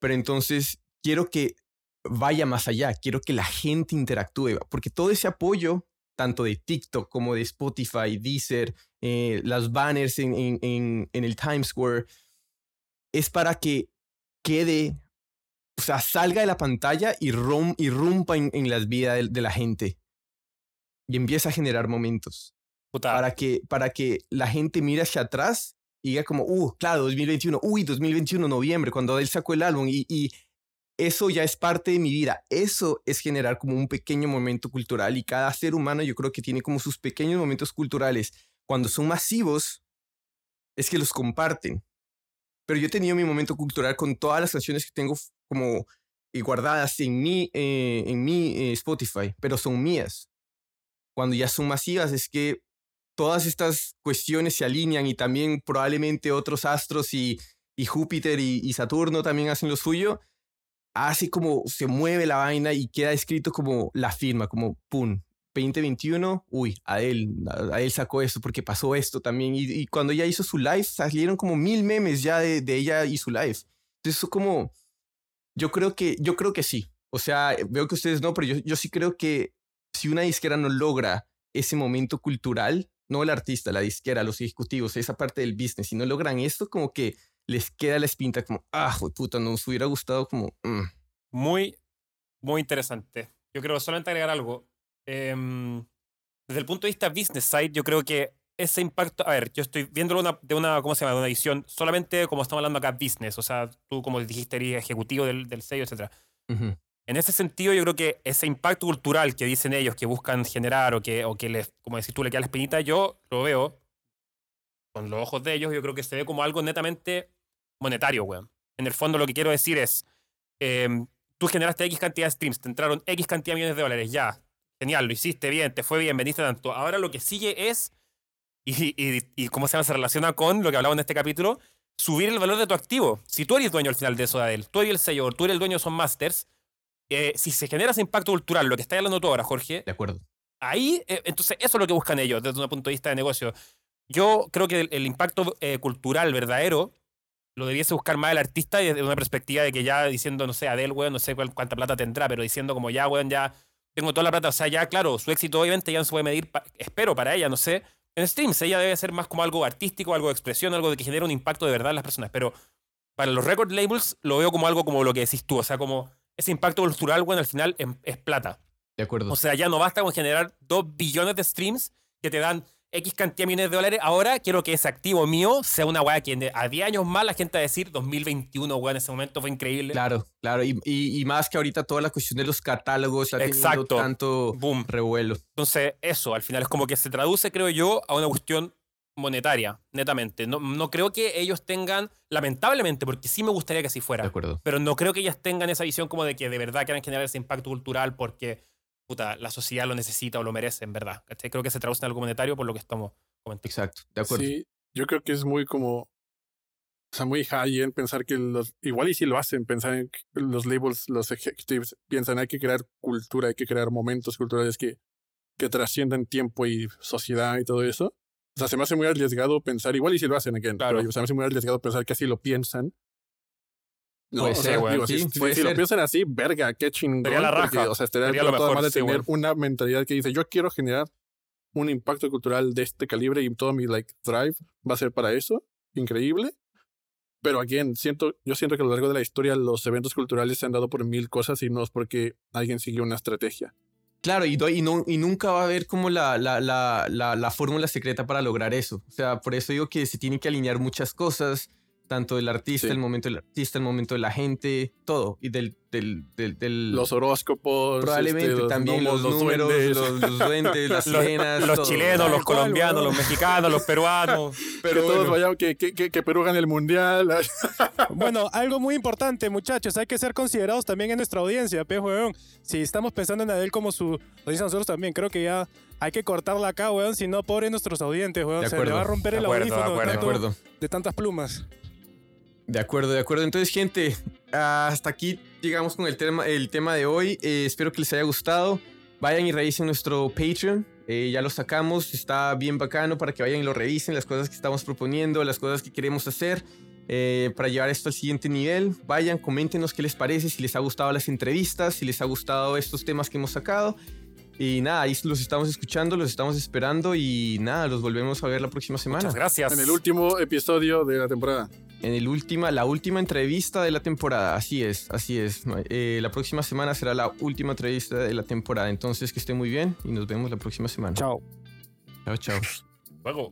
pero 0.00 0.14
entonces 0.14 0.80
quiero 1.02 1.28
que 1.30 1.54
vaya 2.02 2.46
más 2.46 2.66
allá, 2.66 2.94
quiero 2.94 3.20
que 3.20 3.32
la 3.32 3.44
gente 3.44 3.94
interactúe, 3.94 4.58
porque 4.70 4.90
todo 4.90 5.10
ese 5.10 5.28
apoyo 5.28 5.86
tanto 6.16 6.44
de 6.44 6.56
TikTok 6.56 7.10
como 7.10 7.34
de 7.34 7.42
Spotify, 7.42 8.16
Deezer, 8.18 8.74
las 9.02 9.70
banners 9.70 10.18
en, 10.18 10.34
en, 10.34 11.10
en, 11.12 11.24
el 11.24 11.36
Times 11.36 11.68
Square, 11.68 12.06
es 13.12 13.28
para 13.28 13.54
que 13.56 13.90
quede, 14.42 14.96
o 15.78 15.82
sea, 15.82 16.00
salga 16.00 16.40
de 16.40 16.46
la 16.46 16.56
pantalla 16.56 17.14
y, 17.20 17.32
rom, 17.32 17.74
y 17.76 17.90
rumpa 17.90 18.36
en, 18.36 18.70
las 18.70 18.88
vidas 18.88 19.30
de, 19.30 19.40
la 19.40 19.50
gente 19.50 19.98
y 21.08 21.16
empieza 21.16 21.50
a 21.50 21.52
generar 21.52 21.88
momentos. 21.88 22.54
Para 22.92 23.34
que, 23.34 23.60
para 23.68 23.90
que 23.90 24.20
la 24.30 24.46
gente 24.46 24.80
mire 24.80 25.02
hacia 25.02 25.22
atrás 25.22 25.76
y 26.02 26.10
diga 26.10 26.24
como, 26.24 26.44
uh, 26.44 26.74
claro, 26.78 27.02
2021, 27.02 27.60
uy, 27.62 27.84
2021, 27.84 28.48
noviembre, 28.48 28.90
cuando 28.90 29.18
él 29.18 29.28
sacó 29.28 29.52
el 29.52 29.62
álbum 29.62 29.86
y, 29.86 30.06
y 30.08 30.30
eso 30.98 31.28
ya 31.28 31.44
es 31.44 31.56
parte 31.56 31.90
de 31.90 31.98
mi 31.98 32.10
vida. 32.10 32.46
Eso 32.48 33.02
es 33.04 33.20
generar 33.20 33.58
como 33.58 33.76
un 33.76 33.86
pequeño 33.86 34.28
momento 34.28 34.70
cultural 34.70 35.18
y 35.18 35.24
cada 35.24 35.52
ser 35.52 35.74
humano 35.74 36.02
yo 36.02 36.14
creo 36.14 36.32
que 36.32 36.40
tiene 36.40 36.62
como 36.62 36.78
sus 36.78 36.98
pequeños 36.98 37.38
momentos 37.38 37.70
culturales. 37.70 38.32
Cuando 38.66 38.88
son 38.88 39.08
masivos, 39.08 39.82
es 40.76 40.88
que 40.88 40.98
los 40.98 41.12
comparten. 41.12 41.84
Pero 42.66 42.80
yo 42.80 42.86
he 42.86 42.90
tenido 42.90 43.14
mi 43.14 43.24
momento 43.24 43.56
cultural 43.56 43.94
con 43.94 44.16
todas 44.16 44.40
las 44.40 44.52
canciones 44.52 44.86
que 44.86 44.92
tengo 44.92 45.14
como 45.48 45.86
eh, 46.32 46.40
guardadas 46.40 46.98
en 47.00 47.22
mi, 47.22 47.50
eh, 47.52 48.04
en 48.06 48.24
mi 48.24 48.56
eh, 48.56 48.72
Spotify, 48.72 49.34
pero 49.40 49.56
son 49.56 49.82
mías. 49.82 50.28
Cuando 51.14 51.34
ya 51.34 51.48
son 51.48 51.68
masivas 51.68 52.12
es 52.12 52.28
que 52.28 52.60
todas 53.16 53.46
estas 53.46 53.96
cuestiones 54.02 54.54
se 54.54 54.64
alinean 54.64 55.06
y 55.06 55.14
también 55.14 55.62
probablemente 55.64 56.32
otros 56.32 56.64
astros 56.64 57.14
y, 57.14 57.38
y 57.76 57.86
Júpiter 57.86 58.38
y 58.38 58.72
Saturno 58.74 59.22
también 59.22 59.48
hacen 59.48 59.68
lo 59.70 59.76
suyo 59.76 60.20
así 60.96 61.28
como 61.28 61.62
se 61.66 61.86
mueve 61.86 62.26
la 62.26 62.36
vaina 62.36 62.72
y 62.72 62.88
queda 62.88 63.12
escrito 63.12 63.52
como 63.52 63.90
la 63.92 64.10
firma, 64.10 64.48
como 64.48 64.78
pum, 64.88 65.20
2021, 65.54 66.44
uy, 66.50 66.76
a 66.84 67.00
él, 67.00 67.34
a 67.72 67.80
él 67.80 67.90
sacó 67.90 68.22
esto 68.22 68.40
porque 68.40 68.62
pasó 68.62 68.94
esto 68.94 69.20
también. 69.20 69.54
Y, 69.54 69.86
cuando 69.86 70.12
ella 70.12 70.26
hizo 70.26 70.42
su 70.42 70.58
live, 70.58 70.84
salieron 70.84 71.36
como 71.36 71.56
mil 71.56 71.82
memes 71.82 72.22
ya 72.22 72.38
de, 72.38 72.62
ella 72.74 73.04
y 73.04 73.16
su 73.18 73.30
live. 73.30 73.56
Entonces, 73.98 74.18
eso 74.18 74.28
como, 74.28 74.72
yo 75.56 75.70
creo 75.70 75.96
que, 75.96 76.16
yo 76.20 76.36
creo 76.36 76.52
que 76.52 76.62
sí. 76.62 76.90
O 77.10 77.18
sea, 77.18 77.56
veo 77.68 77.88
que 77.88 77.94
ustedes 77.94 78.20
no, 78.20 78.34
pero 78.34 78.46
yo, 78.46 78.56
yo 78.64 78.76
sí 78.76 78.90
creo 78.90 79.16
que 79.16 79.54
si 79.94 80.08
una 80.08 80.22
disquera 80.22 80.56
no 80.56 80.68
logra 80.68 81.26
ese 81.54 81.76
momento 81.76 82.18
cultural, 82.18 82.90
no 83.08 83.22
el 83.22 83.30
artista, 83.30 83.72
la 83.72 83.80
disquera, 83.80 84.22
los 84.22 84.40
ejecutivos, 84.40 84.96
esa 84.96 85.16
parte 85.16 85.40
del 85.40 85.54
business, 85.54 85.88
si 85.88 85.96
no 85.96 86.04
logran 86.04 86.38
esto, 86.38 86.68
como 86.68 86.92
que 86.92 87.16
les 87.48 87.70
queda 87.70 87.98
la 87.98 88.06
espinta 88.06 88.44
como, 88.44 88.64
ah, 88.72 88.96
puta, 89.14 89.38
nos 89.38 89.66
hubiera 89.66 89.86
gustado 89.86 90.26
como... 90.26 90.54
Mm". 90.62 90.82
Muy, 91.32 91.76
muy 92.42 92.60
interesante. 92.60 93.32
Yo 93.54 93.62
creo 93.62 93.78
solamente 93.80 94.10
agregar 94.10 94.30
algo. 94.30 94.68
Em, 95.06 95.86
desde 96.48 96.60
el 96.60 96.66
punto 96.66 96.86
de 96.86 96.90
vista 96.90 97.08
business 97.08 97.44
side, 97.44 97.70
yo 97.70 97.84
creo 97.84 98.02
que 98.04 98.34
ese 98.58 98.80
impacto, 98.80 99.26
a 99.26 99.30
ver, 99.30 99.52
yo 99.52 99.62
estoy 99.62 99.84
viéndolo 99.84 100.20
una, 100.20 100.38
de 100.42 100.54
una, 100.54 100.80
¿cómo 100.82 100.94
se 100.94 101.04
llama? 101.04 101.12
De 101.12 101.18
una 101.18 101.26
edición 101.26 101.64
solamente 101.66 102.26
como 102.26 102.42
estamos 102.42 102.60
hablando 102.60 102.78
acá, 102.78 102.92
business, 102.92 103.38
o 103.38 103.42
sea, 103.42 103.70
tú 103.88 104.02
como 104.02 104.20
dijiste, 104.20 104.56
eres 104.56 104.78
ejecutivo 104.78 105.26
del, 105.26 105.48
del 105.48 105.62
sello, 105.62 105.84
etc. 105.84 106.10
En 107.08 107.16
ese 107.16 107.32
sentido, 107.32 107.72
yo 107.72 107.82
creo 107.82 107.94
que 107.94 108.20
ese 108.24 108.46
impacto 108.46 108.86
cultural 108.86 109.36
que 109.36 109.44
dicen 109.44 109.72
ellos 109.72 109.94
que 109.94 110.06
buscan 110.06 110.44
generar 110.44 110.94
o 110.94 111.02
que, 111.02 111.24
o 111.24 111.36
que 111.36 111.48
les, 111.48 111.72
como 111.82 111.98
decís 111.98 112.14
tú, 112.14 112.24
le 112.24 112.30
queda 112.30 112.40
la 112.40 112.46
espinita, 112.46 112.80
yo 112.80 113.20
lo 113.30 113.42
veo 113.42 113.78
con 114.92 115.10
los 115.10 115.20
ojos 115.20 115.42
de 115.42 115.54
ellos, 115.54 115.72
yo 115.72 115.82
creo 115.82 115.94
que 115.94 116.02
se 116.02 116.16
ve 116.16 116.24
como 116.24 116.42
algo 116.42 116.62
netamente 116.62 117.30
monetario, 117.80 118.24
weón. 118.24 118.50
En 118.78 118.86
el 118.86 118.92
fondo 118.92 119.18
lo 119.18 119.26
que 119.26 119.34
quiero 119.34 119.50
decir 119.50 119.78
es, 119.78 120.04
em, 120.60 121.06
tú 121.38 121.46
generaste 121.46 121.84
X 121.84 121.98
cantidad 121.98 122.26
de 122.26 122.30
streams, 122.30 122.60
te 122.60 122.68
entraron 122.68 123.02
X 123.06 123.26
cantidad 123.26 123.54
de 123.54 123.56
millones 123.60 123.76
de 123.76 123.82
dólares, 123.82 124.10
ya, 124.10 124.40
genial, 124.80 125.06
lo 125.06 125.12
hiciste 125.12 125.50
bien, 125.50 125.74
te 125.74 125.82
fue 125.82 125.98
bien, 125.98 126.16
vendiste 126.16 126.42
tanto. 126.42 126.72
Ahora 126.72 126.98
lo 126.98 127.10
que 127.10 127.20
sigue 127.20 127.68
es, 127.68 127.92
y, 128.66 129.22
y, 129.36 129.48
cómo 129.48 129.68
se 129.68 129.76
llama, 129.76 129.84
se 129.84 129.92
relaciona 129.92 130.32
con 130.32 130.62
lo 130.62 130.70
que 130.70 130.76
hablamos 130.76 130.96
en 130.96 131.00
este 131.00 131.14
capítulo, 131.14 131.60
subir 131.96 132.28
el 132.28 132.38
valor 132.38 132.58
de 132.58 132.66
tu 132.66 132.74
activo. 132.74 133.20
Si 133.26 133.46
tú 133.46 133.56
eres 133.56 133.70
dueño 133.70 133.90
al 133.90 133.94
final 133.94 134.16
de 134.16 134.24
eso, 134.24 134.40
Adel, 134.40 134.68
tú 134.68 134.80
eres 134.80 134.92
el 134.92 134.98
sello, 134.98 135.30
tú 135.30 135.44
eres 135.44 135.54
el 135.54 135.58
dueño 135.58 135.76
de 135.76 135.78
Son 135.78 135.92
Masters, 135.92 136.48
eh, 137.08 137.32
si 137.36 137.52
se 137.52 137.68
genera 137.68 137.92
ese 137.92 138.00
impacto 138.00 138.32
cultural, 138.32 138.66
lo 138.66 138.76
que 138.76 138.82
estás 138.82 138.98
hablando 138.98 139.20
tú 139.20 139.28
ahora, 139.28 139.44
Jorge. 139.44 139.82
De 139.86 139.92
acuerdo. 139.92 140.20
Ahí, 140.60 141.02
eh, 141.06 141.22
entonces, 141.24 141.56
eso 141.60 141.78
es 141.78 141.80
lo 141.80 141.86
que 141.86 141.92
buscan 141.92 142.18
ellos 142.18 142.42
desde 142.42 142.60
un 142.60 142.68
punto 142.68 142.90
de 142.90 142.94
vista 142.94 143.10
de 143.10 143.14
negocio. 143.14 143.54
Yo 144.08 144.48
creo 144.52 144.66
que 144.68 144.88
el, 144.90 145.06
impacto 145.06 145.56
eh, 145.60 145.78
cultural 145.78 146.32
verdadero 146.32 146.92
lo 147.56 147.66
debiese 147.66 147.94
buscar 147.94 148.16
más 148.16 148.32
el 148.32 148.38
artista 148.38 148.78
desde 148.78 149.02
una 149.02 149.16
perspectiva 149.16 149.62
de 149.62 149.72
que 149.72 149.82
ya 149.82 150.04
diciendo, 150.06 150.46
no 150.46 150.52
sé, 150.52 150.68
Adele, 150.68 150.92
weón, 150.92 151.12
no 151.12 151.18
sé 151.18 151.34
cuánta 151.34 151.76
plata 151.76 151.96
tendrá, 151.96 152.28
pero 152.28 152.42
diciendo 152.42 152.74
como 152.74 152.90
ya, 152.90 153.08
weón, 153.08 153.30
ya 153.30 153.54
tengo 153.94 154.12
toda 154.12 154.24
la 154.24 154.30
plata. 154.30 154.48
O 154.48 154.52
sea, 154.52 154.68
ya, 154.68 154.86
claro, 154.86 155.18
su 155.18 155.30
éxito 155.30 155.60
obviamente 155.60 155.92
ya 155.92 155.98
no 155.98 156.04
se 156.04 156.10
puede 156.10 156.24
medir, 156.24 156.50
espero 156.78 157.14
para 157.14 157.34
ella, 157.34 157.48
no 157.48 157.56
sé. 157.56 157.82
En 158.16 158.26
streams 158.26 158.60
ella 158.62 158.78
debe 158.78 158.96
ser 158.96 159.12
más 159.12 159.28
como 159.28 159.42
algo 159.42 159.64
artístico, 159.64 160.14
algo 160.14 160.28
de 160.28 160.32
expresión, 160.32 160.72
algo 160.74 160.90
de 160.90 160.96
que 160.96 161.04
genere 161.04 161.24
un 161.24 161.30
impacto 161.30 161.66
de 161.66 161.72
verdad 161.72 161.90
en 161.90 161.96
las 161.96 162.04
personas. 162.04 162.30
Pero 162.30 162.52
para 163.14 163.30
los 163.30 163.44
record 163.44 163.70
labels 163.70 164.16
lo 164.22 164.38
veo 164.38 164.50
como 164.50 164.66
algo 164.66 164.84
como 164.84 165.04
lo 165.04 165.12
que 165.12 165.20
decís 165.20 165.44
tú. 165.44 165.58
O 165.58 165.62
sea, 165.62 165.76
como 165.76 166.10
ese 166.36 166.50
impacto 166.50 166.82
cultural, 166.82 167.22
weón, 167.22 167.38
al 167.38 167.46
final 167.46 167.74
es, 167.78 167.86
es 168.02 168.16
plata. 168.16 168.58
De 168.96 169.04
acuerdo. 169.04 169.30
O 169.30 169.36
sea, 169.36 169.54
ya 169.54 169.68
no 169.68 169.78
basta 169.78 170.02
con 170.02 170.12
generar 170.12 170.56
dos 170.60 170.96
billones 170.96 171.36
de 171.36 171.44
streams 171.44 171.92
que 172.22 172.30
te 172.30 172.38
dan 172.38 172.64
X 172.96 173.14
cantidad 173.14 173.44
de 173.44 173.46
millones 173.46 173.70
de 173.70 173.76
dólares. 173.76 174.00
Ahora 174.02 174.38
quiero 174.38 174.62
que 174.62 174.72
ese 174.72 174.88
activo 174.88 175.26
mío 175.26 175.62
sea 175.62 175.86
una 175.86 176.02
weá 176.02 176.20
que 176.20 176.50
a 176.52 176.68
10 176.68 176.86
años 176.86 177.06
más 177.06 177.24
la 177.24 177.34
gente 177.34 177.58
va 177.58 177.60
a 177.60 177.62
decir 177.62 177.90
2021, 177.90 178.76
weá, 178.76 178.90
en 178.92 178.96
ese 178.96 179.10
momento 179.10 179.40
fue 179.40 179.50
increíble. 179.50 179.92
Claro, 179.92 180.26
claro. 180.40 180.62
Y, 180.64 180.78
y, 180.84 181.24
más 181.24 181.48
que 181.48 181.56
ahorita 181.56 181.84
toda 181.84 182.00
la 182.00 182.10
cuestión 182.10 182.38
de 182.38 182.44
los 182.44 182.60
catálogos 182.60 183.34
ha 183.34 183.44
Exacto. 183.44 183.96
tanto 183.96 184.54
Boom. 184.54 184.84
revuelo. 184.88 185.36
Entonces, 185.56 185.94
eso, 186.00 186.34
al 186.34 186.42
final 186.42 186.62
es 186.62 186.68
como 186.68 186.86
que 186.86 186.96
se 186.96 187.10
traduce, 187.10 187.50
creo 187.50 187.68
yo, 187.68 188.02
a 188.08 188.14
una 188.14 188.28
cuestión 188.28 188.74
monetaria, 189.16 189.80
netamente. 189.92 190.46
No, 190.46 190.60
no 190.60 190.90
creo 190.90 191.12
que 191.12 191.40
ellos 191.40 191.64
tengan, 191.64 192.10
lamentablemente, 192.30 193.06
porque 193.06 193.28
sí 193.28 193.42
me 193.42 193.50
gustaría 193.50 193.82
que 193.82 193.88
así 193.88 194.00
fuera. 194.00 194.24
De 194.24 194.28
acuerdo. 194.28 194.60
Pero 194.62 194.78
no 194.78 194.94
creo 194.94 195.12
que 195.12 195.20
ellas 195.20 195.40
tengan 195.40 195.70
esa 195.70 195.84
visión 195.84 196.08
como 196.08 196.24
de 196.24 196.36
que 196.36 196.50
de 196.50 196.58
verdad 196.58 196.84
quieran 196.84 197.02
generar 197.02 197.24
ese 197.24 197.38
impacto 197.38 197.70
cultural 197.70 198.14
porque 198.14 198.64
puta, 199.06 199.36
la 199.36 199.50
sociedad 199.50 199.86
lo 199.86 199.94
necesita 199.94 200.38
o 200.38 200.42
lo 200.42 200.52
merece, 200.52 200.84
en 200.84 200.92
verdad. 200.92 201.24
Creo 201.50 201.62
que 201.62 201.70
se 201.70 201.80
traduce 201.80 202.04
en 202.04 202.06
algo 202.06 202.20
monetario 202.20 202.56
por 202.56 202.66
lo 202.66 202.72
que 202.72 202.80
estamos 202.80 203.12
comentando. 203.42 203.68
Exacto, 203.68 204.02
de 204.14 204.20
acuerdo. 204.20 204.44
Sí, 204.44 204.66
yo 204.94 205.06
creo 205.06 205.22
que 205.22 205.32
es 205.32 205.44
muy 205.44 205.64
como, 205.64 206.00
o 206.00 206.08
sea, 207.12 207.26
muy 207.26 207.44
high 207.44 207.80
en 207.80 207.92
pensar 207.92 208.24
que 208.24 208.36
los, 208.36 208.74
igual 208.82 209.08
y 209.08 209.14
si 209.14 209.26
lo 209.26 209.38
hacen, 209.38 209.64
pensar 209.64 209.94
en 209.94 210.10
los 210.34 210.66
labels, 210.66 211.08
los 211.08 211.30
executives 211.30 211.96
piensan 212.08 212.38
hay 212.38 212.46
que 212.46 212.58
crear 212.58 212.80
cultura, 213.00 213.48
hay 213.48 213.54
que 213.54 213.66
crear 213.66 213.90
momentos 213.90 214.36
culturales 214.36 214.76
que, 214.76 214.98
que 215.56 215.68
trasciendan 215.68 216.26
tiempo 216.26 216.66
y 216.66 216.88
sociedad 217.00 217.58
y 217.58 217.64
todo 217.64 217.82
eso. 217.84 218.16
O 218.56 218.58
sea, 218.58 218.68
se 218.68 218.76
me 218.76 218.84
hace 218.84 218.96
muy 218.96 219.06
arriesgado 219.06 219.60
pensar, 219.60 219.94
igual 219.96 220.14
y 220.14 220.18
si 220.18 220.26
lo 220.26 220.36
hacen, 220.36 220.56
again, 220.56 220.78
claro. 220.78 220.98
pero 220.98 221.12
se 221.12 221.20
me 221.20 221.24
hace 221.24 221.34
muy 221.34 221.44
arriesgado 221.44 221.80
pensar 221.80 222.06
que 222.06 222.14
así 222.14 222.26
lo 222.26 222.40
piensan 222.40 222.94
no, 224.30 224.42
puede 224.42 224.54
ser, 224.56 224.78
güey. 224.78 225.06
si, 225.06 225.62
lo 225.62 225.74
piensan 225.74 226.00
así, 226.00 226.24
verga, 226.26 226.74
qué 226.74 226.90
chingón. 226.90 227.22
Sería 227.24 227.40
la 227.40 227.50
raja. 227.50 227.90
o 227.90 227.94
sea, 227.94 228.04
estaría 228.04 228.42
lo 228.42 228.52
mejor, 228.52 228.74
más 228.74 228.84
de 228.84 228.90
tener 228.90 229.22
una 229.26 229.54
mentalidad 229.54 230.04
que 230.04 230.14
dice, 230.14 230.32
yo 230.32 230.48
quiero 230.48 230.70
generar 230.70 231.06
un 231.72 231.90
impacto 231.90 232.28
cultural 232.30 232.74
de 232.74 232.82
este 232.82 233.06
calibre 233.06 233.42
y 233.42 233.54
todo 233.54 233.72
mi 233.72 233.86
like 233.86 234.12
drive 234.24 234.54
va 234.88 234.94
a 234.94 234.96
ser 234.96 235.12
para 235.12 235.32
eso. 235.32 235.62
Increíble. 235.94 236.54
Pero 237.42 237.60
again, 237.60 237.94
siento, 237.94 238.34
yo 238.44 238.54
siento 238.54 238.76
que 238.76 238.82
a 238.82 238.86
lo 238.86 238.90
largo 238.90 239.08
de 239.08 239.14
la 239.14 239.20
historia 239.20 239.54
los 239.54 239.86
eventos 239.86 240.14
culturales 240.14 240.58
se 240.58 240.66
han 240.66 240.72
dado 240.72 240.88
por 240.88 241.04
mil 241.04 241.28
cosas 241.28 241.62
y 241.62 241.70
no 241.70 241.82
es 241.82 241.90
porque 241.90 242.34
alguien 242.52 242.80
siguió 242.80 243.02
una 243.02 243.14
estrategia. 243.14 243.74
Claro, 244.22 244.44
y, 244.44 244.54
y, 244.54 244.82
no, 244.82 245.04
y 245.06 245.18
nunca 245.18 245.52
va 245.52 245.60
a 245.60 245.64
haber 245.66 245.86
como 245.86 246.10
la, 246.10 246.38
la, 246.38 246.58
la, 246.60 247.06
la, 247.08 247.50
fórmula 247.52 247.86
secreta 247.86 248.26
para 248.26 248.42
lograr 248.42 248.74
eso. 248.74 249.02
O 249.06 249.10
sea, 249.12 249.40
por 249.40 249.54
eso 249.54 249.72
digo 249.72 249.88
que 249.88 250.04
se 250.06 250.18
tienen 250.18 250.40
que 250.40 250.48
alinear 250.48 250.80
muchas 250.80 251.14
cosas, 251.14 251.70
tanto 252.06 252.36
del 252.36 252.48
artista, 252.48 252.88
el 252.88 252.98
momento 252.98 253.28
del 253.28 253.38
artista, 253.38 253.78
el 253.78 253.84
momento 253.84 254.14
de 254.14 254.20
la 254.20 254.30
gente, 254.30 254.92
todo. 255.04 255.38
Y 255.40 255.50
del, 255.50 255.76
del, 255.90 256.24
del, 256.58 256.92
los 256.92 257.12
horóscopos. 257.12 258.04
Probablemente 258.04 258.52
este, 258.52 258.68
también 258.68 259.04
los, 259.04 259.22
números, 259.22 259.70
los, 260.20 260.38
duendes, 260.38 260.90
las 260.90 261.04
sirenas. 261.04 261.66
Los, 261.66 261.88
chilenos, 261.88 262.30
los 262.30 262.44
colombianos, 262.44 263.02
los 263.02 263.16
mexicanos, 263.16 263.70
los 263.70 263.82
peruanos. 263.82 264.56
Pero 264.82 265.02
que 265.02 265.08
todos 265.08 265.30
vayan, 265.30 265.56
que, 265.56 265.76
que, 265.76 266.10
que, 266.10 266.22
Perú 266.22 266.42
gane 266.42 266.58
el 266.58 266.66
mundial. 266.66 267.28
bueno, 268.10 268.48
algo 268.52 268.80
muy 268.80 268.94
importante, 268.94 269.50
muchachos, 269.50 269.96
hay 269.96 270.06
que 270.06 270.18
ser 270.18 270.34
considerados 270.34 270.84
también 270.84 271.10
en 271.10 271.16
nuestra 271.16 271.40
audiencia, 271.40 271.84
pe, 271.84 271.98
weón. 271.98 272.34
Si 272.62 272.80
estamos 272.80 273.12
pensando 273.12 273.44
en 273.44 273.50
él 273.50 273.70
como 273.70 273.92
su. 273.92 274.18
Lo 274.44 274.52
dicen 274.52 274.66
nosotros 274.66 274.86
también, 274.86 275.12
creo 275.12 275.30
que 275.30 275.42
ya 275.42 275.68
hay 275.98 276.12
que 276.12 276.24
cortarla 276.24 276.68
acá, 276.68 276.90
weón, 276.90 277.16
si 277.16 277.26
no, 277.26 277.42
pobre 277.42 277.70
nuestros 277.70 278.00
audientes, 278.02 278.44
weón. 278.44 278.68
Se 278.68 278.84
le 278.84 278.92
va 278.92 279.00
a 279.00 279.04
romper 279.04 279.34
el 279.34 279.44
audífono 279.44 279.98
de, 279.98 280.54
de 280.80 280.88
tantas 280.88 281.14
plumas. 281.14 281.64
De 282.66 282.80
acuerdo, 282.80 283.12
de 283.12 283.20
acuerdo. 283.20 283.44
Entonces, 283.44 283.70
gente, 283.70 284.16
hasta 284.52 285.10
aquí 285.10 285.38
llegamos 285.60 285.96
con 285.96 286.06
el 286.06 286.16
tema, 286.16 286.46
el 286.46 286.68
tema 286.68 286.94
de 286.94 287.06
hoy. 287.06 287.38
Eh, 287.42 287.64
espero 287.66 287.92
que 287.92 288.00
les 288.00 288.12
haya 288.12 288.22
gustado. 288.22 288.80
Vayan 289.20 289.46
y 289.46 289.52
revisen 289.52 289.86
nuestro 289.86 290.28
Patreon. 290.28 290.86
Eh, 291.08 291.30
ya 291.32 291.40
lo 291.40 291.50
sacamos, 291.50 292.12
está 292.14 292.54
bien 292.56 292.78
bacano 292.78 293.16
para 293.16 293.32
que 293.32 293.42
vayan 293.42 293.60
y 293.60 293.62
lo 293.62 293.72
revisen, 293.72 294.14
las 294.14 294.26
cosas 294.26 294.48
que 294.48 294.56
estamos 294.56 294.82
proponiendo, 294.82 295.44
las 295.44 295.60
cosas 295.60 295.80
que 295.80 295.92
queremos 295.92 296.26
hacer 296.26 296.64
eh, 297.06 297.52
para 297.54 297.68
llevar 297.68 297.90
esto 297.90 298.08
al 298.08 298.12
siguiente 298.12 298.48
nivel. 298.48 298.92
Vayan, 299.06 299.38
coméntenos 299.38 299.94
qué 299.94 300.02
les 300.02 300.16
parece, 300.16 300.50
si 300.50 300.60
les 300.62 300.74
ha 300.74 300.80
gustado 300.80 301.12
las 301.12 301.28
entrevistas, 301.28 301.94
si 301.94 302.04
les 302.04 302.20
ha 302.20 302.24
gustado 302.24 302.76
estos 302.76 303.04
temas 303.04 303.30
que 303.30 303.38
hemos 303.38 303.52
sacado. 303.52 303.96
Y 304.58 304.80
nada, 304.80 305.02
ahí 305.02 305.16
los 305.22 305.40
estamos 305.40 305.68
escuchando, 305.68 306.16
los 306.16 306.30
estamos 306.30 306.56
esperando 306.56 307.14
y 307.14 307.58
nada, 307.60 307.86
los 307.86 308.00
volvemos 308.00 308.42
a 308.42 308.48
ver 308.48 308.60
la 308.60 308.70
próxima 308.70 308.98
semana. 308.98 309.20
Muchas 309.20 309.34
gracias. 309.34 309.72
En 309.72 309.80
el 309.80 309.90
último 309.90 310.38
episodio 310.38 311.04
de 311.04 311.18
la 311.18 311.28
temporada. 311.28 311.68
En 312.02 312.12
el 312.12 312.28
última, 312.28 312.70
la 312.70 312.84
última 312.84 313.20
entrevista 313.20 313.82
de 313.82 313.90
la 313.90 314.00
temporada, 314.00 314.54
así 314.54 314.82
es, 314.82 315.10
así 315.10 315.38
es. 315.38 315.64
Eh, 315.88 316.18
la 316.22 316.30
próxima 316.30 316.62
semana 316.62 316.94
será 316.94 317.14
la 317.14 317.32
última 317.40 317.72
entrevista 317.72 318.18
de 318.18 318.34
la 318.34 318.42
temporada, 318.42 318.90
entonces 318.90 319.32
que 319.32 319.40
esté 319.40 319.54
muy 319.54 319.70
bien 319.70 319.96
y 320.04 320.12
nos 320.12 320.26
vemos 320.26 320.50
la 320.50 320.56
próxima 320.56 320.88
semana. 320.88 321.14
Chao. 321.14 321.40
Chao, 322.24 322.36
chao. 322.36 322.60
Luego. 323.24 323.50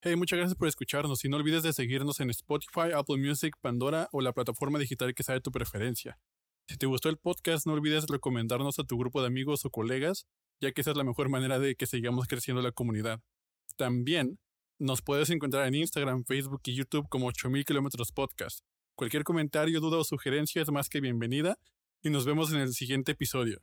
Hey, 0.00 0.16
muchas 0.16 0.38
gracias 0.38 0.56
por 0.56 0.66
escucharnos 0.66 1.24
y 1.24 1.28
no 1.28 1.36
olvides 1.36 1.62
de 1.62 1.72
seguirnos 1.72 2.18
en 2.18 2.30
Spotify, 2.30 2.90
Apple 2.92 3.18
Music, 3.18 3.54
Pandora 3.60 4.08
o 4.10 4.20
la 4.20 4.32
plataforma 4.32 4.78
digital 4.78 5.14
que 5.14 5.22
sea 5.22 5.36
de 5.36 5.40
tu 5.40 5.52
preferencia. 5.52 6.18
Si 6.66 6.76
te 6.76 6.86
gustó 6.86 7.08
el 7.08 7.18
podcast, 7.18 7.66
no 7.66 7.74
olvides 7.74 8.06
recomendarnos 8.08 8.78
a 8.78 8.84
tu 8.84 8.98
grupo 8.98 9.20
de 9.20 9.28
amigos 9.28 9.64
o 9.64 9.70
colegas, 9.70 10.26
ya 10.60 10.72
que 10.72 10.80
esa 10.80 10.90
es 10.92 10.96
la 10.96 11.04
mejor 11.04 11.28
manera 11.28 11.58
de 11.58 11.76
que 11.76 11.86
sigamos 11.86 12.26
creciendo 12.26 12.62
la 12.62 12.72
comunidad. 12.72 13.20
También 13.76 14.38
nos 14.78 15.02
puedes 15.02 15.30
encontrar 15.30 15.66
en 15.66 15.74
Instagram, 15.74 16.24
Facebook 16.24 16.62
y 16.64 16.74
YouTube 16.74 17.08
como 17.08 17.26
8000 17.26 17.64
kilómetros 17.64 18.12
podcast. 18.12 18.60
Cualquier 18.94 19.24
comentario, 19.24 19.80
duda 19.80 19.98
o 19.98 20.04
sugerencia 20.04 20.62
es 20.62 20.70
más 20.70 20.88
que 20.88 21.00
bienvenida 21.00 21.58
y 22.02 22.10
nos 22.10 22.24
vemos 22.24 22.52
en 22.52 22.60
el 22.60 22.72
siguiente 22.72 23.12
episodio. 23.12 23.60